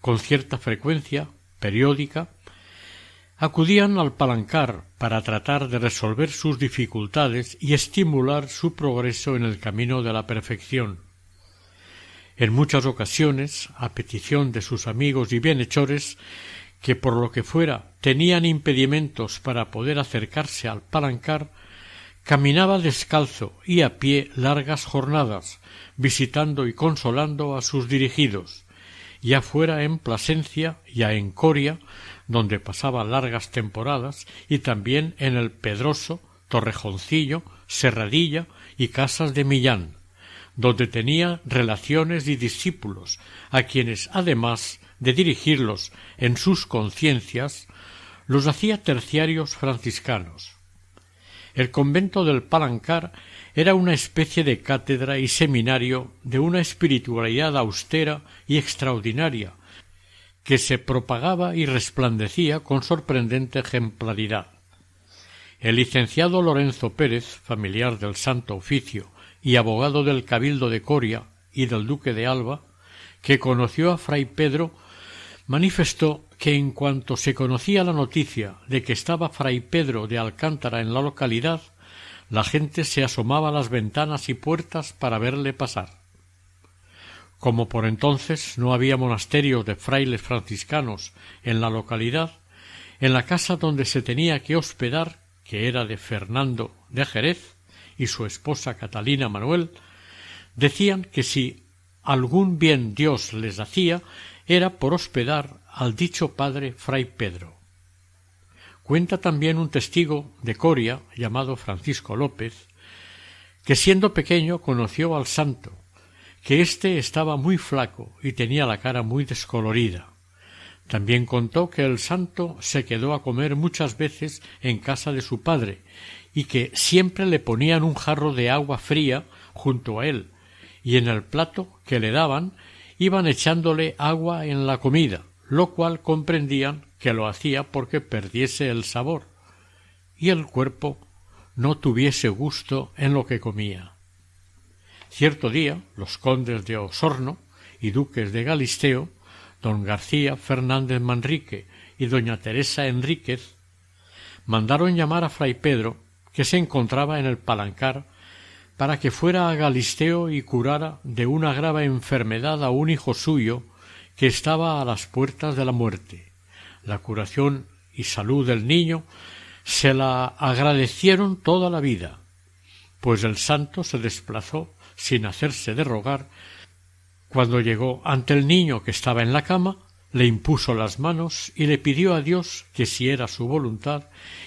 Con 0.00 0.18
cierta 0.18 0.56
frecuencia, 0.56 1.28
periódica, 1.60 2.30
acudían 3.36 3.98
al 3.98 4.14
palancar 4.14 4.84
para 4.96 5.20
tratar 5.22 5.68
de 5.68 5.78
resolver 5.78 6.30
sus 6.30 6.58
dificultades 6.58 7.58
y 7.60 7.74
estimular 7.74 8.48
su 8.48 8.74
progreso 8.74 9.36
en 9.36 9.44
el 9.44 9.60
camino 9.60 10.02
de 10.02 10.12
la 10.14 10.26
perfección. 10.26 11.07
En 12.40 12.52
muchas 12.52 12.86
ocasiones, 12.86 13.68
a 13.76 13.94
petición 13.94 14.52
de 14.52 14.62
sus 14.62 14.86
amigos 14.86 15.32
y 15.32 15.40
bienhechores, 15.40 16.18
que 16.80 16.94
por 16.94 17.14
lo 17.14 17.32
que 17.32 17.42
fuera 17.42 17.90
tenían 18.00 18.44
impedimentos 18.44 19.40
para 19.40 19.72
poder 19.72 19.98
acercarse 19.98 20.68
al 20.68 20.80
palancar, 20.80 21.50
caminaba 22.22 22.78
descalzo 22.78 23.58
y 23.66 23.80
a 23.80 23.98
pie 23.98 24.30
largas 24.36 24.84
jornadas, 24.84 25.58
visitando 25.96 26.68
y 26.68 26.74
consolando 26.74 27.56
a 27.56 27.60
sus 27.60 27.88
dirigidos, 27.88 28.64
ya 29.20 29.42
fuera 29.42 29.82
en 29.82 29.98
Plasencia, 29.98 30.78
ya 30.94 31.14
en 31.14 31.32
Coria, 31.32 31.80
donde 32.28 32.60
pasaba 32.60 33.02
largas 33.02 33.50
temporadas, 33.50 34.28
y 34.48 34.60
también 34.60 35.16
en 35.18 35.36
el 35.36 35.50
Pedroso, 35.50 36.20
Torrejoncillo, 36.46 37.42
Serradilla 37.66 38.46
y 38.76 38.88
Casas 38.88 39.34
de 39.34 39.42
Millán, 39.42 39.97
donde 40.58 40.88
tenía 40.88 41.40
relaciones 41.46 42.26
y 42.26 42.34
discípulos, 42.34 43.20
a 43.50 43.62
quienes, 43.62 44.10
además 44.12 44.80
de 44.98 45.12
dirigirlos 45.12 45.92
en 46.16 46.36
sus 46.36 46.66
conciencias, 46.66 47.68
los 48.26 48.48
hacía 48.48 48.82
terciarios 48.82 49.54
franciscanos. 49.54 50.56
El 51.54 51.70
convento 51.70 52.24
del 52.24 52.42
Palancar 52.42 53.12
era 53.54 53.74
una 53.74 53.94
especie 53.94 54.42
de 54.42 54.60
cátedra 54.60 55.20
y 55.20 55.28
seminario 55.28 56.10
de 56.24 56.40
una 56.40 56.60
espiritualidad 56.60 57.56
austera 57.56 58.22
y 58.48 58.58
extraordinaria, 58.58 59.52
que 60.42 60.58
se 60.58 60.78
propagaba 60.78 61.54
y 61.54 61.66
resplandecía 61.66 62.60
con 62.60 62.82
sorprendente 62.82 63.60
ejemplaridad. 63.60 64.48
El 65.60 65.76
licenciado 65.76 66.42
Lorenzo 66.42 66.94
Pérez, 66.94 67.24
familiar 67.24 68.00
del 68.00 68.16
Santo 68.16 68.56
Oficio 68.56 69.08
y 69.42 69.56
abogado 69.56 70.04
del 70.04 70.24
Cabildo 70.24 70.70
de 70.70 70.82
Coria 70.82 71.24
y 71.52 71.66
del 71.66 71.86
Duque 71.86 72.12
de 72.12 72.26
Alba, 72.26 72.62
que 73.22 73.38
conoció 73.38 73.92
a 73.92 73.98
Fray 73.98 74.24
Pedro, 74.24 74.72
manifestó 75.46 76.24
que 76.38 76.54
en 76.54 76.70
cuanto 76.70 77.16
se 77.16 77.34
conocía 77.34 77.84
la 77.84 77.92
noticia 77.92 78.56
de 78.68 78.82
que 78.82 78.92
estaba 78.92 79.28
Fray 79.28 79.60
Pedro 79.60 80.06
de 80.06 80.18
Alcántara 80.18 80.80
en 80.80 80.94
la 80.94 81.02
localidad, 81.02 81.60
la 82.30 82.44
gente 82.44 82.84
se 82.84 83.02
asomaba 83.02 83.48
a 83.48 83.52
las 83.52 83.70
ventanas 83.70 84.28
y 84.28 84.34
puertas 84.34 84.92
para 84.92 85.18
verle 85.18 85.52
pasar. 85.52 85.98
Como 87.38 87.68
por 87.68 87.86
entonces 87.86 88.58
no 88.58 88.74
había 88.74 88.96
monasterio 88.96 89.62
de 89.62 89.76
frailes 89.76 90.20
franciscanos 90.20 91.12
en 91.42 91.60
la 91.60 91.70
localidad, 91.70 92.32
en 93.00 93.12
la 93.12 93.24
casa 93.24 93.56
donde 93.56 93.84
se 93.84 94.02
tenía 94.02 94.42
que 94.42 94.56
hospedar, 94.56 95.20
que 95.44 95.68
era 95.68 95.86
de 95.86 95.96
Fernando 95.96 96.72
de 96.90 97.06
Jerez 97.06 97.57
y 97.98 98.06
su 98.06 98.24
esposa 98.24 98.76
Catalina 98.76 99.28
Manuel, 99.28 99.70
decían 100.56 101.04
que 101.04 101.22
si 101.22 101.64
algún 102.02 102.58
bien 102.58 102.94
Dios 102.94 103.34
les 103.34 103.60
hacía 103.60 104.02
era 104.46 104.78
por 104.78 104.94
hospedar 104.94 105.60
al 105.70 105.94
dicho 105.94 106.34
padre 106.34 106.72
fray 106.72 107.04
Pedro. 107.04 107.54
Cuenta 108.82 109.18
también 109.18 109.58
un 109.58 109.68
testigo 109.68 110.32
de 110.42 110.54
Coria 110.54 111.00
llamado 111.14 111.56
Francisco 111.56 112.16
López, 112.16 112.68
que 113.64 113.76
siendo 113.76 114.14
pequeño 114.14 114.60
conoció 114.60 115.14
al 115.14 115.26
santo 115.26 115.72
que 116.42 116.62
éste 116.62 116.96
estaba 116.96 117.36
muy 117.36 117.58
flaco 117.58 118.12
y 118.22 118.32
tenía 118.32 118.64
la 118.64 118.78
cara 118.78 119.02
muy 119.02 119.26
descolorida. 119.26 120.08
También 120.86 121.26
contó 121.26 121.68
que 121.68 121.84
el 121.84 121.98
santo 121.98 122.56
se 122.60 122.86
quedó 122.86 123.12
a 123.12 123.22
comer 123.22 123.56
muchas 123.56 123.98
veces 123.98 124.40
en 124.62 124.78
casa 124.78 125.12
de 125.12 125.20
su 125.20 125.42
padre 125.42 125.82
y 126.34 126.44
que 126.44 126.70
siempre 126.74 127.26
le 127.26 127.38
ponían 127.38 127.82
un 127.82 127.94
jarro 127.94 128.32
de 128.32 128.50
agua 128.50 128.78
fría 128.78 129.24
junto 129.54 130.00
a 130.00 130.06
él 130.06 130.30
y 130.82 130.96
en 130.96 131.08
el 131.08 131.22
plato 131.22 131.68
que 131.84 132.00
le 132.00 132.10
daban 132.12 132.52
iban 132.98 133.26
echándole 133.26 133.94
agua 133.98 134.46
en 134.46 134.66
la 134.66 134.78
comida, 134.78 135.24
lo 135.48 135.74
cual 135.74 136.00
comprendían 136.00 136.86
que 136.98 137.12
lo 137.12 137.26
hacía 137.26 137.64
porque 137.64 138.00
perdiese 138.00 138.70
el 138.70 138.84
sabor 138.84 139.26
y 140.16 140.30
el 140.30 140.46
cuerpo 140.46 140.98
no 141.56 141.76
tuviese 141.76 142.28
gusto 142.28 142.92
en 142.96 143.14
lo 143.14 143.26
que 143.26 143.38
comía. 143.40 143.92
Cierto 145.10 145.50
día, 145.50 145.82
los 145.96 146.18
condes 146.18 146.64
de 146.64 146.76
Osorno 146.76 147.38
y 147.80 147.90
duques 147.90 148.32
de 148.32 148.44
Galisteo, 148.44 149.08
don 149.62 149.84
García 149.84 150.36
Fernández 150.36 151.00
Manrique 151.00 151.66
y 151.98 152.06
doña 152.06 152.40
Teresa 152.40 152.86
Enríquez, 152.86 153.56
mandaron 154.46 154.96
llamar 154.96 155.24
a 155.24 155.28
fray 155.28 155.54
Pedro, 155.54 155.96
que 156.38 156.44
se 156.44 156.56
encontraba 156.56 157.18
en 157.18 157.26
el 157.26 157.36
palancar, 157.36 158.06
para 158.76 159.00
que 159.00 159.10
fuera 159.10 159.50
a 159.50 159.56
Galisteo 159.56 160.30
y 160.30 160.42
curara 160.42 161.00
de 161.02 161.26
una 161.26 161.52
grave 161.52 161.84
enfermedad 161.84 162.62
a 162.62 162.70
un 162.70 162.90
hijo 162.90 163.12
suyo 163.12 163.64
que 164.14 164.28
estaba 164.28 164.80
a 164.80 164.84
las 164.84 165.08
puertas 165.08 165.56
de 165.56 165.64
la 165.64 165.72
muerte. 165.72 166.30
La 166.84 166.98
curación 166.98 167.66
y 167.92 168.04
salud 168.04 168.46
del 168.46 168.68
niño 168.68 169.02
se 169.64 169.94
la 169.94 170.26
agradecieron 170.26 171.42
toda 171.42 171.70
la 171.70 171.80
vida, 171.80 172.20
pues 173.00 173.24
el 173.24 173.36
santo 173.36 173.82
se 173.82 173.98
desplazó 173.98 174.72
sin 174.94 175.26
hacerse 175.26 175.74
de 175.74 175.82
rogar, 175.82 176.28
cuando 177.28 177.60
llegó 177.60 178.00
ante 178.04 178.34
el 178.34 178.46
niño 178.46 178.84
que 178.84 178.92
estaba 178.92 179.24
en 179.24 179.32
la 179.32 179.42
cama, 179.42 179.78
le 180.12 180.26
impuso 180.26 180.72
las 180.72 181.00
manos 181.00 181.50
y 181.56 181.66
le 181.66 181.78
pidió 181.78 182.14
a 182.14 182.22
Dios 182.22 182.64
que 182.74 182.86
si 182.86 183.08
era 183.08 183.26
su 183.26 183.48
voluntad 183.48 184.04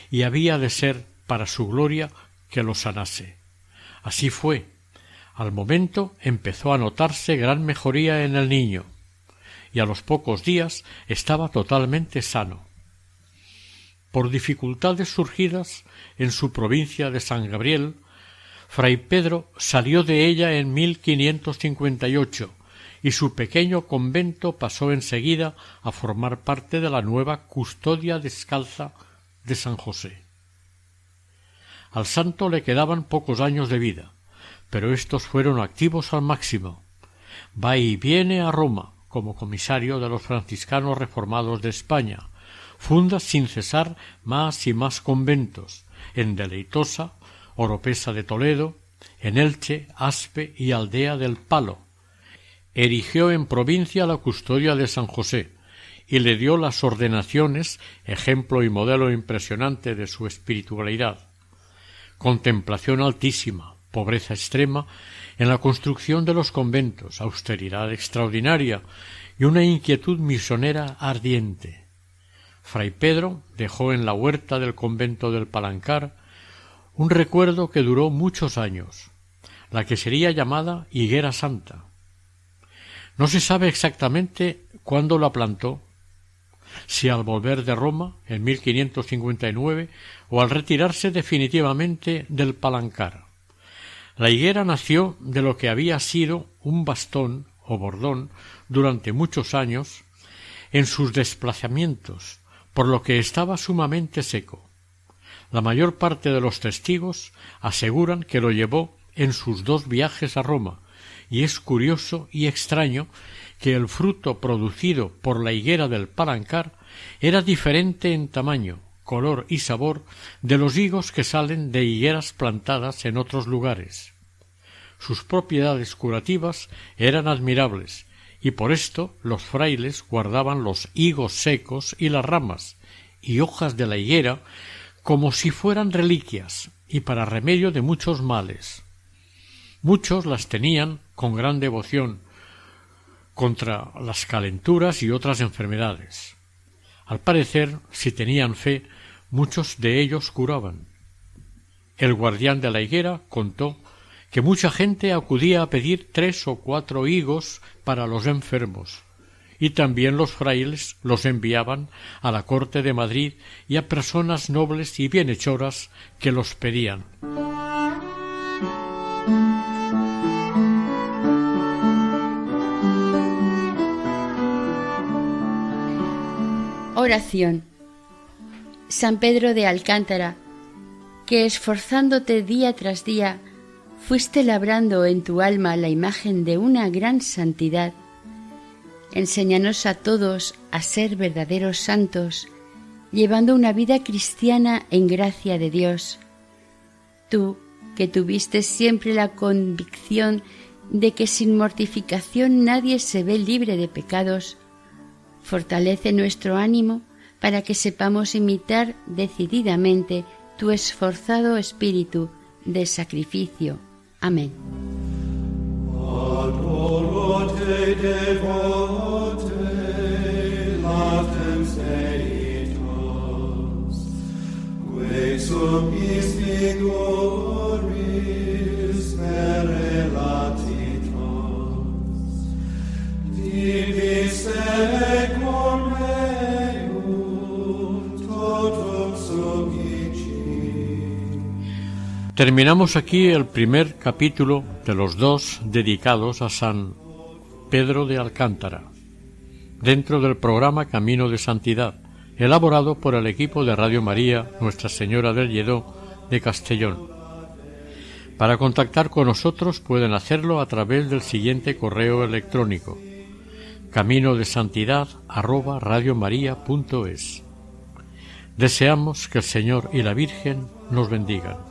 y 0.09 0.21
había 0.21 0.57
de 0.57 0.69
ser 0.69 1.10
para 1.31 1.47
su 1.47 1.65
gloria 1.69 2.11
que 2.49 2.61
lo 2.61 2.75
sanase. 2.75 3.37
Así 4.03 4.29
fue. 4.29 4.65
Al 5.33 5.53
momento 5.53 6.13
empezó 6.19 6.73
a 6.73 6.77
notarse 6.77 7.37
gran 7.37 7.63
mejoría 7.65 8.25
en 8.25 8.35
el 8.35 8.49
niño, 8.49 8.83
y 9.71 9.79
a 9.79 9.85
los 9.85 10.01
pocos 10.01 10.43
días 10.43 10.83
estaba 11.07 11.47
totalmente 11.47 12.21
sano. 12.21 12.65
Por 14.11 14.29
dificultades 14.29 15.07
surgidas 15.07 15.85
en 16.17 16.31
su 16.33 16.51
provincia 16.51 17.11
de 17.11 17.21
San 17.21 17.49
Gabriel, 17.49 17.95
Fray 18.67 18.97
Pedro 18.97 19.49
salió 19.55 20.03
de 20.03 20.25
ella 20.25 20.51
en 20.57 20.73
1558 20.73 22.53
y 23.01 23.11
su 23.11 23.35
pequeño 23.35 23.83
convento 23.83 24.57
pasó 24.57 24.91
enseguida 24.91 25.55
a 25.81 25.93
formar 25.93 26.41
parte 26.41 26.81
de 26.81 26.89
la 26.89 27.01
nueva 27.01 27.47
custodia 27.47 28.19
descalza 28.19 28.91
de 29.45 29.55
San 29.55 29.77
José. 29.77 30.29
Al 31.91 32.05
santo 32.05 32.49
le 32.49 32.63
quedaban 32.63 33.03
pocos 33.03 33.41
años 33.41 33.69
de 33.69 33.77
vida, 33.77 34.13
pero 34.69 34.93
estos 34.93 35.23
fueron 35.23 35.59
activos 35.59 36.13
al 36.13 36.21
máximo. 36.21 36.83
Va 37.61 37.77
y 37.77 37.97
viene 37.97 38.39
a 38.39 38.51
Roma 38.51 38.93
como 39.09 39.35
comisario 39.35 39.99
de 39.99 40.07
los 40.07 40.21
franciscanos 40.21 40.97
reformados 40.97 41.61
de 41.61 41.69
España, 41.69 42.29
funda 42.77 43.19
sin 43.19 43.47
cesar 43.47 43.97
más 44.23 44.65
y 44.67 44.73
más 44.73 45.01
conventos, 45.01 45.85
en 46.15 46.37
Deleitosa, 46.37 47.13
Oropesa 47.55 48.13
de 48.13 48.23
Toledo, 48.23 48.77
en 49.19 49.37
Elche, 49.37 49.87
Aspe 49.95 50.53
y 50.57 50.71
Aldea 50.71 51.17
del 51.17 51.35
Palo. 51.35 51.79
Erigió 52.73 53.31
en 53.31 53.47
provincia 53.47 54.05
la 54.05 54.15
custodia 54.15 54.75
de 54.75 54.87
San 54.87 55.07
José 55.07 55.51
y 56.07 56.19
le 56.19 56.37
dio 56.37 56.55
las 56.55 56.85
ordenaciones, 56.85 57.81
ejemplo 58.05 58.63
y 58.63 58.69
modelo 58.69 59.11
impresionante 59.11 59.93
de 59.93 60.07
su 60.07 60.25
espiritualidad. 60.25 61.30
Contemplación 62.21 63.01
altísima, 63.01 63.77
pobreza 63.89 64.35
extrema 64.35 64.85
en 65.39 65.49
la 65.49 65.57
construcción 65.57 66.23
de 66.23 66.35
los 66.35 66.51
conventos, 66.51 67.19
austeridad 67.19 67.91
extraordinaria 67.91 68.83
y 69.39 69.45
una 69.45 69.63
inquietud 69.63 70.19
misionera 70.19 70.97
ardiente. 70.99 71.83
Fray 72.61 72.91
Pedro 72.91 73.41
dejó 73.57 73.91
en 73.91 74.05
la 74.05 74.13
huerta 74.13 74.59
del 74.59 74.75
convento 74.75 75.31
del 75.31 75.47
Palancar 75.47 76.15
un 76.93 77.09
recuerdo 77.09 77.71
que 77.71 77.81
duró 77.81 78.11
muchos 78.11 78.59
años, 78.59 79.09
la 79.71 79.85
que 79.87 79.97
sería 79.97 80.29
llamada 80.29 80.85
Higuera 80.91 81.31
Santa. 81.31 81.85
No 83.17 83.25
se 83.25 83.39
sabe 83.39 83.67
exactamente 83.67 84.61
cuándo 84.83 85.17
la 85.17 85.31
plantó, 85.31 85.81
si 86.85 87.09
al 87.09 87.23
volver 87.23 87.65
de 87.65 87.73
Roma 87.73 88.15
en 88.27 88.43
1559 88.43 89.89
o 90.31 90.41
al 90.41 90.49
retirarse 90.49 91.11
definitivamente 91.11 92.25
del 92.29 92.55
Palancar. 92.55 93.25
La 94.15 94.29
higuera 94.29 94.63
nació 94.63 95.17
de 95.19 95.41
lo 95.41 95.57
que 95.57 95.67
había 95.67 95.99
sido 95.99 96.47
un 96.61 96.85
bastón 96.85 97.47
o 97.65 97.77
bordón 97.77 98.29
durante 98.69 99.11
muchos 99.11 99.53
años 99.53 100.05
en 100.71 100.85
sus 100.85 101.11
desplazamientos, 101.11 102.39
por 102.73 102.87
lo 102.87 103.03
que 103.03 103.19
estaba 103.19 103.57
sumamente 103.57 104.23
seco. 104.23 104.69
La 105.51 105.59
mayor 105.59 105.97
parte 105.97 106.31
de 106.31 106.39
los 106.39 106.61
testigos 106.61 107.33
aseguran 107.59 108.23
que 108.23 108.39
lo 108.39 108.51
llevó 108.51 108.97
en 109.15 109.33
sus 109.33 109.65
dos 109.65 109.89
viajes 109.89 110.37
a 110.37 110.43
Roma, 110.43 110.79
y 111.29 111.43
es 111.43 111.59
curioso 111.59 112.29
y 112.31 112.47
extraño 112.47 113.07
que 113.59 113.73
el 113.73 113.89
fruto 113.89 114.39
producido 114.39 115.09
por 115.09 115.43
la 115.43 115.51
higuera 115.51 115.89
del 115.89 116.07
Palancar 116.07 116.71
era 117.19 117.41
diferente 117.41 118.13
en 118.13 118.29
tamaño, 118.29 118.79
color 119.11 119.45
y 119.49 119.57
sabor 119.57 120.05
de 120.41 120.57
los 120.57 120.77
higos 120.77 121.11
que 121.11 121.25
salen 121.25 121.73
de 121.73 121.83
higueras 121.83 122.31
plantadas 122.31 123.03
en 123.03 123.17
otros 123.17 123.45
lugares. 123.45 124.13
Sus 124.99 125.25
propiedades 125.25 125.97
curativas 125.97 126.69
eran 126.95 127.27
admirables, 127.27 128.05
y 128.41 128.51
por 128.51 128.71
esto 128.71 129.13
los 129.21 129.41
frailes 129.43 130.05
guardaban 130.09 130.63
los 130.63 130.87
higos 130.93 131.33
secos 131.33 131.93
y 131.99 132.07
las 132.07 132.23
ramas 132.23 132.77
y 133.21 133.41
hojas 133.41 133.75
de 133.75 133.85
la 133.85 133.97
higuera 133.97 134.43
como 135.03 135.33
si 135.33 135.51
fueran 135.51 135.91
reliquias 135.91 136.69
y 136.87 137.01
para 137.01 137.25
remedio 137.25 137.71
de 137.71 137.81
muchos 137.81 138.21
males. 138.21 138.81
Muchos 139.81 140.25
las 140.25 140.47
tenían 140.47 141.01
con 141.15 141.35
gran 141.35 141.59
devoción 141.59 142.21
contra 143.33 143.91
las 143.99 144.25
calenturas 144.25 145.03
y 145.03 145.11
otras 145.11 145.41
enfermedades. 145.41 146.37
Al 147.05 147.19
parecer, 147.19 147.75
si 147.91 148.13
tenían 148.13 148.55
fe, 148.55 148.87
muchos 149.31 149.79
de 149.79 150.01
ellos 150.01 150.29
curaban. 150.29 150.85
El 151.97 152.13
guardián 152.13 152.61
de 152.61 152.69
la 152.69 152.81
higuera 152.81 153.21
contó 153.29 153.77
que 154.29 154.41
mucha 154.41 154.69
gente 154.69 155.13
acudía 155.13 155.61
a 155.61 155.69
pedir 155.69 156.09
tres 156.11 156.47
o 156.47 156.55
cuatro 156.55 157.07
higos 157.07 157.61
para 157.83 158.07
los 158.07 158.27
enfermos, 158.27 159.03
y 159.59 159.71
también 159.71 160.17
los 160.17 160.31
frailes 160.31 160.97
los 161.03 161.25
enviaban 161.25 161.89
a 162.21 162.31
la 162.31 162.43
corte 162.43 162.81
de 162.81 162.93
Madrid 162.93 163.33
y 163.67 163.77
a 163.77 163.87
personas 163.87 164.49
nobles 164.49 164.99
y 164.99 165.07
bienhechoras 165.07 165.89
que 166.19 166.31
los 166.31 166.55
pedían. 166.55 167.03
Oración. 176.95 177.70
San 178.91 179.19
Pedro 179.21 179.53
de 179.53 179.65
Alcántara, 179.65 180.35
que 181.25 181.45
esforzándote 181.45 182.43
día 182.43 182.73
tras 182.73 183.05
día 183.05 183.39
fuiste 184.05 184.43
labrando 184.43 185.05
en 185.05 185.23
tu 185.23 185.39
alma 185.39 185.77
la 185.77 185.87
imagen 185.87 186.43
de 186.43 186.57
una 186.57 186.89
gran 186.89 187.21
santidad, 187.21 187.93
enséñanos 189.13 189.85
a 189.85 189.93
todos 189.93 190.55
a 190.71 190.81
ser 190.81 191.15
verdaderos 191.15 191.77
santos, 191.77 192.49
llevando 193.13 193.55
una 193.55 193.71
vida 193.71 194.03
cristiana 194.03 194.85
en 194.91 195.07
gracia 195.07 195.57
de 195.57 195.69
Dios. 195.69 196.19
Tú, 197.29 197.57
que 197.95 198.09
tuviste 198.09 198.61
siempre 198.61 199.13
la 199.13 199.29
convicción 199.29 200.43
de 200.89 201.13
que 201.13 201.27
sin 201.27 201.55
mortificación 201.55 202.65
nadie 202.65 202.99
se 202.99 203.23
ve 203.23 203.37
libre 203.39 203.77
de 203.77 203.87
pecados, 203.87 204.57
fortalece 205.43 206.11
nuestro 206.11 206.57
ánimo 206.57 207.01
para 207.41 207.63
que 207.63 207.73
sepamos 207.73 208.35
imitar 208.35 208.95
decididamente 209.07 210.23
tu 210.57 210.69
esforzado 210.69 211.57
espíritu 211.57 212.29
de 212.63 212.85
sacrificio. 212.85 213.79
Amén. 214.21 214.51
Terminamos 242.41 242.95
aquí 242.95 243.27
el 243.27 243.45
primer 243.45 243.99
capítulo 243.99 244.63
de 244.83 244.95
los 244.95 245.15
dos 245.15 245.61
dedicados 245.63 246.41
a 246.41 246.49
San 246.49 246.95
Pedro 247.69 248.07
de 248.07 248.17
Alcántara, 248.17 248.85
dentro 249.79 250.19
del 250.19 250.37
programa 250.37 250.87
Camino 250.87 251.29
de 251.29 251.37
Santidad, 251.37 252.01
elaborado 252.37 252.95
por 252.95 253.13
el 253.13 253.27
equipo 253.27 253.63
de 253.63 253.75
Radio 253.75 254.01
María 254.01 254.49
Nuestra 254.59 254.89
Señora 254.89 255.33
del 255.33 255.51
Lledó 255.51 255.95
de 256.31 256.41
Castellón. 256.41 257.11
Para 258.39 258.57
contactar 258.57 259.11
con 259.11 259.27
nosotros 259.27 259.79
pueden 259.79 260.13
hacerlo 260.13 260.61
a 260.61 260.65
través 260.65 261.11
del 261.11 261.21
siguiente 261.21 261.77
correo 261.77 262.23
electrónico 262.23 262.97
camino 263.91 264.33
de 264.33 264.45
santidad 264.45 265.07
arroba 265.27 265.79
Deseamos 268.57 269.27
que 269.27 269.37
el 269.37 269.43
Señor 269.43 269.91
y 269.93 270.01
la 270.01 270.15
Virgen 270.15 270.65
nos 270.89 271.07
bendigan. 271.07 271.70